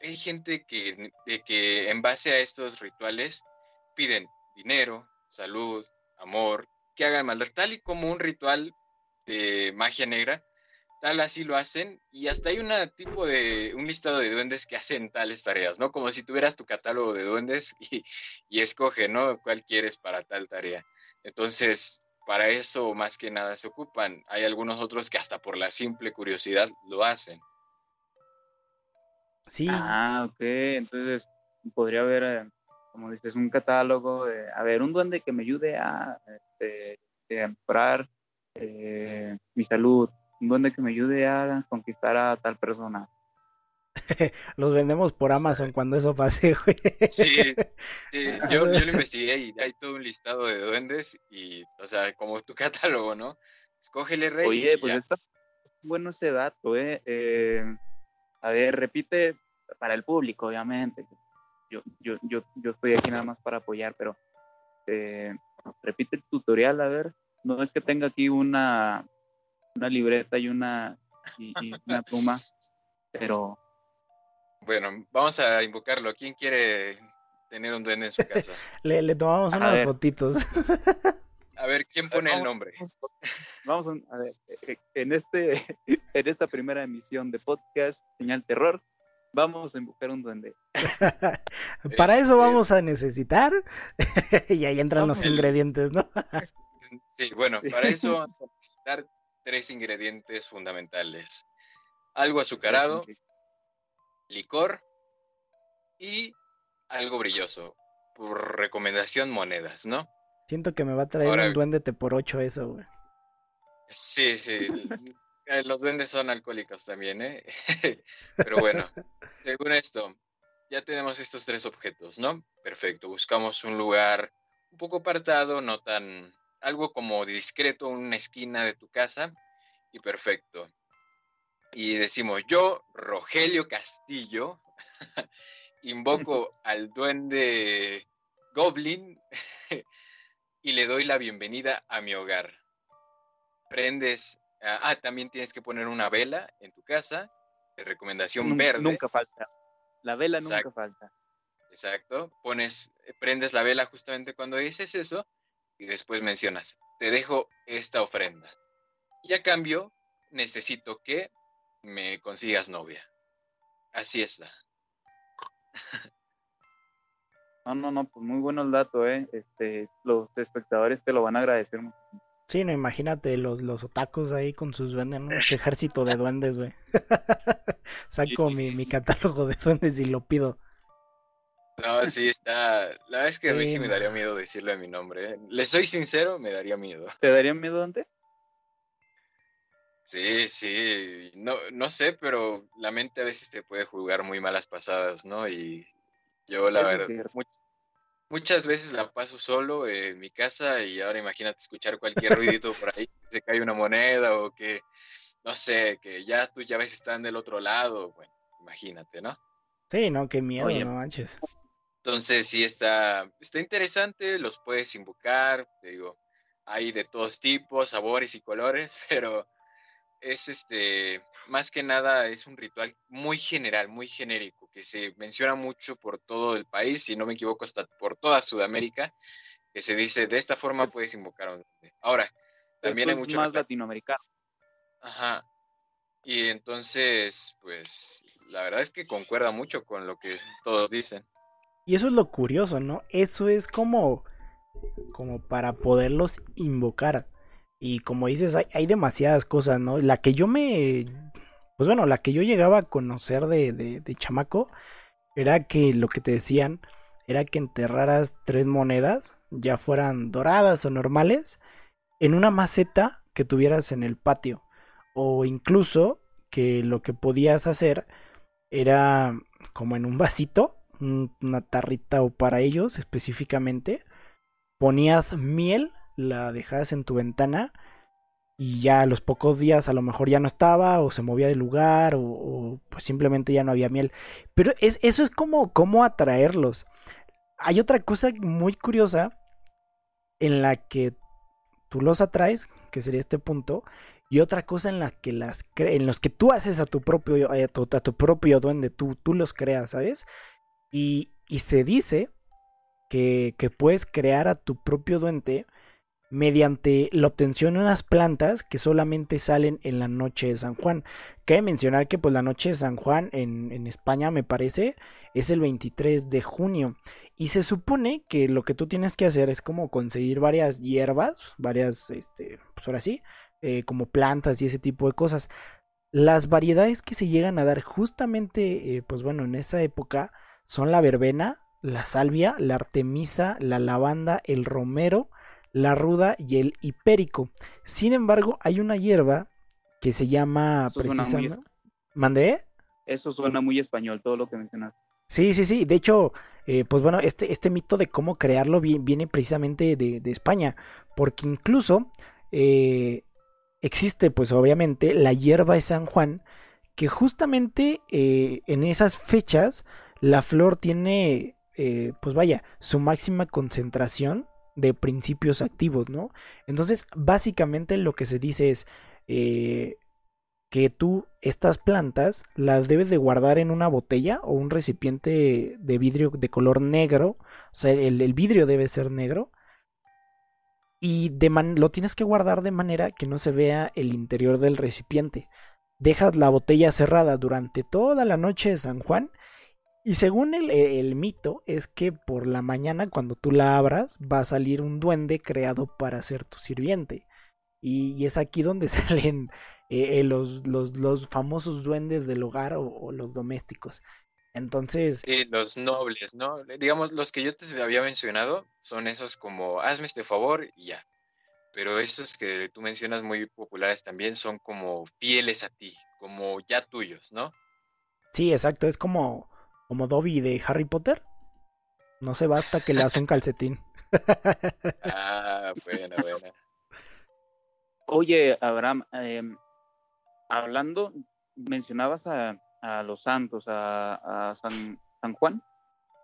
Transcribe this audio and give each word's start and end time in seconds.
hay 0.03 0.15
gente 0.15 0.67
que, 0.67 1.11
de 1.25 1.41
que 1.41 1.89
en 1.89 2.03
base 2.03 2.31
a 2.31 2.37
estos 2.37 2.79
rituales 2.79 3.41
piden 3.95 4.27
dinero, 4.55 5.09
salud, 5.29 5.83
amor, 6.19 6.67
que 6.95 7.05
hagan 7.05 7.25
maldad, 7.25 7.47
tal 7.51 7.73
y 7.73 7.79
como 7.79 8.11
un 8.11 8.19
ritual 8.19 8.71
de 9.25 9.73
magia 9.75 10.05
negra 10.05 10.43
tal 10.99 11.19
así 11.19 11.43
lo 11.43 11.55
hacen 11.55 12.01
y 12.11 12.27
hasta 12.27 12.49
hay 12.49 12.59
una 12.59 12.87
tipo 12.87 13.25
de 13.25 13.73
un 13.75 13.87
listado 13.87 14.19
de 14.19 14.31
duendes 14.31 14.65
que 14.65 14.75
hacen 14.75 15.09
tales 15.09 15.43
tareas, 15.43 15.79
¿no? 15.79 15.91
Como 15.91 16.11
si 16.11 16.23
tuvieras 16.23 16.55
tu 16.55 16.65
catálogo 16.65 17.13
de 17.13 17.23
duendes 17.23 17.75
y, 17.79 18.03
y 18.49 18.61
escoge, 18.61 19.07
¿no? 19.07 19.39
¿Cuál 19.41 19.63
quieres 19.63 19.97
para 19.97 20.23
tal 20.23 20.47
tarea? 20.47 20.85
Entonces, 21.23 22.03
para 22.25 22.49
eso 22.49 22.93
más 22.93 23.17
que 23.17 23.31
nada 23.31 23.55
se 23.55 23.67
ocupan. 23.67 24.23
Hay 24.27 24.43
algunos 24.43 24.79
otros 24.79 25.09
que 25.09 25.17
hasta 25.17 25.41
por 25.41 25.57
la 25.57 25.71
simple 25.71 26.11
curiosidad 26.11 26.69
lo 26.89 27.03
hacen. 27.03 27.39
Sí. 29.47 29.67
Ah, 29.69 30.27
ok. 30.29 30.39
Entonces, 30.39 31.27
podría 31.73 32.01
haber, 32.01 32.23
eh, 32.23 32.49
como 32.91 33.09
dices, 33.09 33.35
un 33.35 33.49
catálogo 33.49 34.25
de, 34.25 34.51
a 34.51 34.61
ver, 34.63 34.81
un 34.81 34.93
duende 34.93 35.21
que 35.21 35.31
me 35.31 35.43
ayude 35.43 35.75
a, 35.77 36.21
este, 36.27 37.43
a 37.43 37.47
mejorar 37.47 38.07
eh, 38.53 39.37
mi 39.55 39.63
salud, 39.63 40.09
un 40.41 40.47
duende 40.47 40.71
que 40.71 40.81
me 40.81 40.91
ayude 40.91 41.27
a 41.27 41.65
conquistar 41.69 42.15
a 42.17 42.37
tal 42.37 42.57
persona. 42.57 43.09
Los 44.55 44.73
vendemos 44.73 45.13
por 45.13 45.31
Amazon 45.31 45.71
cuando 45.71 45.97
eso 45.97 46.15
pase, 46.15 46.55
güey. 46.65 46.77
Sí, 47.09 47.55
sí. 48.11 48.25
Yo, 48.49 48.65
yo, 48.65 48.65
lo 48.65 48.91
investigué 48.91 49.37
y 49.37 49.55
hay 49.59 49.73
todo 49.79 49.95
un 49.95 50.03
listado 50.03 50.45
de 50.45 50.59
duendes 50.59 51.19
y, 51.29 51.63
o 51.79 51.87
sea, 51.87 52.13
como 52.13 52.39
tu 52.39 52.53
catálogo, 52.55 53.15
¿no? 53.15 53.37
Escógele 53.81 54.29
rey. 54.29 54.47
Oye, 54.47 54.77
pues 54.77 54.95
está 54.95 55.15
bueno 55.81 56.09
ese 56.09 56.31
dato, 56.31 56.75
¿eh? 56.75 57.01
¿eh? 57.05 57.63
A 58.41 58.51
ver, 58.51 58.75
repite 58.75 59.37
para 59.79 59.93
el 59.93 60.03
público, 60.03 60.47
obviamente. 60.47 61.05
Yo, 61.69 61.81
yo, 61.99 62.17
yo, 62.23 62.43
yo 62.55 62.71
estoy 62.71 62.95
aquí 62.95 63.11
nada 63.11 63.23
más 63.23 63.37
para 63.41 63.57
apoyar, 63.57 63.95
pero 63.95 64.17
eh, 64.87 65.33
repite 65.83 66.17
el 66.17 66.23
tutorial, 66.29 66.81
a 66.81 66.87
ver. 66.87 67.13
No 67.43 67.61
es 67.63 67.71
que 67.71 67.79
tenga 67.79 68.07
aquí 68.07 68.27
una, 68.27 69.05
una 69.79 69.89
libreta 69.89 70.37
y 70.37 70.47
una, 70.47 70.97
y, 71.37 71.53
una 71.85 72.01
pluma, 72.03 72.39
pero... 73.11 73.57
Bueno, 74.61 75.05
vamos 75.11 75.39
a 75.39 75.63
invocarlo. 75.63 76.13
¿Quién 76.13 76.33
quiere 76.33 76.97
tener 77.49 77.73
un 77.73 77.81
duende 77.81 78.07
en 78.07 78.11
su 78.11 78.23
casa? 78.27 78.51
le, 78.83 79.01
le 79.01 79.15
tomamos 79.15 79.53
unas 79.53 79.83
fotitos. 79.83 80.35
A 81.55 81.65
ver, 81.65 81.85
¿quién 81.87 82.09
pone 82.09 82.31
el 82.33 82.43
nombre? 82.43 82.73
Vamos 83.65 83.87
a, 83.87 84.17
ver, 84.17 84.35
eh, 84.61 84.77
en, 84.93 85.11
este, 85.11 85.53
en 86.13 86.27
esta 86.27 86.47
primera 86.47 86.83
emisión 86.83 87.31
de 87.31 87.39
podcast, 87.39 88.03
Señal 88.17 88.43
Terror, 88.45 88.81
vamos 89.33 89.75
a 89.75 89.77
invocar 89.77 90.09
un 90.09 90.23
duende. 90.23 90.55
Para 91.97 92.13
eso 92.15 92.21
este 92.23 92.35
vamos 92.35 92.71
a 92.71 92.81
necesitar, 92.81 93.53
y 94.47 94.65
ahí 94.65 94.79
entran 94.79 95.07
los 95.07 95.23
ingredientes, 95.25 95.91
¿no? 95.91 96.09
sí, 97.09 97.31
bueno, 97.35 97.59
para 97.69 97.89
eso 97.89 98.13
vamos 98.13 98.41
a 98.41 98.45
necesitar 98.45 99.05
tres 99.49 99.71
ingredientes 99.71 100.47
fundamentales. 100.47 101.43
Algo 102.13 102.39
azucarado, 102.39 103.03
licor 104.27 104.79
y 105.97 106.31
algo 106.87 107.17
brilloso. 107.17 107.75
Por 108.15 108.59
recomendación, 108.59 109.31
monedas, 109.31 109.87
¿no? 109.87 110.07
Siento 110.47 110.75
que 110.75 110.85
me 110.85 110.93
va 110.93 111.03
a 111.03 111.07
traer 111.07 111.39
un 111.39 111.53
duende 111.53 111.79
por 111.79 112.13
ocho 112.13 112.39
eso, 112.39 112.67
güey. 112.67 112.85
Sí, 113.89 114.37
sí. 114.37 114.67
Eh, 115.47 115.63
los 115.63 115.81
duendes 115.81 116.09
son 116.09 116.29
alcohólicos 116.29 116.85
también, 116.85 117.23
¿eh? 117.23 117.43
Pero 118.35 118.57
bueno, 118.57 118.87
según 119.43 119.71
esto, 119.71 120.15
ya 120.69 120.83
tenemos 120.83 121.19
estos 121.19 121.43
tres 121.43 121.65
objetos, 121.65 122.19
¿no? 122.19 122.43
Perfecto. 122.63 123.07
Buscamos 123.07 123.63
un 123.63 123.79
lugar 123.79 124.31
un 124.69 124.77
poco 124.77 124.97
apartado, 124.97 125.59
no 125.59 125.79
tan 125.79 126.31
algo 126.61 126.91
como 126.91 127.25
discreto, 127.25 127.87
una 127.87 128.15
esquina 128.15 128.65
de 128.65 128.73
tu 128.73 128.87
casa 128.89 129.33
y 129.91 129.99
perfecto. 129.99 130.71
Y 131.73 131.95
decimos, 131.95 132.43
yo, 132.47 132.83
Rogelio 132.93 133.67
Castillo, 133.67 134.59
invoco 135.83 136.59
al 136.63 136.89
duende 136.89 138.07
Goblin 138.53 139.19
y 140.61 140.71
le 140.73 140.85
doy 140.85 141.03
la 141.05 141.17
bienvenida 141.17 141.83
a 141.87 142.01
mi 142.01 142.15
hogar. 142.15 142.53
Prendes, 143.69 144.39
ah, 144.61 144.79
ah 144.83 144.95
también 144.95 145.29
tienes 145.29 145.53
que 145.53 145.61
poner 145.61 145.87
una 145.87 146.09
vela 146.09 146.51
en 146.59 146.71
tu 146.71 146.83
casa, 146.83 147.31
de 147.77 147.83
recomendación 147.83 148.57
verde. 148.57 148.81
Nunca 148.81 149.07
falta. 149.07 149.47
La 150.03 150.15
vela 150.15 150.39
nunca 150.39 150.71
falta. 150.71 151.11
Exacto. 151.69 152.31
Pones, 152.43 152.91
prendes 153.19 153.53
la 153.53 153.63
vela 153.63 153.85
justamente 153.85 154.33
cuando 154.33 154.57
dices 154.57 154.95
eso 154.95 155.25
y 155.79 155.85
después 155.85 156.21
mencionas, 156.21 156.77
te 156.99 157.09
dejo 157.09 157.47
esta 157.65 158.01
ofrenda. 158.01 158.49
Y 159.23 159.33
a 159.33 159.41
cambio, 159.41 159.91
necesito 160.29 161.01
que 161.03 161.31
me 161.81 162.19
consigas 162.19 162.69
novia. 162.69 163.01
Así 163.93 164.21
está. 164.21 164.51
No, 167.65 167.75
no, 167.75 167.91
no, 167.91 168.05
pues 168.05 168.25
muy 168.25 168.39
bueno 168.39 168.63
el 168.63 168.71
dato, 168.71 169.07
¿eh? 169.07 169.29
Este, 169.31 169.87
los 170.03 170.27
espectadores 170.37 171.03
te 171.03 171.13
lo 171.13 171.21
van 171.21 171.35
a 171.35 171.39
agradecer 171.39 171.79
mucho. 171.79 171.95
Sí, 172.47 172.63
no, 172.63 172.71
imagínate 172.71 173.37
los, 173.37 173.61
los 173.61 173.83
otacos 173.83 174.31
ahí 174.31 174.53
con 174.53 174.73
sus 174.73 174.93
duendes, 174.93 175.21
¿no? 175.21 175.37
Ejército 175.37 176.03
de 176.03 176.15
duendes, 176.15 176.57
güey. 176.57 176.73
Saco 178.09 178.49
mi, 178.49 178.71
mi 178.71 178.87
catálogo 178.87 179.45
de 179.45 179.55
duendes 179.55 179.99
y 179.99 180.05
lo 180.05 180.21
pido. 180.21 180.57
No, 181.83 182.05
sí 182.07 182.29
está. 182.29 182.89
La 183.07 183.19
verdad 183.19 183.27
es 183.27 183.39
que 183.39 183.49
a 183.49 183.53
mí 183.53 183.67
sí 183.67 183.79
me 183.79 183.87
daría 183.87 184.09
miedo 184.09 184.35
decirle 184.35 184.77
mi 184.77 184.87
nombre. 184.87 185.31
¿eh? 185.31 185.39
Le 185.49 185.65
soy 185.65 185.85
sincero, 185.85 186.39
me 186.39 186.51
daría 186.51 186.77
miedo. 186.77 187.07
¿Te 187.19 187.31
daría 187.31 187.53
miedo, 187.53 187.79
Dante? 187.79 188.07
Sí, 190.03 190.47
sí. 190.47 191.31
No, 191.35 191.55
no 191.71 191.87
sé, 191.89 192.13
pero 192.13 192.67
la 192.79 192.89
mente 192.91 193.21
a 193.21 193.25
veces 193.25 193.49
te 193.49 193.61
puede 193.61 193.85
jugar 193.85 194.23
muy 194.23 194.39
malas 194.39 194.65
pasadas, 194.65 195.23
¿no? 195.25 195.47
Y 195.47 195.85
yo, 196.47 196.71
la 196.71 196.81
verdad, 196.81 197.07
muchas 198.29 198.65
veces 198.65 198.91
la 198.91 199.11
paso 199.11 199.37
solo 199.37 199.87
en 199.87 200.19
mi 200.19 200.31
casa 200.31 200.81
y 200.81 200.99
ahora 201.01 201.19
imagínate 201.19 201.59
escuchar 201.59 201.99
cualquier 201.99 202.33
ruidito 202.33 202.73
por 202.73 202.91
ahí, 202.95 203.07
se 203.29 203.41
cae 203.41 203.61
una 203.61 203.73
moneda 203.73 204.35
o 204.37 204.53
que, 204.53 204.81
no 205.43 205.55
sé, 205.55 205.99
que 206.01 206.25
ya 206.25 206.47
tus 206.47 206.65
llaves 206.65 206.93
están 206.93 207.21
del 207.21 207.35
otro 207.35 207.59
lado. 207.59 208.11
Bueno, 208.13 208.33
imagínate, 208.61 209.21
¿no? 209.21 209.37
Sí, 209.91 210.09
no, 210.09 210.27
qué 210.27 210.41
miedo, 210.41 210.69
no 210.69 210.93
manches. 210.93 211.37
Entonces 212.09 212.47
sí 212.47 212.63
está, 212.63 213.31
está 213.39 213.59
interesante, 213.59 214.39
los 214.39 214.57
puedes 214.57 214.95
invocar, 214.95 215.69
te 215.79 215.91
digo, 215.91 216.17
hay 216.65 216.91
de 216.91 217.03
todos 217.03 217.39
tipos, 217.39 217.89
sabores 217.89 218.33
y 218.33 218.41
colores, 218.41 218.97
pero 219.09 219.47
es 220.19 220.49
este, 220.49 221.23
más 221.47 221.69
que 221.69 221.83
nada 221.83 222.27
es 222.27 222.47
un 222.47 222.57
ritual 222.57 222.95
muy 223.09 223.37
general, 223.37 223.89
muy 223.89 224.07
genérico, 224.07 224.71
que 224.73 224.81
se 224.81 225.13
menciona 225.17 225.53
mucho 225.53 225.97
por 225.97 226.17
todo 226.17 226.55
el 226.55 226.65
país, 226.65 227.03
si 227.03 227.15
no 227.15 227.27
me 227.27 227.33
equivoco, 227.33 227.63
hasta 227.63 227.85
por 227.85 228.17
toda 228.17 228.41
Sudamérica, 228.41 229.13
que 229.71 229.83
se 229.83 229.95
dice, 229.95 230.25
de 230.25 230.39
esta 230.39 230.55
forma 230.55 230.87
puedes 230.87 231.13
invocar 231.13 231.49
a 231.49 231.53
un 231.53 231.65
Ahora, 232.01 232.27
también 232.81 233.11
hay 233.11 233.15
mucho... 233.15 233.37
más 233.37 233.53
latinoamericano. 233.53 234.23
Ajá. 235.01 235.45
Y 236.23 236.49
entonces, 236.49 237.55
pues, 237.61 238.25
la 238.47 238.63
verdad 238.63 238.81
es 238.81 238.89
que 238.89 239.05
concuerda 239.05 239.51
mucho 239.51 239.85
con 239.85 240.07
lo 240.07 240.17
que 240.17 240.39
todos 240.63 240.89
dicen. 240.89 241.23
Y 241.89 241.95
eso 241.95 242.05
es 242.05 242.13
lo 242.13 242.29
curioso, 242.29 242.79
¿no? 242.79 243.01
Eso 243.09 243.49
es 243.49 243.67
como, 243.67 244.23
como 245.11 245.39
para 245.39 245.73
poderlos 245.73 246.39
invocar. 246.53 247.25
Y 247.79 248.01
como 248.01 248.27
dices, 248.27 248.55
hay, 248.55 248.85
demasiadas 248.85 249.43
cosas, 249.43 249.79
¿no? 249.79 249.97
La 249.97 250.17
que 250.17 250.35
yo 250.35 250.45
me... 250.45 251.07
Pues 251.77 251.87
bueno, 251.87 252.05
la 252.05 252.19
que 252.19 252.31
yo 252.31 252.43
llegaba 252.43 252.77
a 252.77 252.83
conocer 252.83 253.47
de, 253.47 253.73
de, 253.73 254.01
de 254.01 254.15
chamaco 254.15 254.69
era 255.35 255.65
que 255.65 255.95
lo 255.95 256.09
que 256.09 256.21
te 256.21 256.29
decían 256.29 256.79
era 257.25 257.43
que 257.43 257.57
enterraras 257.57 258.35
tres 258.45 258.67
monedas, 258.67 259.39
ya 259.49 259.79
fueran 259.79 260.31
doradas 260.31 260.85
o 260.85 260.91
normales, 260.91 261.59
en 262.19 262.35
una 262.35 262.51
maceta 262.51 263.17
que 263.33 263.45
tuvieras 263.45 263.91
en 263.91 264.03
el 264.03 264.15
patio. 264.15 264.61
O 265.15 265.43
incluso 265.43 266.19
que 266.51 266.83
lo 266.83 267.01
que 267.01 267.15
podías 267.15 267.65
hacer 267.65 268.05
era 268.69 269.39
como 269.73 269.95
en 269.95 270.05
un 270.05 270.19
vasito 270.19 270.75
una 270.99 271.61
tarrita 271.61 272.21
o 272.21 272.29
para 272.29 272.59
ellos 272.61 272.99
específicamente, 272.99 274.03
ponías 274.79 275.37
miel, 275.37 275.91
la 276.15 276.51
dejabas 276.51 276.91
en 276.91 277.03
tu 277.03 277.15
ventana 277.15 277.73
y 278.57 278.81
ya 278.81 279.01
a 279.01 279.05
los 279.05 279.21
pocos 279.21 279.57
días 279.59 279.87
a 279.87 279.93
lo 279.93 280.01
mejor 280.01 280.29
ya 280.29 280.39
no 280.39 280.47
estaba 280.47 280.99
o 280.99 281.11
se 281.11 281.21
movía 281.21 281.47
de 281.47 281.55
lugar 281.55 282.13
o, 282.15 282.81
pues 282.89 283.03
simplemente 283.03 283.53
ya 283.53 283.63
no 283.63 283.71
había 283.71 283.89
miel. 283.89 284.11
Pero 284.53 284.73
es, 284.79 284.99
eso 285.01 285.23
es 285.23 285.29
como 285.29 286.03
atraerlos. 286.03 286.85
Hay 287.57 287.79
otra 287.79 287.99
cosa 287.99 288.31
muy 288.37 288.73
curiosa 288.73 289.37
en 290.39 290.61
la 290.61 290.75
que 290.75 291.13
tú 291.89 292.01
los 292.01 292.21
atraes, 292.21 292.67
que 292.91 293.01
sería 293.01 293.19
este 293.19 293.39
punto, 293.39 293.83
y 294.29 294.41
otra 294.41 294.65
cosa 294.65 294.89
en 294.89 294.99
la 294.99 295.11
que 295.11 295.31
las 295.31 295.63
en 295.75 296.05
los 296.05 296.19
que 296.19 296.29
tú 296.29 296.51
haces 296.51 296.79
a 296.79 296.85
tu 296.85 297.01
propio 297.01 297.51
a 297.51 297.67
tu, 297.67 297.87
a 297.91 297.99
tu 297.99 298.13
propio 298.13 298.59
duende, 298.59 298.89
tú, 298.89 299.15
tú 299.15 299.33
los 299.33 299.53
creas, 299.53 299.91
¿sabes? 299.91 300.25
Y, 300.91 301.31
se 301.57 301.83
dice 301.83 302.29
que, 303.09 303.53
puedes 303.77 304.05
crear 304.05 304.47
a 304.47 304.55
tu 304.55 304.81
propio 304.83 305.19
duende 305.19 305.65
mediante 306.31 307.09
la 307.11 307.27
obtención 307.27 307.73
de 307.73 307.79
unas 307.79 308.03
plantas 308.03 308.63
que 308.63 308.77
solamente 308.77 309.39
salen 309.39 309.79
en 309.83 309.97
la 309.97 310.07
noche 310.07 310.47
de 310.47 310.55
San 310.55 310.75
Juan. 310.75 311.03
Cabe 311.45 311.63
mencionar 311.63 312.07
que 312.07 312.19
pues 312.19 312.33
la 312.33 312.43
noche 312.43 312.69
de 312.69 312.75
San 312.75 312.97
Juan 312.97 313.29
en, 313.31 313.87
España 313.87 314.29
me 314.29 314.43
parece 314.43 314.95
es 315.33 315.49
el 315.49 315.59
23 315.59 316.29
de 316.29 316.41
junio 316.41 316.95
y 317.35 317.47
se 317.47 317.63
supone 317.63 318.23
que 318.29 318.47
lo 318.47 318.61
que 318.61 318.75
tú 318.75 318.85
tienes 318.87 319.15
que 319.15 319.25
hacer 319.25 319.49
es 319.49 319.63
como 319.63 319.89
conseguir 319.89 320.39
varias 320.39 320.79
hierbas, 320.81 321.55
varias, 321.57 322.11
este, 322.11 322.59
pues 322.75 322.87
ahora 322.87 323.01
sí, 323.01 323.23
eh, 323.61 323.83
como 323.83 324.05
plantas 324.05 324.61
y 324.61 324.67
ese 324.67 324.77
tipo 324.77 325.07
de 325.07 325.13
cosas. 325.13 325.49
Las 326.11 326.49
variedades 326.49 327.01
que 327.01 327.15
se 327.15 327.27
llegan 327.27 327.57
a 327.57 327.65
dar 327.65 327.81
justamente, 327.81 328.95
eh, 328.95 329.01
pues 329.01 329.23
bueno, 329.23 329.45
en 329.45 329.55
esa 329.55 329.81
época 329.81 330.31
son 330.69 330.91
la 330.91 331.01
verbena, 331.01 331.57
la 331.81 332.03
salvia, 332.03 332.55
la 332.59 332.75
artemisa, 332.75 333.57
la 333.59 333.79
lavanda, 333.79 334.39
el 334.45 334.65
romero, 334.65 335.31
la 335.71 335.95
ruda 335.95 336.35
y 336.37 336.59
el 336.59 336.75
hipérico. 336.79 337.49
Sin 337.83 338.13
embargo, 338.13 338.59
hay 338.61 338.79
una 338.79 338.95
hierba 338.95 339.47
que 339.99 340.13
se 340.13 340.27
llama 340.27 340.91
precisamente... 340.93 341.57
¿Mandé? 342.13 342.61
Eso 343.07 343.31
suena 343.31 343.61
muy 343.61 343.79
español, 343.79 344.21
todo 344.23 344.37
lo 344.37 344.47
que 344.47 344.57
mencionaste. 344.57 344.99
Sí, 345.27 345.55
sí, 345.55 345.65
sí. 345.65 345.85
De 345.85 345.95
hecho, 345.95 346.33
eh, 346.67 346.85
pues 346.85 347.01
bueno, 347.01 347.19
este, 347.19 347.51
este 347.51 347.71
mito 347.71 347.97
de 347.97 348.05
cómo 348.05 348.35
crearlo 348.35 348.79
viene 348.79 349.25
precisamente 349.25 349.95
de, 349.95 350.21
España, 350.25 350.75
porque 351.15 351.47
incluso 351.47 352.11
eh, 352.51 353.23
existe, 353.81 354.29
pues 354.29 354.51
obviamente, 354.51 355.15
la 355.15 355.33
hierba 355.33 355.73
de 355.73 355.81
San 355.81 356.05
Juan, 356.05 356.43
que 356.93 357.07
justamente 357.07 358.01
eh, 358.11 358.61
en 358.67 358.83
esas 358.83 359.17
fechas 359.17 359.83
la 360.21 360.41
flor 360.41 360.75
tiene, 360.75 361.55
eh, 361.77 362.13
pues 362.21 362.35
vaya, 362.35 362.63
su 362.79 362.99
máxima 362.99 363.45
concentración 363.45 364.47
de 364.75 364.93
principios 364.93 365.61
activos, 365.61 366.09
¿no? 366.09 366.31
Entonces, 366.67 367.05
básicamente 367.15 367.97
lo 367.97 368.13
que 368.13 368.25
se 368.25 368.39
dice 368.39 368.69
es 368.69 368.87
eh, 369.27 369.97
que 370.69 370.89
tú 370.89 371.25
estas 371.41 371.77
plantas 371.77 372.43
las 372.55 372.87
debes 372.87 373.09
de 373.09 373.17
guardar 373.17 373.57
en 373.59 373.71
una 373.71 373.87
botella 373.87 374.39
o 374.43 374.53
un 374.53 374.69
recipiente 374.69 375.75
de 375.79 375.97
vidrio 375.97 376.29
de 376.31 376.49
color 376.49 376.81
negro, 376.81 377.37
o 377.39 377.73
sea, 377.73 377.91
el, 377.91 378.33
vidrio 378.33 378.65
debe 378.65 378.87
ser 378.87 379.11
negro, 379.11 379.51
y 381.01 381.29
de 381.29 381.49
lo 381.49 381.91
tienes 381.91 382.15
que 382.15 382.23
guardar 382.23 382.61
de 382.61 382.71
manera 382.71 383.11
que 383.11 383.25
no 383.25 383.37
se 383.37 383.51
vea 383.51 383.91
el 383.95 384.13
interior 384.13 384.57
del 384.57 384.77
recipiente. 384.77 385.47
Dejas 385.97 386.35
la 386.35 386.49
botella 386.49 386.91
cerrada 386.91 387.37
durante 387.37 387.83
toda 387.83 388.25
la 388.25 388.37
noche 388.37 388.69
de 388.71 388.77
San 388.77 388.99
Juan 388.99 389.31
y 390.03 390.15
según 390.15 390.53
el, 390.53 391.15
mito, 391.15 391.61
es 391.65 391.87
que 391.87 392.11
por 392.11 392.47
la 392.47 392.61
mañana, 392.61 393.09
cuando 393.09 393.35
tú 393.35 393.51
la 393.51 393.77
abras, 393.77 394.17
va 394.19 394.39
a 394.39 394.45
salir 394.45 394.81
un 394.81 394.99
duende 394.99 395.39
creado 395.39 395.87
para 395.97 396.21
ser 396.21 396.45
tu 396.45 396.57
sirviente. 396.57 397.25
Y, 397.81 398.25
es 398.25 398.37
aquí 398.37 398.61
donde 398.61 398.87
salen 399.27 399.49
eh, 399.89 400.19
eh, 400.19 400.23
los, 400.23 400.65
los, 400.65 401.27
famosos 401.27 401.83
duendes 401.83 402.27
del 402.27 402.43
hogar 402.43 402.73
o, 402.75 403.11
los 403.11 403.33
domésticos. 403.33 404.01
Entonces. 404.53 405.21
Sí, 405.25 405.45
los 405.45 405.77
nobles, 405.77 406.33
¿no? 406.33 406.63
Digamos, 406.79 407.11
los 407.11 407.31
que 407.31 407.43
yo 407.43 407.55
te 407.55 407.65
había 407.81 408.01
mencionado 408.01 408.67
son 408.79 409.07
esos 409.07 409.37
como 409.37 409.81
hazme 409.81 410.05
este 410.05 410.23
favor 410.23 410.67
y 410.75 410.87
ya. 410.87 411.05
Pero 411.73 411.99
esos 411.99 412.37
que 412.37 412.69
tú 412.69 412.81
mencionas 412.81 413.21
muy 413.21 413.45
populares 413.45 414.01
también 414.01 414.35
son 414.35 414.57
como 414.57 415.05
fieles 415.19 415.63
a 415.63 415.69
ti, 415.69 415.95
como 416.19 416.59
ya 416.61 416.83
tuyos, 416.85 417.31
¿no? 417.31 417.51
Sí, 418.33 418.51
exacto. 418.51 418.87
Es 418.87 418.97
como 418.97 419.48
como 419.89 420.07
Dobby 420.07 420.39
de 420.39 420.61
Harry 420.67 420.85
Potter. 420.85 421.23
No 422.21 422.35
se 422.35 422.45
basta 422.45 422.79
que 422.79 422.93
le 422.93 423.01
hace 423.01 423.19
un 423.19 423.25
calcetín. 423.25 423.79
ah, 425.03 425.73
buena, 425.83 426.15
buena. 426.21 426.53
Oye, 428.05 428.55
Abraham, 428.61 429.03
em, 429.11 429.57
hablando, 430.47 431.11
mencionabas 431.55 432.27
a, 432.27 432.55
los 433.03 433.23
santos, 433.23 433.63
a, 433.67 434.53
San, 434.55 434.99
San, 435.21 435.33
Juan. 435.33 435.63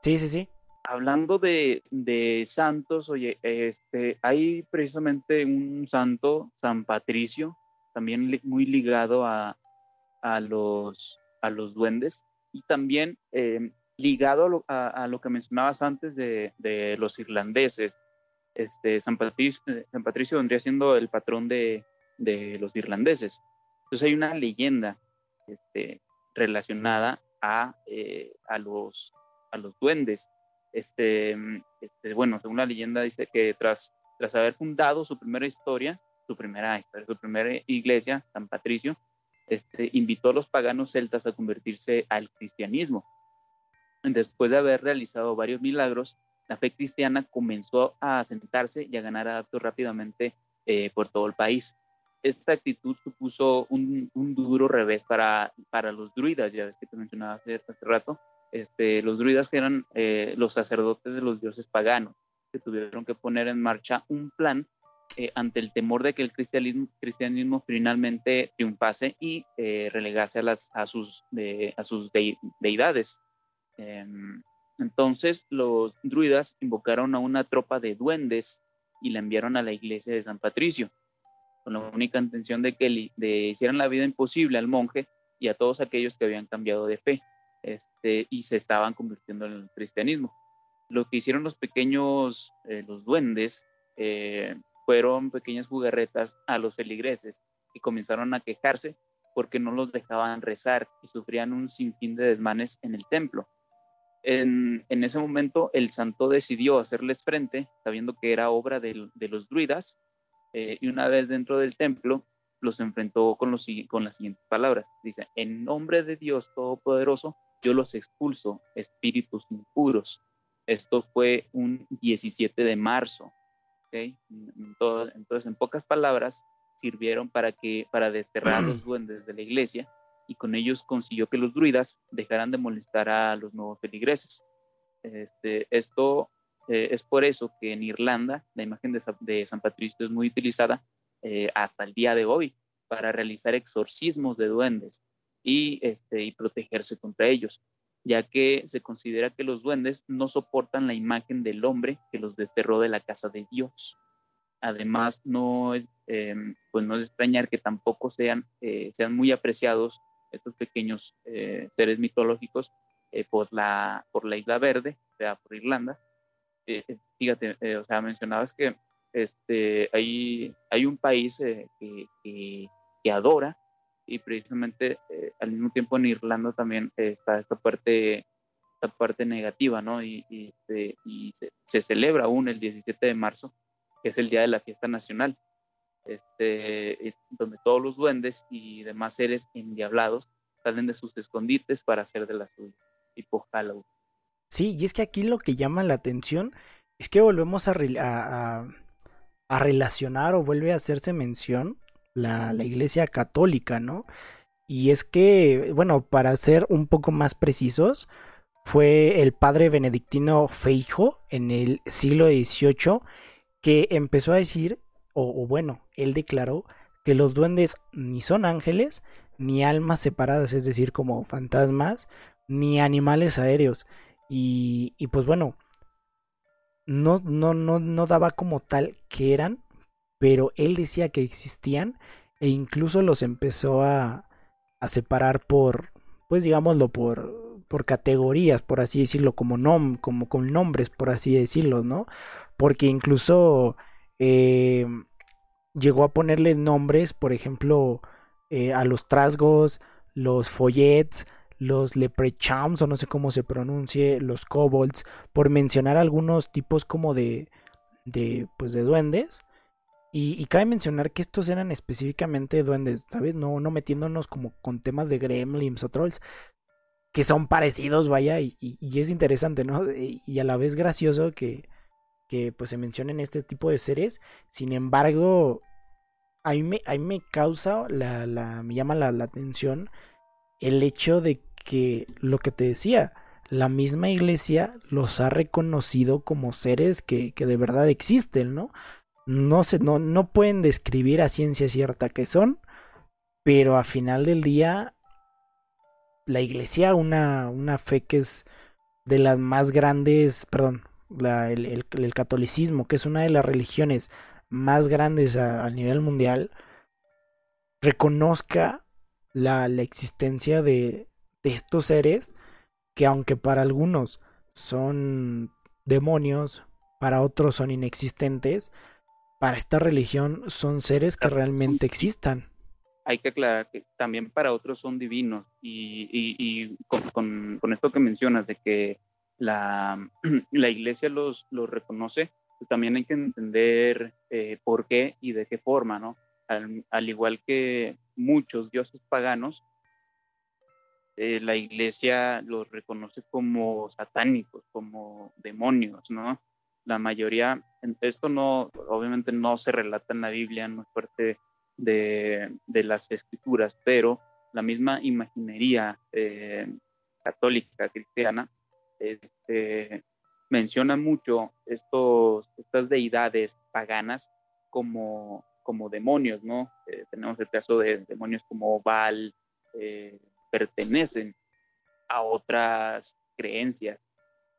Sí, 0.03 0.20
sí, 0.20 0.28
sí. 0.28 0.49
Hablando 0.84 1.39
de, 1.39 1.82
de, 1.89 2.43
santos, 2.45 3.09
oye, 3.09 3.39
este, 3.41 4.20
hay 4.22 4.61
precisamente 4.61 5.43
un 5.43 5.88
santo, 5.88 6.51
San 6.55 6.86
Patricio, 6.86 7.57
también 7.95 8.39
muy 8.43 8.68
ligado 8.68 9.26
a, 9.26 9.57
a, 10.22 10.39
los, 10.39 11.20
a 11.41 11.49
los 11.49 11.74
duendes 11.74 12.24
y 12.56 12.62
también 12.62 13.18
eh, 13.34 13.70
ligado 13.97 14.64
a 14.70 15.08
lo, 15.10 15.20
que 15.20 15.28
mencionabas 15.28 15.82
antes 15.82 16.16
de, 16.16 16.95
los 16.97 17.20
irlandeses. 17.20 17.99
este, 18.53 19.01
San, 19.01 19.18
Patricio, 19.18 19.62
eh, 19.68 19.86
San 19.91 20.03
Patricio 20.03 20.38
vendría 20.38 20.62
siendo 20.62 20.95
el 20.95 21.10
patrón 21.10 21.49
de, 21.49 21.84
los 22.18 22.74
irlandeses. 22.78 23.41
Entonces 23.84 24.08
hay 24.08 24.14
una 24.14 24.34
leyenda 24.34 24.97
este, 25.47 26.01
relacionada 26.34 27.22
a, 27.41 27.76
eh, 27.88 28.32
a, 28.47 28.58
los, 28.58 29.14
a 29.51 29.58
los 29.58 29.78
duendes. 29.82 30.30
Este, 30.72 31.38
este, 31.82 32.14
bueno, 32.14 32.39
según 32.39 32.56
la 32.56 32.66
leyenda 32.66 33.01
dice 33.01 33.28
que 33.28 33.53
tras, 33.53 33.93
tras 34.18 34.34
haber 34.36 34.53
fundado 34.53 35.03
su 35.03 35.20
primera 35.20 35.45
historia, 35.45 35.99
su 36.26 36.38
primera 36.38 36.80
historia, 36.80 37.06
su 37.06 37.18
primera 37.18 37.49
iglesia, 37.68 38.26
San 38.32 38.47
Patricio, 38.47 38.97
este, 39.48 39.89
invitó 39.93 40.30
a 40.30 40.34
los 40.34 40.48
paganos 40.48 40.91
celtas 40.91 41.26
a 41.26 41.32
convertirse 41.32 42.06
al 42.10 42.30
cristianismo. 42.32 43.06
Después 44.04 44.52
de 44.52 44.58
haber 44.58 44.84
realizado 44.84 45.36
varios 45.36 45.62
milagros, 45.62 46.18
la 46.48 46.58
fe 46.58 46.72
cristiana 46.72 47.24
comenzó 47.24 47.96
a 48.00 48.20
asentarse 48.20 48.88
y 48.89 48.98
a 48.98 49.02
ganar 49.02 49.28
adeptos 49.28 49.62
rápidamente 49.62 50.34
eh, 50.66 50.91
por 50.93 51.10
todo 51.10 51.26
el 51.26 51.34
país. 51.34 51.76
Esta 52.22 52.54
actitud 52.54 52.96
supuso 53.04 53.68
un, 53.70 54.10
duro 54.14 54.68
revés 54.68 55.04
para, 55.04 55.54
para 55.70 55.91
los 55.91 56.14
druidas, 56.16 56.54
ya 56.54 56.66
ves 56.66 56.76
que 56.80 56.88
te 56.88 56.98
mencionaba 56.98 57.34
hace, 57.34 57.62
rato, 57.82 58.20
este, 58.52 59.02
los 59.04 59.20
druidas 59.20 59.50
que 59.50 59.58
eran 59.58 59.86
eh, 59.93 60.34
los 60.38 60.54
sacerdotes 60.54 61.14
de 61.14 61.22
los 61.22 61.39
dioses 61.39 61.68
paganos, 61.68 62.16
que 62.52 62.60
tuvieron 62.60 63.06
que 63.06 63.14
poner 63.14 63.48
en 63.48 63.62
marcha 63.62 64.04
un 64.08 64.32
plan 64.32 64.68
eh, 65.18 65.32
ante 65.36 65.60
el 65.60 65.72
temor 65.72 66.03
de 66.03 66.14
que 66.14 66.22
el 66.22 66.32
cristianismo, 66.32 67.64
finalmente 67.66 68.51
triunfase 68.58 69.16
y 69.20 69.45
relegase 69.58 70.39
a, 70.74 70.88
sus, 70.88 71.24
deidades. 72.60 73.20
Em, 73.78 74.41
entonces 74.80 75.45
los 75.49 75.93
druidas 76.03 76.58
invocaron 76.62 77.16
a 77.16 77.20
una 77.20 77.43
tropa 77.43 77.80
de 77.80 77.95
duendes 77.95 78.62
y 79.01 79.10
la 79.12 79.20
enviaron 79.20 79.58
a 79.58 79.64
la 79.64 79.72
iglesia 79.72 80.14
de 80.14 80.24
San 80.24 80.39
Patricio, 80.39 80.89
con 81.64 81.74
la 81.74 81.80
única 81.80 82.20
intención 82.20 82.62
de 82.62 82.74
que 82.74 82.89
le 83.16 83.47
hicieran 83.47 83.78
la 83.78 83.88
vida 83.88 84.03
imposible 84.03 84.58
al 84.58 84.68
monje 84.68 85.08
y 85.39 85.47
a 85.47 85.53
todos 85.53 85.82
aquellos 85.82 86.18
que 86.18 86.26
habían 86.26 86.45
cambiado 86.45 86.88
de 86.88 86.97
fe 86.97 87.22
este, 87.66 88.28
y 88.30 88.43
se 88.43 88.56
estaban 88.56 88.93
convirtiendo 88.93 89.45
en 89.45 89.53
el 89.53 89.70
cristianismo. 89.74 90.34
Lo 90.89 91.06
que 91.10 91.18
hicieron 91.18 91.43
los 91.43 91.56
pequeños, 91.56 92.53
eh, 92.66 92.84
los 92.88 93.03
duendes, 93.03 93.66
eh, 93.97 94.56
fueron 94.86 95.32
pequeñas 95.32 95.68
jugarretas 95.68 96.38
a 96.48 96.58
los 96.58 96.76
feligreses 96.76 97.42
y 97.74 97.80
comenzaron 97.80 98.34
a 98.34 98.40
quejarse 98.40 98.96
porque 99.34 99.60
no 99.60 99.72
los 99.72 99.92
dejaban 99.92 100.42
rezar 100.42 100.88
y 101.04 101.08
sufrían 101.08 101.52
un 101.52 101.70
sinfín 101.70 102.16
de 102.16 102.26
desmanes 102.26 102.80
en 102.82 102.96
el 102.96 103.06
templo 103.10 103.48
en, 104.26 105.04
ese 105.04 105.20
momento 105.20 105.70
el 105.74 105.92
santo 105.92 106.28
decidió 106.28 106.80
hacerles 106.80 107.24
frente, 107.24 107.70
sabiendo 107.84 108.16
que 108.16 108.34
era 108.34 108.50
obra 108.50 108.80
de, 108.80 108.94
los 108.94 109.50
druidas, 109.50 110.00
eh, 110.54 110.78
y 110.82 110.88
una 110.88 111.08
vez 111.08 111.28
dentro 111.28 111.60
del 111.60 111.76
templo 111.76 112.26
los 112.62 112.80
enfrentó 112.80 113.36
con, 113.36 113.52
los, 113.52 113.68
con 113.88 114.04
las 114.04 114.16
siguientes 114.16 114.44
palabras. 114.50 114.90
Dice, 115.04 115.28
en 115.36 115.64
nombre 115.64 116.02
de 116.04 116.16
Dios 116.16 116.52
Todopoderoso, 116.56 117.36
yo 117.62 117.74
los 117.74 117.94
expulso, 117.94 118.62
espíritus 118.74 119.46
impuros. 119.52 120.24
Esto 120.66 121.04
fue 121.04 121.48
un 121.54 121.86
17 121.90 122.64
de 122.64 122.76
marzo. 122.76 123.32
Entonces, 124.30 125.46
en 125.46 125.56
pocas 125.56 125.84
palabras, 125.84 126.43
sirvieron 126.78 127.30
para, 127.30 127.52
que, 127.52 127.88
para 127.91 128.12
desterrar 128.12 128.56
a 128.56 128.62
los 128.68 128.84
duendes 128.84 129.26
de 129.26 129.34
la 129.34 129.41
iglesia 129.41 129.89
y 130.28 130.36
con 130.36 130.56
ellos 130.56 130.84
consiguió 130.84 131.28
que 131.28 131.38
los 131.38 131.54
druidas 131.54 132.00
dejaran 132.12 132.52
de 132.52 132.58
molestar 132.58 133.10
a 133.10 133.36
los 133.36 133.54
nuevos 133.54 133.80
feligreses. 133.80 134.43
Este, 135.04 135.68
esto 135.70 136.30
eh, 136.68 136.89
es 136.91 137.04
por 137.04 137.24
eso 137.24 137.52
que 137.62 137.74
en 137.74 137.84
Irlanda 137.84 138.43
la 138.56 138.64
imagen 138.64 138.91
de, 138.91 139.46
San 139.46 139.62
Patricio 139.62 140.06
es 140.06 140.12
muy 140.12 140.28
utilizada 140.28 140.84
eh, 141.22 141.50
hasta 141.54 141.84
el 141.84 141.93
día 141.93 142.16
de 142.16 142.26
hoy 142.26 142.56
para 142.88 143.12
realizar 143.12 143.54
exorcismos 143.56 144.38
de 144.38 144.48
duendes 144.48 145.04
y, 145.43 145.80
este, 145.84 146.24
y 146.24 146.32
protegerse 146.32 146.98
contra 146.98 147.28
ellos, 147.28 147.62
ya 148.06 148.24
que 148.24 148.64
se 148.66 148.82
considera 148.82 149.32
que 149.32 149.43
los 149.43 149.64
duendes 149.64 150.06
no 150.08 150.30
soportan 150.30 150.88
la 150.88 150.93
imagen 150.93 151.43
del 151.43 151.66
hombre 151.66 151.99
que 152.12 152.20
los 152.20 152.38
desterró 152.38 152.80
de 152.80 152.89
la 152.89 153.01
casa 153.01 153.28
de 153.30 153.45
Dios. 153.51 153.97
Además, 154.62 155.22
no, 155.26 155.74
eh, 155.76 156.36
pues 156.72 156.86
no 156.86 156.95
es 156.95 157.08
extrañar 157.08 157.49
que 157.49 157.58
tampoco 157.58 158.10
sean, 158.10 158.45
sean 158.93 159.16
muy 159.16 159.32
apreciados 159.32 159.99
estos 160.36 160.53
pequeños 160.56 161.16
eh, 161.26 161.70
seres 161.76 161.99
mitológicos 161.99 162.72
eh, 163.12 163.26
por, 163.26 163.47
la, 163.51 164.06
por 164.12 164.26
la 164.26 164.38
Isla 164.38 164.60
Verde, 164.60 164.97
o 165.14 165.16
sea, 165.18 165.36
por 165.36 165.56
Irlanda. 165.56 165.99
Eh, 166.68 166.84
fíjate, 167.18 167.78
o 167.78 167.86
sea, 167.86 168.01
mencionabas 168.01 168.53
que 168.53 168.76
este, 169.14 169.89
hay, 169.93 170.53
hay 170.70 170.86
un 170.86 170.97
país 170.97 171.38
que, 171.38 172.08
que, 172.24 173.12
adora 173.12 173.56
y 174.06 174.20
precisamente 174.20 174.99
al 175.39 175.51
mismo 175.51 175.70
tiempo 175.72 175.97
en 175.97 176.06
Irlanda 176.06 176.51
también 176.51 176.91
está 176.95 177.39
esta 177.39 177.56
parte, 177.56 178.26
esta 178.76 178.88
parte 178.97 179.26
negativa, 179.26 179.82
¿no? 179.82 180.03
Y, 180.03 180.26
y, 180.30 180.53
se, 180.68 181.49
se, 181.66 181.82
celebra 181.82 182.26
aún 182.26 182.47
el 182.47 182.60
17 182.60 183.06
de 183.06 183.14
marzo, 183.14 183.53
que 184.03 184.10
es 184.10 184.18
el 184.18 184.30
Día 184.30 184.41
de 184.41 184.47
la 184.47 184.60
Fiesta 184.60 184.88
Nacional 184.88 185.38
este, 186.06 187.08
eh, 187.08 187.16
donde 187.32 187.58
todos 187.64 187.82
los 187.82 187.95
duendes 187.95 188.45
y 188.49 188.84
demás 188.84 189.16
seres 189.16 189.47
endiablados 189.53 190.30
salen 190.64 190.88
de 190.88 190.93
sus 190.93 191.18
escondites 191.18 191.82
para 191.82 192.03
hacer 192.03 192.28
de 192.28 192.36
la 192.36 192.47
suya, 192.56 192.74
tipo 193.16 193.47
Halloween. 193.51 193.86
Sí, 194.49 194.76
y 194.80 194.86
es 194.86 194.93
que 194.93 195.01
aquí 195.01 195.24
lo 195.24 195.39
que 195.39 195.56
llama 195.56 195.84
la 195.84 195.95
atención 195.95 196.53
es 196.99 197.10
que 197.10 197.22
volvemos 197.22 197.68
a, 197.68 197.74
a 199.49 199.60
relacionar 199.60 200.36
o 200.36 200.43
vuelve 200.43 200.72
a 200.72 200.76
hacerse 200.76 201.12
mención 201.12 201.80
la, 202.16 202.53
la, 202.53 202.63
iglesia 202.63 203.05
católica, 203.05 203.80
¿no? 203.80 204.05
Y 204.68 204.89
es 204.89 205.03
que, 205.03 205.72
bueno, 205.76 206.01
para 206.07 206.36
ser 206.38 206.66
un 206.70 206.88
poco 206.88 207.11
más 207.11 207.36
precisos, 207.36 208.07
fue 208.66 209.22
el 209.22 209.32
padre 209.32 209.70
benedictino 209.70 210.47
Feijo 210.47 211.20
en 211.30 211.51
el 211.51 211.82
siglo 211.86 212.28
XVIII 212.28 213.01
que 213.61 213.88
empezó 213.91 214.34
a 214.34 214.38
decir 214.38 214.80
o, 215.13 215.47
bueno, 215.47 215.82
él 215.95 216.13
declaró 216.13 216.66
que 217.05 217.16
los 217.16 217.34
duendes 217.34 217.76
ni 217.93 218.20
son 218.20 218.43
ángeles, 218.43 219.01
ni 219.38 219.63
almas 219.63 220.01
separadas, 220.01 220.51
es 220.51 220.66
decir, 220.66 220.91
como 220.91 221.24
fantasmas, 221.24 222.09
ni 222.49 222.82
animales 222.82 223.39
aéreos. 223.39 223.86
Y, 224.30 224.93
y 224.97 225.07
pues 225.07 225.26
bueno, 225.26 225.55
no, 226.86 227.20
no, 227.24 227.53
no, 227.53 227.80
no 227.80 228.07
daba 228.07 228.32
como 228.32 228.59
tal 228.59 228.97
que 229.07 229.34
eran, 229.34 229.63
pero 230.26 230.51
él 230.55 230.73
decía 230.73 231.09
que 231.09 231.21
existían 231.21 231.99
e 232.39 232.47
incluso 232.47 233.03
los 233.03 233.21
empezó 233.21 233.84
a, 233.84 234.28
a 234.80 234.88
separar 234.88 235.45
por, 235.45 235.91
pues 236.28 236.43
digámoslo, 236.43 236.89
por, 236.89 237.61
por 237.67 237.86
categorías, 237.86 238.63
por 238.63 238.80
así 238.80 239.01
decirlo, 239.01 239.34
como, 239.34 239.55
nom, 239.55 239.97
como 239.97 240.28
con 240.28 240.51
nombres, 240.51 240.89
por 240.89 241.11
así 241.11 241.36
decirlo, 241.36 241.84
¿no? 241.84 242.07
Porque 242.57 242.88
incluso 242.88 243.78
eh, 244.17 244.88
llegó 245.76 246.03
a 246.03 246.11
ponerle 246.11 246.55
nombres, 246.55 247.13
por 247.13 247.32
ejemplo, 247.32 248.01
eh, 248.49 248.73
a 248.73 248.84
los 248.84 249.07
trasgos, 249.07 249.80
los 250.15 250.49
follets, 250.49 251.28
los 251.59 251.95
leprechauns, 251.95 252.82
o 252.82 252.88
no 252.88 252.95
sé 252.95 253.05
cómo 253.05 253.30
se 253.30 253.43
pronuncie, 253.43 254.19
los 254.19 254.45
kobolds, 254.45 255.05
por 255.34 255.51
mencionar 255.51 255.97
algunos 255.97 256.51
tipos 256.51 256.84
como 256.84 257.13
de, 257.13 257.47
de, 258.05 258.47
pues 258.57 258.73
de 258.73 258.82
duendes. 258.82 259.45
Y, 260.18 260.45
cabe 260.45 260.63
mencionar 260.63 261.11
que 261.11 261.22
estos 261.22 261.49
eran 261.49 261.74
específicamente 261.74 262.63
duendes, 262.63 263.05
¿sabes? 263.09 263.36
No, 263.36 263.59
no 263.59 263.70
metiéndonos 263.70 264.28
como 264.28 264.53
con 264.61 264.80
temas 264.80 265.09
de 265.09 265.18
gremlins 265.18 265.84
o 265.84 265.89
trolls, 265.89 266.22
que 267.11 267.26
son 267.26 267.49
parecidos, 267.49 268.07
vaya, 268.07 268.39
y, 268.39 268.55
es 268.82 269.09
interesante, 269.09 269.66
¿no? 269.66 269.84
Y 269.91 270.39
a 270.39 270.45
la 270.45 270.55
vez 270.55 270.76
gracioso 270.76 271.34
que, 271.34 271.68
que 272.30 272.53
pues 272.53 272.70
se 272.70 272.78
mencionen 272.78 273.20
este 273.20 273.43
tipo 273.43 273.70
de 273.70 273.78
seres. 273.78 274.22
Sin 274.47 274.72
embargo, 274.72 275.59
a 276.45 276.51
mí 276.51 276.63
me, 276.63 276.82
me 276.97 277.20
causa, 277.30 277.86
la, 277.89 278.26
la, 278.26 278.63
me 278.63 278.74
llama 278.74 278.95
la, 278.95 279.09
atención 279.22 279.89
el 280.61 280.82
hecho 280.82 281.20
de 281.20 281.41
que 281.66 282.07
lo 282.22 282.39
que 282.39 282.51
te 282.51 282.63
decía, 282.63 283.11
la 283.49 283.68
misma 283.68 284.09
iglesia 284.09 284.78
los 284.89 285.20
ha 285.20 285.30
reconocido 285.30 286.22
como 286.22 286.53
seres 286.53 287.01
que, 287.01 287.34
que 287.34 287.45
de 287.45 287.57
verdad 287.57 287.89
existen, 287.89 288.55
¿no? 288.55 288.72
No, 289.26 289.63
se, 289.63 289.80
no, 289.80 289.99
no 289.99 290.32
pueden 290.32 290.61
describir 290.61 291.21
a 291.21 291.30
ciencia 291.30 291.67
cierta 291.69 292.09
que 292.09 292.26
son, 292.26 292.59
pero 293.43 293.78
a 293.78 293.84
final 293.84 294.26
del 294.26 294.41
día 294.41 294.95
la 296.26 296.41
iglesia, 296.41 296.95
una, 296.95 297.49
una 297.49 297.78
fe 297.78 298.01
que 298.01 298.17
es 298.17 298.45
de 299.05 299.19
las 299.19 299.38
más 299.38 299.71
grandes, 299.71 300.45
perdón, 300.47 300.84
el, 301.21 302.13
catolicismo, 302.13 302.88
que 302.88 302.95
es 302.95 303.05
una 303.05 303.21
de 303.21 303.30
las 303.30 303.45
religiones 303.45 304.09
más 304.49 304.88
grandes 304.88 305.38
a, 305.38 305.69
nivel 305.69 306.01
mundial, 306.01 306.51
reconozca 307.82 308.84
la, 309.34 309.65
existencia 309.65 310.61
de, 310.61 311.07
estos 311.43 311.86
seres 311.86 312.34
que 312.95 313.05
aunque 313.05 313.38
para 313.38 313.61
algunos 313.61 314.19
son 314.53 315.51
demonios, 315.86 316.63
para 316.99 317.21
otros 317.21 317.55
son 317.55 317.69
inexistentes, 317.69 318.71
para 319.40 319.58
esta 319.58 319.80
religión 319.80 320.44
son 320.48 320.82
seres 320.82 321.18
que 321.18 321.30
realmente 321.30 321.86
existan. 321.86 322.50
Hay 323.04 323.20
que 323.20 323.30
aclarar 323.30 323.70
que 323.70 323.86
también 323.98 324.32
para 324.32 324.52
otros 324.52 324.80
son 324.80 324.98
divinos 324.98 325.46
y, 325.62 326.76
con, 327.12 327.60
esto 327.72 327.92
que 327.92 328.00
mencionas 328.00 328.48
de 328.48 328.56
que 328.56 329.00
la, 329.38 330.10
la 330.52 330.70
iglesia 330.70 331.10
los, 331.10 331.46
los 331.52 331.70
reconoce, 331.70 332.32
pues 332.58 332.70
también 332.70 332.96
hay 332.96 333.06
que 333.06 333.14
entender 333.14 334.14
eh, 334.30 334.58
por 334.64 334.88
qué 334.88 335.16
y 335.22 335.34
de 335.34 335.46
qué 335.46 335.58
forma, 335.58 336.00
¿no? 336.00 336.18
Al, 336.48 337.10
igual 337.10 337.42
que 337.46 337.98
muchos 338.16 338.72
dioses 338.72 339.02
paganos, 339.10 339.64
eh, 341.18 341.40
la 341.42 341.56
iglesia 341.56 342.42
los 342.44 342.70
reconoce 342.70 343.24
como 343.30 343.90
satánicos, 343.90 344.64
como 344.72 345.34
demonios, 345.38 346.10
¿no? 346.12 346.40
La 346.86 347.00
mayoría, 347.00 347.62
esto 348.02 348.30
no, 348.30 348.72
obviamente 348.88 349.32
no 349.32 349.58
se 349.58 349.72
relata 349.72 350.14
en 350.14 350.22
la 350.22 350.30
Biblia, 350.30 350.68
no 350.68 350.84
es 350.84 350.88
parte 350.94 351.40
de, 351.78 352.52
las 352.68 353.12
escrituras, 353.12 353.78
pero 353.84 354.20
la 354.54 354.62
misma 354.62 355.00
imaginería 355.02 356.00
eh, 356.12 356.68
católica, 357.24 357.90
cristiana, 357.90 358.50
este, 359.00 360.04
menciona 360.50 360.96
mucho 360.96 361.54
estos, 361.66 362.50
estas 362.58 362.88
deidades 362.88 363.58
paganas 363.72 364.30
como, 364.70 365.44
como 365.64 365.90
demonios, 365.90 366.44
¿no? 366.44 366.72
Eh, 366.88 367.06
tenemos 367.10 367.40
el 367.40 367.50
caso 367.50 367.80
de 367.80 368.06
demonios 368.08 368.44
como 368.48 368.82
Baal, 368.82 369.34
eh, 369.74 370.20
pertenecen 370.52 371.36
a 372.08 372.22
otras 372.22 373.18
creencias, 373.36 374.00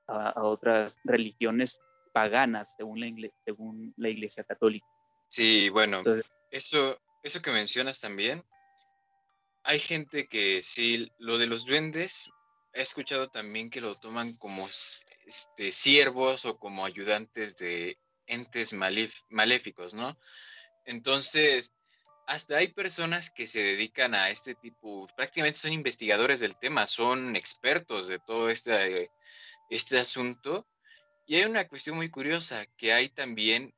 a, 0.06 0.42
otras 0.42 0.98
religiones 1.04 1.80
paganas, 2.16 2.72
según 2.78 2.98
la, 2.98 3.08
iglesia, 3.08 3.38
según 3.44 3.92
la 3.98 4.08
Iglesia 4.08 4.42
Católica. 4.42 4.86
Sí, 5.28 5.68
bueno, 5.68 6.02
eso, 6.50 6.98
eso 7.22 7.42
que 7.42 7.50
mencionas 7.50 8.00
también, 8.00 8.42
hay 9.64 9.78
gente 9.78 10.26
que 10.26 10.62
sí, 10.62 11.12
lo 11.18 11.36
de 11.36 11.46
los 11.46 11.66
duendes, 11.66 12.30
he 12.72 12.80
escuchado 12.80 13.28
también 13.28 13.68
que 13.68 13.82
lo 13.82 13.96
toman 13.96 14.34
como 14.36 14.66
este, 15.26 15.72
siervos 15.72 16.46
o 16.46 16.56
como 16.58 16.86
ayudantes 16.86 17.58
de 17.58 17.98
entes 18.26 18.72
maléficos, 18.72 19.92
¿no? 19.92 20.16
Entonces, 20.86 21.74
hasta 22.26 22.56
hay 22.56 22.68
personas 22.68 23.28
que 23.28 23.46
se 23.46 23.62
dedican 23.62 24.14
a 24.14 24.30
este 24.30 24.54
tipo, 24.54 25.06
prácticamente 25.16 25.58
son 25.58 25.74
investigadores 25.74 26.40
del 26.40 26.56
tema, 26.56 26.86
son 26.86 27.36
expertos 27.36 28.08
de 28.08 28.20
todo 28.20 28.48
este, 28.48 29.10
este 29.68 29.98
asunto. 29.98 30.66
Y 31.26 31.36
hay 31.36 31.44
una 31.44 31.66
cuestión 31.66 31.96
muy 31.96 32.08
curiosa, 32.08 32.66
que 32.76 32.92
hay 32.92 33.08
también 33.08 33.74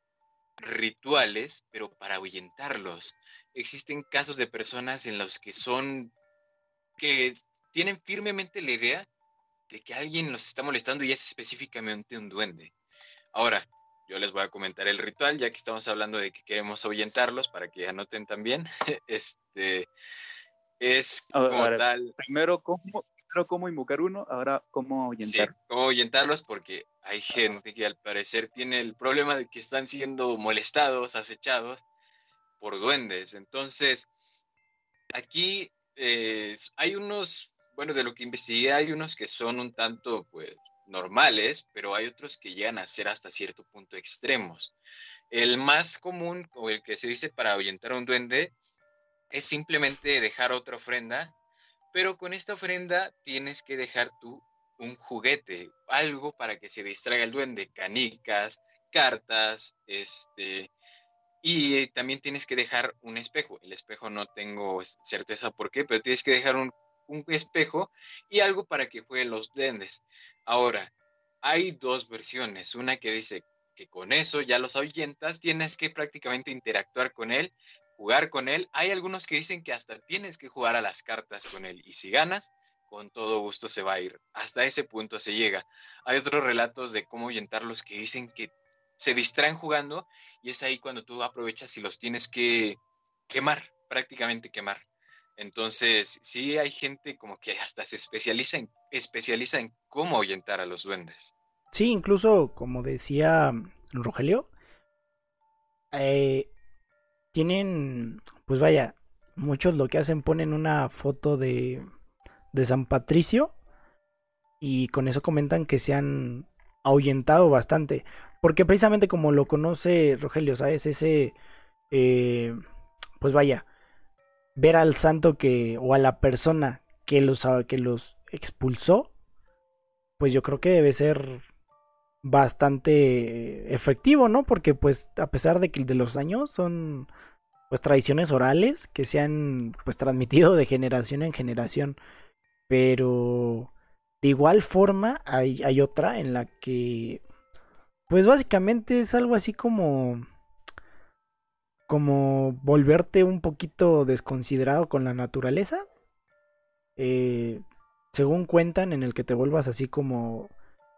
rituales, 0.59 1.65
pero 1.71 1.91
para 1.91 2.17
ahuyentarlos. 2.17 3.17
Existen 3.55 4.03
casos 4.03 4.37
de 4.37 4.47
personas 4.47 5.07
en 5.07 5.19
los 5.19 5.39
que 5.39 5.53
son, 5.53 6.13
que 6.99 7.35
tienen 7.73 8.01
firmemente 8.03 8.61
la 8.61 8.73
idea 8.73 9.09
de 9.71 9.81
que 9.81 9.95
alguien 9.95 10.31
nos 10.31 10.47
está 10.47 10.63
molestando 10.63 11.05
y 11.05 11.13
es 11.13 11.27
específicamente 11.27 12.19
un 12.19 12.29
duende. 12.29 12.73
Ahora, 13.33 13.67
yo 14.09 14.19
les 14.19 14.33
voy 14.33 14.43
a 14.43 14.49
comentar 14.49 14.89
el 14.89 14.99
ritual, 14.99 15.39
ya 15.39 15.51
que 15.51 15.57
estamos 15.57 15.87
hablando 15.89 16.19
de 16.19 16.33
que 16.33 16.43
queremos 16.45 16.85
ahuyentarlos 16.85 17.49
para 17.49 17.69
que 17.71 17.89
anoten 17.89 18.27
también. 18.27 18.65
este 19.07 19.89
es 20.79 21.23
como 21.33 21.77
tal. 21.77 22.15
Primero 22.17 22.61
cómo, 22.63 23.05
primero 23.29 23.47
cómo 23.47 23.69
invocar 23.69 24.01
uno, 24.01 24.27
ahora 24.29 24.65
cómo 24.71 25.05
ahuyentar. 25.05 25.49
Sí, 25.49 25.55
cómo 25.69 25.85
ahuyentarlos, 25.85 26.43
porque 26.43 26.87
hay 27.03 27.21
gente 27.21 27.75
que 27.75 27.87
al 27.87 27.97
parecer 27.97 28.49
tiene 28.49 28.81
el 28.81 28.95
problema 28.95 29.37
de 29.37 29.47
que 29.49 29.61
están 29.61 29.87
siendo 29.87 30.37
molestados, 30.37 31.17
acechados 31.17 31.85
por 32.59 32.79
duendes. 32.79 33.35
Entonces, 33.35 34.09
aquí 35.15 35.71
eh, 35.97 36.57
hay 36.77 36.97
unos 36.97 37.53
bueno, 37.79 37.95
de 37.95 38.03
lo 38.03 38.13
que 38.13 38.25
investigué 38.25 38.73
hay 38.73 38.91
unos 38.91 39.15
que 39.15 39.29
son 39.29 39.61
un 39.61 39.73
tanto, 39.73 40.27
pues, 40.33 40.57
normales, 40.89 41.69
pero 41.73 41.95
hay 41.95 42.07
otros 42.07 42.37
que 42.37 42.53
llegan 42.53 42.77
a 42.77 42.89
ser 42.89 43.07
hasta 43.07 43.31
cierto 43.31 43.63
punto 43.71 43.97
extremos. 43.97 44.75
El 45.31 45.59
más 45.59 45.97
común, 45.97 46.49
o 46.57 46.71
el 46.71 46.83
que 46.83 46.97
se 46.97 47.07
dice 47.07 47.29
para 47.29 47.53
ahuyentar 47.53 47.93
a 47.93 47.97
un 47.99 48.05
duende, 48.05 48.53
es 49.31 49.45
simplemente 49.45 50.21
dejar 50.21 50.51
otra 50.51 50.75
ofrenda, 50.75 51.33
pero 51.93 52.17
con 52.17 52.33
esta 52.33 52.55
ofrenda 52.55 53.13
tienes 53.25 53.63
que 53.63 53.77
dejar 53.77 54.11
tú 54.21 54.43
un 54.79 54.97
juguete, 54.97 55.71
algo 55.89 56.37
para 56.37 56.59
que 56.59 56.69
se 56.69 56.83
distraiga 56.83 57.25
el 57.25 57.33
duende, 57.33 57.73
canicas, 57.73 58.61
cartas, 58.93 59.77
este, 59.87 60.71
y 61.43 61.89
también 61.89 62.21
tienes 62.21 62.47
que 62.47 62.57
dejar 62.57 62.95
un 63.03 63.17
espejo. 63.17 63.59
El 63.63 63.73
espejo 63.73 64.09
no 64.09 64.27
tengo 64.27 64.83
certeza 65.05 65.51
por 65.51 65.71
qué, 65.71 65.85
pero 65.85 66.01
tienes 66.01 66.23
que 66.23 66.31
dejar 66.31 66.57
un 66.57 66.71
un 67.09 67.25
espejo 67.29 67.91
y 68.31 68.41
algo 68.41 68.65
para 68.65 68.89
que 68.89 69.01
jueguen 69.01 69.31
los 69.31 69.51
duendes. 69.53 70.05
Ahora, 70.45 70.93
hay 71.41 71.73
dos 71.73 72.09
versiones. 72.09 72.75
Una 72.75 72.97
que 72.97 73.11
dice 73.11 73.43
que 73.75 73.89
con 73.89 74.13
eso 74.13 74.41
ya 74.41 74.59
los 74.59 74.77
ahuyentas, 74.77 75.41
tienes 75.41 75.77
que 75.77 75.91
prácticamente 75.91 76.51
interactuar 76.51 77.13
con 77.13 77.33
él, 77.33 77.53
jugar 77.99 78.31
con 78.31 78.49
él. 78.49 78.71
Hay 78.73 78.93
algunos 78.93 79.27
que 79.27 79.35
dicen 79.35 79.65
que 79.65 79.73
hasta 79.73 79.99
tienes 79.99 80.39
que 80.39 80.47
jugar 80.47 80.77
a 80.77 80.81
las 80.81 81.03
cartas 81.03 81.49
con 81.49 81.67
él 81.67 81.83
y 81.85 81.95
si 81.95 82.11
ganas, 82.11 82.53
con 82.89 83.11
todo 83.11 83.41
gusto 83.41 83.69
se 83.69 83.83
va 83.83 83.95
a 83.95 84.01
ir. 84.01 84.21
Hasta 84.33 84.65
ese 84.65 84.85
punto 84.85 85.19
se 85.19 85.35
llega. 85.35 85.67
Hay 86.05 86.17
otros 86.17 86.45
relatos 86.45 86.93
de 86.93 87.05
cómo 87.05 87.27
ahuyentarlos 87.27 87.83
que 87.83 87.99
dicen 87.99 88.31
que 88.31 88.53
se 88.97 89.15
distraen 89.15 89.57
jugando 89.57 90.07
y 90.45 90.51
es 90.51 90.63
ahí 90.63 90.79
cuando 90.79 91.05
tú 91.05 91.21
aprovechas 91.25 91.77
y 91.77 91.81
los 91.81 91.99
tienes 91.99 92.29
que 92.29 92.77
quemar, 93.27 93.65
prácticamente 93.89 94.49
quemar. 94.49 94.81
Entonces, 95.37 96.21
sí 96.23 96.57
hay 96.57 96.71
gente 96.71 97.19
como 97.19 97.37
que 97.37 97.59
hasta 97.59 97.85
se 97.85 97.97
especializa 97.97 98.59
en, 98.59 98.71
especializa 98.93 99.59
en 99.59 99.75
cómo 99.89 100.17
ahuyentar 100.17 100.61
a 100.61 100.67
los 100.67 100.85
duendes. 100.85 101.35
Sí, 101.73 101.91
incluso 101.91 102.55
como 102.55 102.83
decía 102.83 103.53
Rogelio, 103.93 104.49
eh, 105.93 106.49
tienen, 107.39 108.21
pues 108.47 108.59
vaya, 108.59 108.97
muchos 109.37 109.77
lo 109.77 109.87
que 109.87 109.99
hacen 109.99 110.23
ponen 110.23 110.53
una 110.53 110.89
foto 110.89 111.37
de, 111.37 111.87
de 112.53 112.65
San 112.65 112.85
Patricio 112.85 113.55
y 114.61 114.89
con 114.89 115.07
eso 115.07 115.23
comentan 115.23 115.65
que 115.65 115.79
se 115.79 115.95
han 115.95 116.49
ahuyentado 116.83 117.49
bastante. 117.49 118.05
Porque 118.43 118.65
precisamente 118.65 119.07
como 119.07 119.31
lo 119.31 119.47
conoce 119.47 120.19
Rogelio, 120.21 120.57
¿sabes? 120.57 120.85
Ese, 120.87 121.33
eh, 121.93 122.57
pues 123.21 123.33
vaya, 123.33 123.67
ver 124.57 124.75
al 124.75 124.97
santo 124.97 125.39
que 125.39 125.79
o 125.81 125.95
a 125.95 125.99
la 125.99 126.19
persona 126.19 126.83
que 127.07 127.21
los, 127.21 127.47
que 127.69 127.79
los 127.79 128.19
expulsó, 128.33 129.13
pues 130.19 130.33
yo 130.33 130.43
creo 130.43 130.59
que 130.59 130.71
debe 130.71 130.93
ser 130.93 131.43
bastante 132.25 133.73
efectivo, 133.73 134.29
¿no? 134.29 134.43
Porque 134.43 134.75
pues 134.75 135.13
a 135.19 135.31
pesar 135.31 135.61
de 135.61 135.71
que 135.71 135.85
de 135.85 135.95
los 135.95 136.17
años 136.17 136.51
son 136.51 137.07
pues 137.69 137.81
tradiciones 137.81 138.33
orales 138.33 138.89
que 138.89 139.05
se 139.05 139.21
han 139.21 139.75
pues 139.85 139.97
transmitido 139.97 140.55
de 140.55 140.67
generación 140.67 141.23
en 141.23 141.33
generación, 141.33 141.97
pero 142.69 143.73
de 144.23 144.29
igual 144.29 144.63
forma 144.63 145.21
hay, 145.25 145.63
hay 145.63 145.81
otra 145.81 146.21
en 146.21 146.33
la 146.33 146.47
que 146.47 147.23
pues 148.09 148.27
básicamente 148.27 149.01
es 149.01 149.15
algo 149.15 149.35
así 149.35 149.53
como 149.53 150.23
como 151.89 152.53
volverte 152.63 153.25
un 153.25 153.41
poquito 153.41 154.05
desconsiderado 154.05 154.89
con 154.89 155.05
la 155.05 155.15
naturaleza. 155.15 155.87
Eh, 156.97 157.63
según 158.13 158.45
cuentan, 158.45 158.93
en 158.93 159.03
el 159.03 159.15
que 159.15 159.25
te 159.25 159.33
vuelvas 159.35 159.69
así 159.69 159.89
como, 159.89 160.51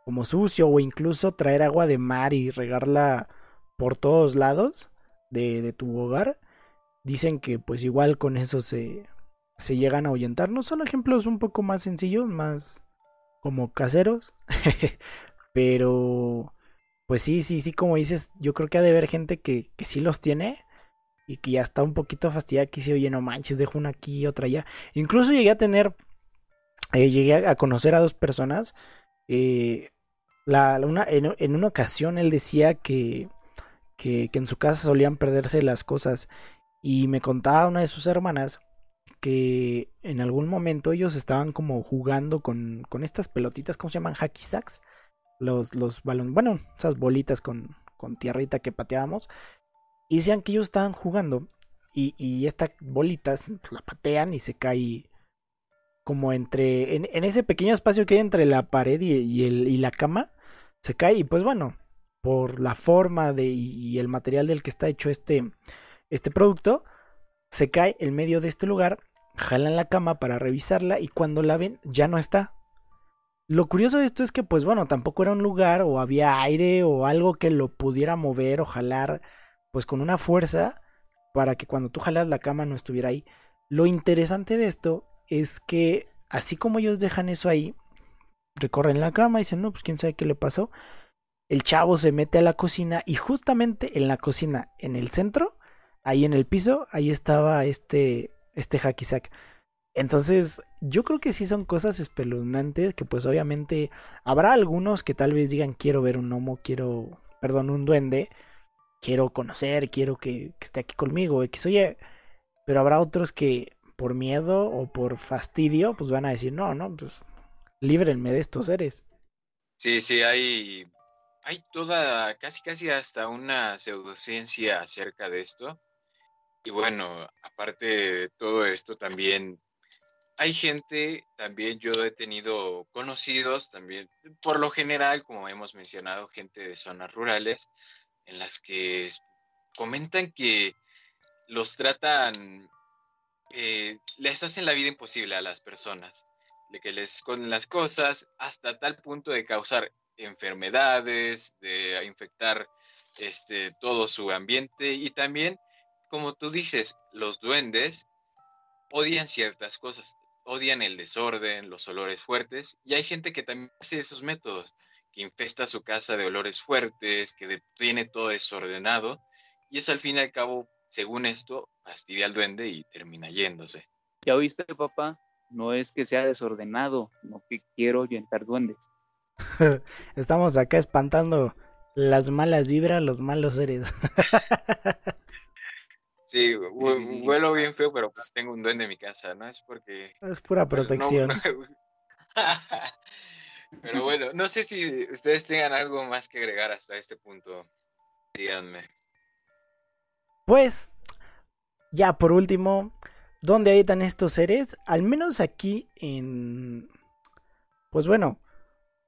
como 0.05 0.25
sucio 0.25 0.69
o 0.69 0.81
incluso 0.81 1.33
traer 1.33 1.63
agua 1.63 1.87
de 1.87 1.99
mar 1.99 2.33
y 2.33 2.51
regarla 2.51 3.29
por 3.79 3.97
todos 3.97 4.35
lados 4.35 4.91
de, 5.31 5.63
de 5.63 5.73
tu 5.73 5.97
hogar. 5.97 6.41
Dicen 7.05 7.41
que 7.41 7.59
pues 7.59 7.83
igual 7.83 8.19
con 8.19 8.37
eso 8.37 8.61
se, 8.61 9.09
se 9.59 9.77
llegan 9.77 10.07
a 10.07 10.11
ahuyentar. 10.11 10.51
No 10.51 10.63
son 10.63 10.83
ejemplos 10.83 11.27
un 11.27 11.39
poco 11.39 11.63
más 11.63 11.83
sencillos, 11.83 12.27
más 12.27 12.83
como 13.41 13.73
caseros. 13.73 14.35
Pero 15.53 16.55
pues 17.07 17.23
sí, 17.23 17.43
sí, 17.43 17.61
sí, 17.61 17.73
como 17.73 17.97
dices, 17.97 18.31
yo 18.39 18.55
creo 18.55 18.69
que 18.69 18.79
ha 18.79 18.83
de 18.83 18.91
haber 18.91 19.09
gente 19.09 19.41
que, 19.41 19.71
que 19.77 19.85
sí 19.85 20.01
los 20.01 20.21
tiene 20.21 20.65
y 21.27 21.39
que 21.39 21.53
ya 21.53 21.61
está 21.61 21.83
un 21.83 21.95
poquito 21.95 22.31
fastidiada 22.31 22.67
que 22.67 22.81
se 22.81 22.93
oye, 22.93 23.09
no 23.09 23.21
manches, 23.21 23.59
dejo 23.59 23.79
una 23.79 23.91
aquí 23.91 24.19
y 24.19 24.27
otra 24.27 24.47
allá. 24.47 24.67
Incluso 24.95 25.33
llegué 25.33 25.51
a 25.51 25.59
tener, 25.59 25.95
eh, 26.93 27.09
llegué 27.11 27.47
a 27.47 27.55
conocer 27.55 27.95
a 27.95 28.01
dos 28.01 28.15
personas. 28.15 28.75
Eh, 29.29 29.91
la, 30.45 30.81
una, 30.83 31.05
en, 31.09 31.55
una 31.55 31.67
ocasión 31.69 32.19
él 32.19 32.31
decía 32.31 32.75
que, 32.75 33.29
que, 33.97 34.29
en 34.33 34.47
su 34.49 34.57
casa 34.57 34.83
solían 34.83 35.17
perderse 35.17 35.63
las 35.63 35.85
cosas 35.85 36.29
y 36.83 37.09
me 37.09 37.21
contaba 37.21 37.69
una 37.69 37.81
de 37.81 37.87
sus 37.87 38.07
hermanas 38.07 38.61
que 39.21 39.93
en 40.03 40.21
algún 40.21 40.49
momento 40.49 40.93
ellos 40.93 41.15
estaban 41.15 41.53
como 41.53 41.83
jugando 41.83 42.41
con, 42.41 42.83
con 42.89 43.05
estas 43.05 43.29
pelotitas, 43.29 43.77
¿cómo 43.77 43.91
se 43.91 43.95
llaman? 43.95 44.15
Hacky 44.15 44.43
sacks. 44.43 44.81
los, 45.39 45.75
los 45.75 46.03
balones, 46.03 46.33
bueno, 46.33 46.61
esas 46.79 46.99
bolitas 46.99 47.41
con, 47.41 47.77
con 47.97 48.17
tierrita 48.17 48.61
que 48.61 48.73
pateábamos. 48.73 49.29
Y 50.09 50.17
decían 50.17 50.43
que 50.43 50.53
ellos 50.53 50.67
estaban 50.67 50.93
jugando 50.93 51.49
y, 51.95 52.15
y 52.17 52.47
estas 52.47 52.71
bolitas 52.81 53.51
la 53.71 53.81
patean 53.83 54.35
y 54.35 54.39
se 54.39 54.55
cae 54.55 55.11
como 56.05 56.33
entre, 56.33 56.97
en, 56.97 57.09
en, 57.13 57.25
ese 57.25 57.43
pequeño 57.43 57.75
espacio 57.75 58.07
que 58.07 58.15
hay 58.15 58.21
entre 58.21 58.47
la 58.47 58.71
pared 58.71 59.01
y, 59.01 59.13
y, 59.13 59.45
el, 59.45 59.69
y 59.69 59.77
la 59.77 59.91
cama, 59.91 60.33
se 60.83 60.95
cae 60.95 61.15
y 61.15 61.25
pues 61.25 61.45
bueno, 61.45 61.77
por 62.23 62.59
la 62.59 62.75
forma 62.75 63.33
de, 63.33 63.45
y 63.45 63.99
el 63.99 64.09
material 64.09 64.47
del 64.47 64.63
que 64.63 64.71
está 64.71 64.89
hecho 64.89 65.11
este, 65.11 65.53
este 66.11 66.31
producto, 66.31 66.85
se 67.51 67.71
cae 67.71 67.97
en 67.99 68.15
medio 68.15 68.41
de 68.41 68.49
este 68.49 68.67
lugar, 68.67 68.99
jalan 69.37 69.77
la 69.77 69.87
cama 69.87 70.17
para 70.17 70.39
revisarla 70.39 71.01
y 71.01 71.09
cuando 71.09 71.43
la 71.43 71.57
ven 71.57 71.81
ya 71.85 72.09
no 72.09 72.19
está. 72.19 72.55
Lo 73.49 73.67
curioso 73.67 73.99
de 73.99 74.05
esto 74.05 74.23
es 74.23 74.31
que 74.31 74.43
pues 74.45 74.65
bueno, 74.65 74.87
tampoco 74.87 75.23
era 75.23 75.33
un 75.33 75.43
lugar 75.43 75.83
o 75.83 75.99
había 75.99 76.41
aire 76.41 76.85
o 76.85 77.07
algo 77.07 77.35
que 77.35 77.51
lo 77.51 77.69
pudiera 77.69 78.15
mover 78.15 78.61
o 78.61 78.65
jalar 78.65 79.23
pues 79.73 79.87
con 79.87 80.01
una 80.01 80.19
fuerza 80.19 80.81
para 81.35 81.55
que 81.57 81.67
cuando 81.67 81.91
tú 81.91 82.01
jalas 82.01 82.29
la 82.29 82.39
cama 82.39 82.65
no 82.65 82.77
estuviera 82.77 83.09
ahí. 83.09 83.25
Lo 83.69 83.87
interesante 83.87 84.57
de 84.57 84.67
esto 84.67 85.05
es 85.29 85.61
que 85.61 86.09
así 86.29 86.57
como 86.57 86.79
ellos 86.79 87.01
dejan 87.01 87.29
eso 87.29 87.49
ahí, 87.49 87.75
recorren 88.57 89.01
la 89.01 89.13
cama 89.13 89.39
y 89.39 89.43
dicen, 89.43 89.63
no, 89.63 89.73
pues 89.73 89.83
quién 89.83 89.99
sabe 89.99 90.15
qué 90.15 90.27
le 90.27 90.35
pasó. 90.35 90.71
El 91.49 91.63
chavo 91.63 91.97
se 91.97 92.13
mete 92.13 92.39
a 92.39 92.43
la 92.43 92.53
cocina 92.53 93.03
y 93.07 93.15
justamente 93.15 93.99
en 93.99 94.07
la 94.07 94.17
cocina, 94.17 94.71
en 94.79 94.95
el 94.95 95.11
centro, 95.11 95.57
ahí 96.03 96.25
en 96.25 96.33
el 96.33 96.47
piso, 96.47 96.87
ahí 96.91 97.11
estaba 97.11 97.65
este, 97.65 98.31
este 98.55 98.79
hacky 98.79 99.05
sack. 99.05 99.31
Entonces, 99.95 100.63
yo 100.81 101.03
creo 101.05 101.19
que 101.19 101.33
sí 101.33 101.47
son 101.47 101.65
cosas 101.65 102.01
espeluznantes 102.01 102.95
que 102.95 103.05
pues 103.05 103.27
obviamente 103.27 103.91
habrá 104.25 104.53
algunos 104.53 105.03
que 105.03 105.15
tal 105.15 105.33
vez 105.35 105.51
digan 105.51 105.75
quiero 105.75 106.01
ver 106.03 106.17
un 106.17 106.29
gnomo, 106.29 106.59
quiero, 106.63 107.21
perdón, 107.41 107.71
un 107.71 107.85
duende, 107.85 108.31
quiero 109.03 109.31
conocer, 109.31 109.91
quiero 109.91 110.17
que, 110.17 110.53
esté 110.61 110.81
aquí 110.81 110.95
conmigo, 110.95 111.43
X 111.45 111.67
oye, 111.67 111.99
pero 112.67 112.81
habrá 112.81 113.01
otros 113.01 113.33
que 113.33 113.77
por 113.97 114.15
miedo 114.15 114.67
o 114.67 114.91
por 114.91 115.19
fastidio 115.19 115.95
pues 115.95 116.11
van 116.11 116.25
a 116.25 116.31
decir 116.31 116.53
no, 116.53 116.75
no, 116.75 116.97
pues 116.97 117.21
líbrenme 117.81 118.33
de 118.33 118.41
estos 118.41 118.67
seres. 118.67 119.05
Sí, 119.77 120.01
sí, 120.01 120.23
hay, 120.23 120.87
hay 121.43 121.65
toda, 121.73 122.35
casi 122.39 122.63
casi 122.63 122.91
hasta 122.91 123.29
una 123.29 123.79
pseudociencia 123.79 124.81
acerca 124.81 125.29
de 125.29 125.41
esto. 125.41 125.81
Y 126.65 126.71
bueno, 126.71 127.29
aparte 127.43 127.87
de 127.87 128.29
todo 128.31 128.67
esto 128.67 128.97
también 128.97 129.61
hay 130.37 130.53
gente, 130.53 131.25
también 131.37 131.79
yo 131.79 131.93
he 132.05 132.11
tenido 132.11 132.87
conocidos, 132.93 133.71
también 133.71 134.09
por 134.41 134.59
lo 134.59 134.71
general, 134.71 135.23
como 135.23 135.49
hemos 135.49 135.75
mencionado, 135.75 136.29
gente 136.29 136.67
de 136.67 136.77
zonas 136.77 137.13
rurales, 137.13 137.69
en 138.25 138.39
las 138.39 138.59
que 138.59 139.11
comentan 139.77 140.33
que 140.33 140.75
los 141.49 141.77
tratan, 141.77 142.71
eh, 143.53 143.99
les 144.19 144.43
hacen 144.43 144.65
la 144.65 144.73
vida 144.73 144.89
imposible 144.89 145.35
a 145.37 145.43
las 145.43 145.61
personas 145.61 146.25
de 146.71 146.81
que 146.81 146.93
les 146.93 147.17
esconden 147.17 147.51
las 147.51 147.67
cosas 147.67 148.29
hasta 148.39 148.79
tal 148.79 148.97
punto 149.03 149.33
de 149.33 149.45
causar 149.45 149.93
enfermedades, 150.17 151.57
de 151.61 152.03
infectar 152.05 152.69
este, 153.19 153.73
todo 153.81 154.07
su 154.07 154.31
ambiente 154.31 154.93
y 154.93 155.11
también, 155.11 155.59
como 156.11 156.35
tú 156.35 156.51
dices, 156.51 156.99
los 157.13 157.41
duendes 157.41 158.07
odian 158.91 159.29
ciertas 159.29 159.79
cosas, 159.79 160.17
odian 160.45 160.83
el 160.83 160.97
desorden, 160.97 161.71
los 161.71 161.89
olores 161.89 162.23
fuertes 162.23 162.79
y 162.85 162.95
hay 162.95 163.05
gente 163.05 163.33
que 163.33 163.45
también 163.45 163.71
hace 163.81 164.01
esos 164.01 164.23
métodos, 164.23 164.75
que 165.13 165.23
infesta 165.23 165.67
su 165.67 165.83
casa 165.83 166.17
de 166.17 166.27
olores 166.27 166.61
fuertes, 166.61 167.33
que 167.33 167.63
tiene 167.77 168.05
todo 168.05 168.29
desordenado 168.29 169.21
y 169.71 169.79
es 169.79 169.89
al 169.89 169.99
fin 169.99 170.17
y 170.17 170.21
al 170.21 170.33
cabo, 170.33 170.69
según 170.91 171.27
esto, 171.27 171.69
fastidia 171.85 172.27
al 172.27 172.35
duende 172.35 172.67
y 172.67 172.85
termina 172.93 173.31
yéndose. 173.31 173.87
¿Ya 174.27 174.35
oíste, 174.35 174.65
papá? 174.75 175.19
No 175.51 175.73
es 175.73 175.93
que 175.93 176.05
sea 176.05 176.25
desordenado, 176.27 177.11
no 177.23 177.43
que 177.49 177.63
quiero 177.77 178.01
ahuyentar 178.01 178.45
duendes. 178.45 178.91
Estamos 180.17 180.57
acá 180.57 180.77
espantando 180.77 181.55
las 181.95 182.31
malas 182.31 182.69
vibras, 182.69 183.01
los 183.01 183.21
malos 183.21 183.55
seres. 183.55 183.93
sí, 186.31 186.55
vuelo 187.25 187.53
bien 187.53 187.75
feo, 187.75 187.93
pero 187.93 188.11
pues 188.11 188.33
tengo 188.33 188.53
un 188.53 188.63
duende 188.63 188.85
en 188.85 188.91
mi 188.91 188.97
casa, 188.97 189.35
¿no? 189.35 189.47
Es 189.47 189.61
porque... 189.61 190.13
Es 190.21 190.41
pura 190.41 190.69
protección. 190.69 191.31
pero 193.83 194.05
bueno, 194.05 194.33
no 194.33 194.49
sé 194.49 194.65
si 194.65 195.05
ustedes 195.13 195.45
tengan 195.45 195.73
algo 195.73 196.05
más 196.05 196.29
que 196.29 196.39
agregar 196.39 196.71
hasta 196.71 196.97
este 196.97 197.17
punto. 197.17 197.67
Díganme. 198.35 198.89
Pues, 200.47 200.95
ya 201.93 202.15
por 202.15 202.33
último, 202.33 202.99
dónde 203.41 203.73
habitan 203.73 204.03
estos 204.03 204.33
seres, 204.33 204.77
al 204.87 205.03
menos 205.03 205.41
aquí 205.41 205.91
en... 205.97 206.89
Pues 207.91 208.07
bueno, 208.07 208.41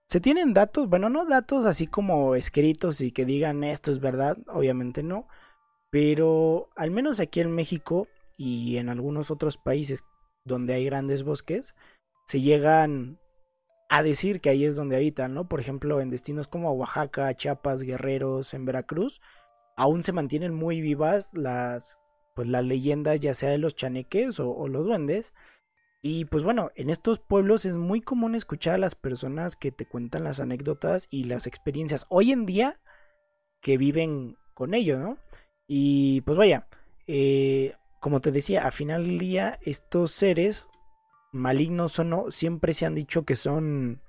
se 0.09 0.21
tienen 0.21 0.53
datos, 0.55 0.89
bueno, 0.89 1.09
no 1.09 1.25
datos 1.25 1.67
así 1.67 1.87
como 1.87 2.35
escritos 2.35 3.01
y 3.01 3.13
que 3.13 3.25
digan 3.25 3.63
esto 3.63 3.93
es 3.93 4.01
verdad, 4.01 4.37
obviamente 4.49 5.05
no, 5.05 5.29
pero 5.93 6.71
al 6.75 6.91
menos 6.91 7.21
aquí 7.21 7.41
en 7.41 7.55
México 7.55 8.09
y 8.39 8.79
en 8.79 8.89
algunos 8.89 9.31
otros 9.31 9.59
países 9.59 10.03
donde 10.43 10.73
hay 10.73 10.87
grandes 10.87 11.23
bosques, 11.23 11.75
se 12.27 12.41
llegan 12.41 13.19
a 13.91 14.03
decir 14.03 14.41
que 14.41 14.49
ahí 14.49 14.65
es 14.65 14.75
donde 14.75 14.97
habitan, 14.97 15.35
¿no? 15.35 15.51
Por 15.51 15.61
ejemplo, 15.61 16.01
en 16.01 16.09
destinos 16.09 16.49
como 16.49 16.73
Oaxaca, 16.73 17.35
Chiapas, 17.35 17.83
Guerreros, 17.83 18.55
en 18.55 18.65
Veracruz, 18.65 19.21
aún 19.77 20.03
se 20.03 20.13
mantienen 20.13 20.55
muy 20.55 20.81
vivas 20.81 21.29
las 21.35 21.99
pues 22.35 22.49
las 22.49 22.65
leyendas 22.65 23.21
ya 23.21 23.35
sea 23.35 23.51
de 23.51 23.59
los 23.59 23.77
chaneques 23.77 24.41
o, 24.41 24.67
los 24.67 24.87
duendes. 24.87 25.35
Y 26.01 26.25
pues 26.25 26.43
bueno, 26.43 26.71
en 26.75 26.89
estos 26.89 27.19
pueblos 27.19 27.67
es 27.67 27.77
muy 27.77 28.01
común 28.01 28.35
escuchar 28.35 28.77
a 28.77 28.79
las 28.79 28.95
personas 28.95 29.57
que 29.57 29.73
te 29.73 29.85
cuentan 29.85 30.25
las 30.25 30.41
anécdotas 30.41 31.07
y 31.11 31.25
las 31.25 31.47
experiencias 31.47 32.07
hoy 32.09 32.33
en 32.33 32.47
día 32.47 32.81
que 33.61 33.77
viven 33.77 34.39
con 34.55 34.73
ello, 34.73 34.99
¿no? 34.99 35.19
Y 35.75 36.21
pues 36.21 36.37
vaya, 36.37 36.67
eh, 37.07 37.77
como 37.99 38.21
te 38.21 38.31
decía, 38.31 38.67
a 38.67 38.73
final 38.73 39.07
del 39.07 39.19
día 39.19 39.59
estos 39.63 40.11
seres, 40.11 40.69
malignos 41.33 41.99
o 41.99 42.05
no, 42.05 42.31
siempre 42.31 42.75
se 42.75 42.85
han 42.85 42.95
dicho 42.95 43.25
que 43.25 43.37
son 43.37 44.03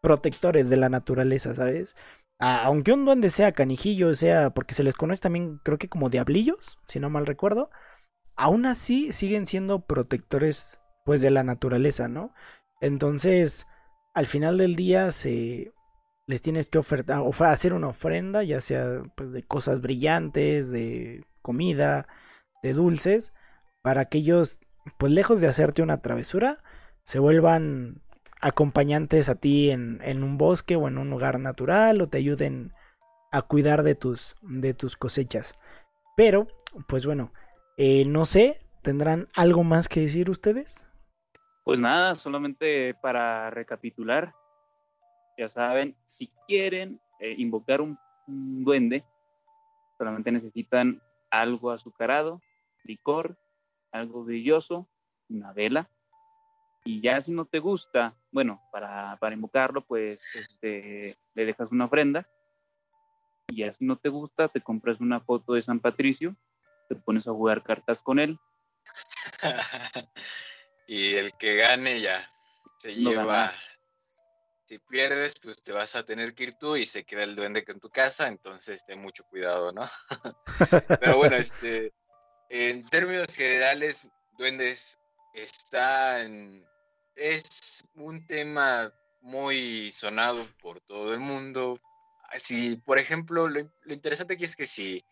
protectores 0.00 0.70
de 0.70 0.78
la 0.78 0.88
naturaleza, 0.88 1.54
¿sabes? 1.54 1.96
aunque 2.38 2.92
un 2.92 3.04
duende 3.04 3.28
sea 3.28 3.52
canijillo, 3.52 4.14
sea, 4.14 4.50
porque 4.54 4.72
se 4.72 4.84
les 4.84 4.94
conoce 4.94 5.20
también, 5.20 5.60
creo 5.62 5.76
que 5.76 5.90
como 5.90 6.08
diablillos, 6.08 6.78
si 6.88 6.98
no 6.98 7.10
mal 7.10 7.26
recuerdo, 7.26 7.68
aún 8.34 8.64
así 8.64 9.12
siguen 9.12 9.46
siendo 9.46 9.80
protectores, 9.84 10.80
pues, 11.04 11.20
de 11.20 11.30
la 11.30 11.42
naturaleza, 11.42 12.08
¿no? 12.08 12.32
Entonces, 12.80 13.66
al 14.14 14.26
final 14.26 14.56
del 14.56 14.76
día 14.76 15.10
se 15.10 15.74
les 16.26 16.42
tienes 16.42 16.68
que 16.68 16.78
ofertar, 16.78 17.22
hacer 17.40 17.72
una 17.72 17.88
ofrenda, 17.88 18.42
ya 18.42 18.60
sea 18.60 19.02
pues, 19.14 19.32
de 19.32 19.42
cosas 19.42 19.80
brillantes, 19.80 20.70
de 20.70 21.24
comida, 21.42 22.08
de 22.62 22.72
dulces, 22.72 23.32
para 23.82 24.06
que 24.06 24.18
ellos, 24.18 24.60
pues 24.98 25.12
lejos 25.12 25.40
de 25.40 25.46
hacerte 25.46 25.82
una 25.82 26.02
travesura, 26.02 26.62
se 27.04 27.20
vuelvan 27.20 28.02
acompañantes 28.40 29.28
a 29.28 29.36
ti 29.36 29.70
en, 29.70 30.00
en, 30.02 30.22
un 30.22 30.36
bosque 30.36 30.76
o 30.76 30.88
en 30.88 30.98
un 30.98 31.10
lugar 31.10 31.38
natural 31.38 32.00
o 32.00 32.08
te 32.08 32.18
ayuden 32.18 32.72
a 33.30 33.42
cuidar 33.42 33.82
de 33.82 33.94
tus, 33.94 34.34
de 34.42 34.74
tus 34.74 34.96
cosechas. 34.96 35.54
Pero, 36.16 36.48
pues 36.88 37.06
bueno, 37.06 37.32
eh, 37.76 38.04
no 38.06 38.24
sé, 38.24 38.58
¿tendrán 38.82 39.28
algo 39.34 39.62
más 39.62 39.88
que 39.88 40.00
decir 40.00 40.30
ustedes? 40.30 40.86
Pues 41.64 41.78
nada, 41.80 42.14
solamente 42.14 42.94
para 42.94 43.50
recapitular, 43.50 44.34
ya 45.36 45.48
saben, 45.48 45.96
si 46.06 46.28
quieren 46.46 47.00
eh, 47.20 47.34
invocar 47.38 47.80
un, 47.80 47.98
un 48.26 48.64
duende, 48.64 49.04
solamente 49.98 50.32
necesitan 50.32 51.02
algo 51.30 51.70
azucarado, 51.70 52.40
licor, 52.84 53.38
algo 53.92 54.24
brilloso, 54.24 54.88
una 55.28 55.52
vela, 55.52 55.90
y 56.86 57.00
ya 57.00 57.20
si 57.20 57.32
no 57.32 57.46
te 57.46 57.58
gusta, 57.58 58.14
bueno, 58.30 58.62
para, 58.70 59.16
para 59.16 59.34
invocarlo, 59.34 59.84
pues 59.84 60.20
este, 60.34 61.16
le 61.34 61.44
dejas 61.44 61.72
una 61.72 61.86
ofrenda. 61.86 62.28
Y 63.48 63.56
ya 63.56 63.72
si 63.72 63.84
no 63.84 63.96
te 63.96 64.08
gusta, 64.08 64.46
te 64.46 64.60
compras 64.60 65.00
una 65.00 65.18
foto 65.18 65.54
de 65.54 65.62
San 65.62 65.80
Patricio, 65.80 66.36
te 66.88 66.94
pones 66.94 67.26
a 67.26 67.32
jugar 67.32 67.64
cartas 67.64 68.00
con 68.00 68.20
él. 68.20 68.38
y 70.86 71.14
el 71.14 71.32
que 71.32 71.56
gane 71.56 72.00
ya 72.00 72.30
se 72.78 72.94
lleva. 72.94 73.50
Si 74.66 74.80
pierdes, 74.80 75.36
pues 75.40 75.62
te 75.62 75.70
vas 75.70 75.94
a 75.94 76.04
tener 76.04 76.34
que 76.34 76.42
ir 76.42 76.54
tú 76.54 76.74
y 76.74 76.86
se 76.86 77.04
queda 77.04 77.22
el 77.22 77.36
duende 77.36 77.64
en 77.68 77.78
tu 77.78 77.88
casa, 77.88 78.26
entonces 78.26 78.84
ten 78.84 79.00
mucho 79.00 79.22
cuidado, 79.24 79.70
¿no? 79.70 79.88
Pero 81.00 81.18
bueno, 81.18 81.36
este, 81.36 81.92
en 82.48 82.84
términos 82.84 83.36
generales, 83.36 84.08
duendes 84.36 84.98
están 85.34 86.66
es 87.14 87.84
un 87.94 88.26
tema 88.26 88.92
muy 89.20 89.92
sonado 89.92 90.44
por 90.60 90.80
todo 90.80 91.14
el 91.14 91.20
mundo. 91.20 91.78
Si, 92.36 92.76
por 92.76 92.98
ejemplo, 92.98 93.48
lo, 93.48 93.70
lo 93.82 93.94
interesante 93.94 94.34
aquí 94.34 94.46
es 94.46 94.56
que 94.56 94.66
si 94.66 95.04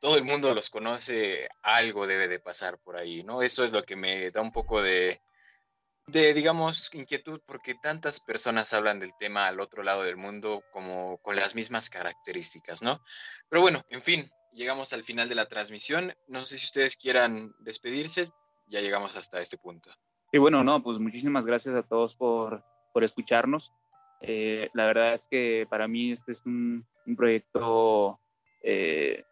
todo 0.00 0.18
el 0.18 0.24
mundo 0.24 0.54
los 0.54 0.68
conoce, 0.68 1.48
algo 1.62 2.06
debe 2.06 2.28
de 2.28 2.40
pasar 2.40 2.78
por 2.78 2.98
ahí, 2.98 3.22
¿no? 3.22 3.40
Eso 3.40 3.64
es 3.64 3.72
lo 3.72 3.84
que 3.84 3.96
me 3.96 4.30
da 4.30 4.42
un 4.42 4.52
poco 4.52 4.82
de, 4.82 5.22
de, 6.08 6.32
digamos, 6.32 6.92
inquietud 6.94 7.40
porque 7.46 7.74
tantas 7.74 8.18
personas 8.18 8.72
hablan 8.72 8.98
del 8.98 9.12
tema 9.18 9.46
al 9.46 9.60
otro 9.60 9.82
lado 9.82 10.02
del 10.02 10.16
mundo 10.16 10.64
como 10.72 11.18
con 11.18 11.36
las 11.36 11.54
mismas 11.54 11.90
características, 11.90 12.82
¿no? 12.82 13.00
Pero 13.48 13.60
bueno, 13.60 13.82
en 13.90 14.00
fin, 14.00 14.30
llegamos 14.52 14.92
al 14.92 15.04
final 15.04 15.28
de 15.28 15.34
la 15.34 15.48
transmisión. 15.48 16.14
No 16.26 16.44
sé 16.44 16.58
si 16.58 16.64
ustedes 16.64 16.96
quieran 16.96 17.52
despedirse, 17.60 18.30
ya 18.68 18.80
llegamos 18.80 19.16
hasta 19.16 19.40
este 19.40 19.58
punto. 19.58 19.90
Y 20.32 20.38
bueno, 20.38 20.64
no, 20.64 20.82
pues 20.82 20.98
muchísimas 20.98 21.44
gracias 21.44 21.74
a 21.74 21.82
todos 21.82 22.16
por, 22.16 22.64
por 22.92 23.04
escucharnos. 23.04 23.72
Eh, 24.20 24.70
la 24.72 24.86
verdad 24.86 25.12
es 25.12 25.26
que 25.26 25.66
para 25.68 25.86
mí 25.88 26.12
este 26.12 26.32
es 26.32 26.44
un, 26.46 26.86
un 27.06 27.16
proyecto 27.16 28.18
eh, 28.62 29.24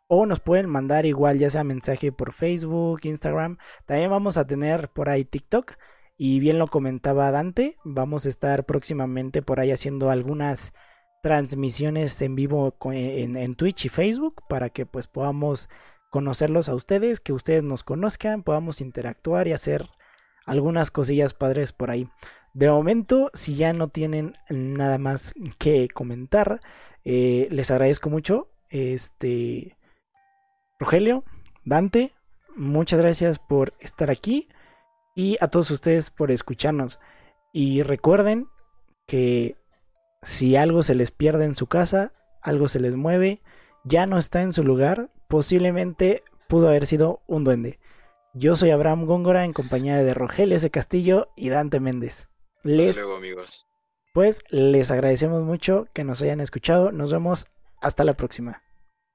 o 0.06 0.24
nos 0.24 0.40
pueden 0.40 0.70
mandar 0.70 1.04
igual 1.04 1.36
ya 1.36 1.50
sea 1.50 1.62
mensaje 1.62 2.10
por 2.10 2.32
Facebook, 2.32 3.00
Instagram. 3.02 3.58
También 3.84 4.08
vamos 4.08 4.38
a 4.38 4.46
tener 4.46 4.88
por 4.88 5.10
ahí 5.10 5.26
TikTok. 5.26 5.74
Y 6.16 6.40
bien 6.40 6.58
lo 6.58 6.68
comentaba 6.68 7.30
Dante, 7.30 7.76
vamos 7.84 8.24
a 8.24 8.30
estar 8.30 8.64
próximamente 8.64 9.42
por 9.42 9.60
ahí 9.60 9.72
haciendo 9.72 10.08
algunas 10.08 10.72
transmisiones 11.24 12.20
en 12.20 12.36
vivo 12.36 12.76
en, 12.92 13.38
en 13.38 13.54
Twitch 13.54 13.86
y 13.86 13.88
Facebook 13.88 14.42
para 14.46 14.68
que 14.68 14.84
pues 14.84 15.06
podamos 15.06 15.70
conocerlos 16.10 16.68
a 16.68 16.74
ustedes, 16.74 17.18
que 17.18 17.32
ustedes 17.32 17.62
nos 17.62 17.82
conozcan, 17.82 18.42
podamos 18.42 18.82
interactuar 18.82 19.48
y 19.48 19.52
hacer 19.52 19.88
algunas 20.44 20.90
cosillas 20.90 21.32
padres 21.32 21.72
por 21.72 21.90
ahí. 21.90 22.10
De 22.52 22.70
momento, 22.70 23.30
si 23.32 23.56
ya 23.56 23.72
no 23.72 23.88
tienen 23.88 24.34
nada 24.50 24.98
más 24.98 25.32
que 25.58 25.88
comentar, 25.88 26.60
eh, 27.06 27.48
les 27.50 27.70
agradezco 27.70 28.10
mucho. 28.10 28.50
Este. 28.68 29.78
Rogelio, 30.78 31.24
Dante, 31.64 32.12
muchas 32.54 33.00
gracias 33.00 33.38
por 33.38 33.72
estar 33.80 34.10
aquí 34.10 34.48
y 35.16 35.38
a 35.40 35.48
todos 35.48 35.70
ustedes 35.70 36.10
por 36.10 36.30
escucharnos. 36.30 37.00
Y 37.50 37.82
recuerden 37.82 38.46
que 39.06 39.56
si 40.24 40.56
algo 40.56 40.82
se 40.82 40.94
les 40.94 41.10
pierde 41.10 41.44
en 41.44 41.54
su 41.54 41.66
casa, 41.66 42.12
algo 42.42 42.68
se 42.68 42.80
les 42.80 42.96
mueve, 42.96 43.42
ya 43.84 44.06
no 44.06 44.18
está 44.18 44.42
en 44.42 44.52
su 44.52 44.64
lugar, 44.64 45.10
posiblemente 45.28 46.22
pudo 46.48 46.68
haber 46.68 46.86
sido 46.86 47.22
un 47.26 47.44
duende. 47.44 47.78
Yo 48.32 48.56
soy 48.56 48.70
Abraham 48.70 49.06
Góngora 49.06 49.44
en 49.44 49.52
compañía 49.52 49.96
de 50.02 50.12
Rogelio 50.12 50.56
S. 50.56 50.68
Castillo 50.70 51.28
y 51.36 51.50
Dante 51.50 51.78
Méndez. 51.78 52.28
Les, 52.62 52.96
luego, 52.96 53.16
amigos. 53.16 53.66
Pues 54.12 54.40
les 54.48 54.90
agradecemos 54.90 55.42
mucho 55.42 55.86
que 55.92 56.04
nos 56.04 56.22
hayan 56.22 56.40
escuchado. 56.40 56.90
Nos 56.90 57.12
vemos 57.12 57.46
hasta 57.80 58.04
la 58.04 58.14
próxima. 58.14 58.62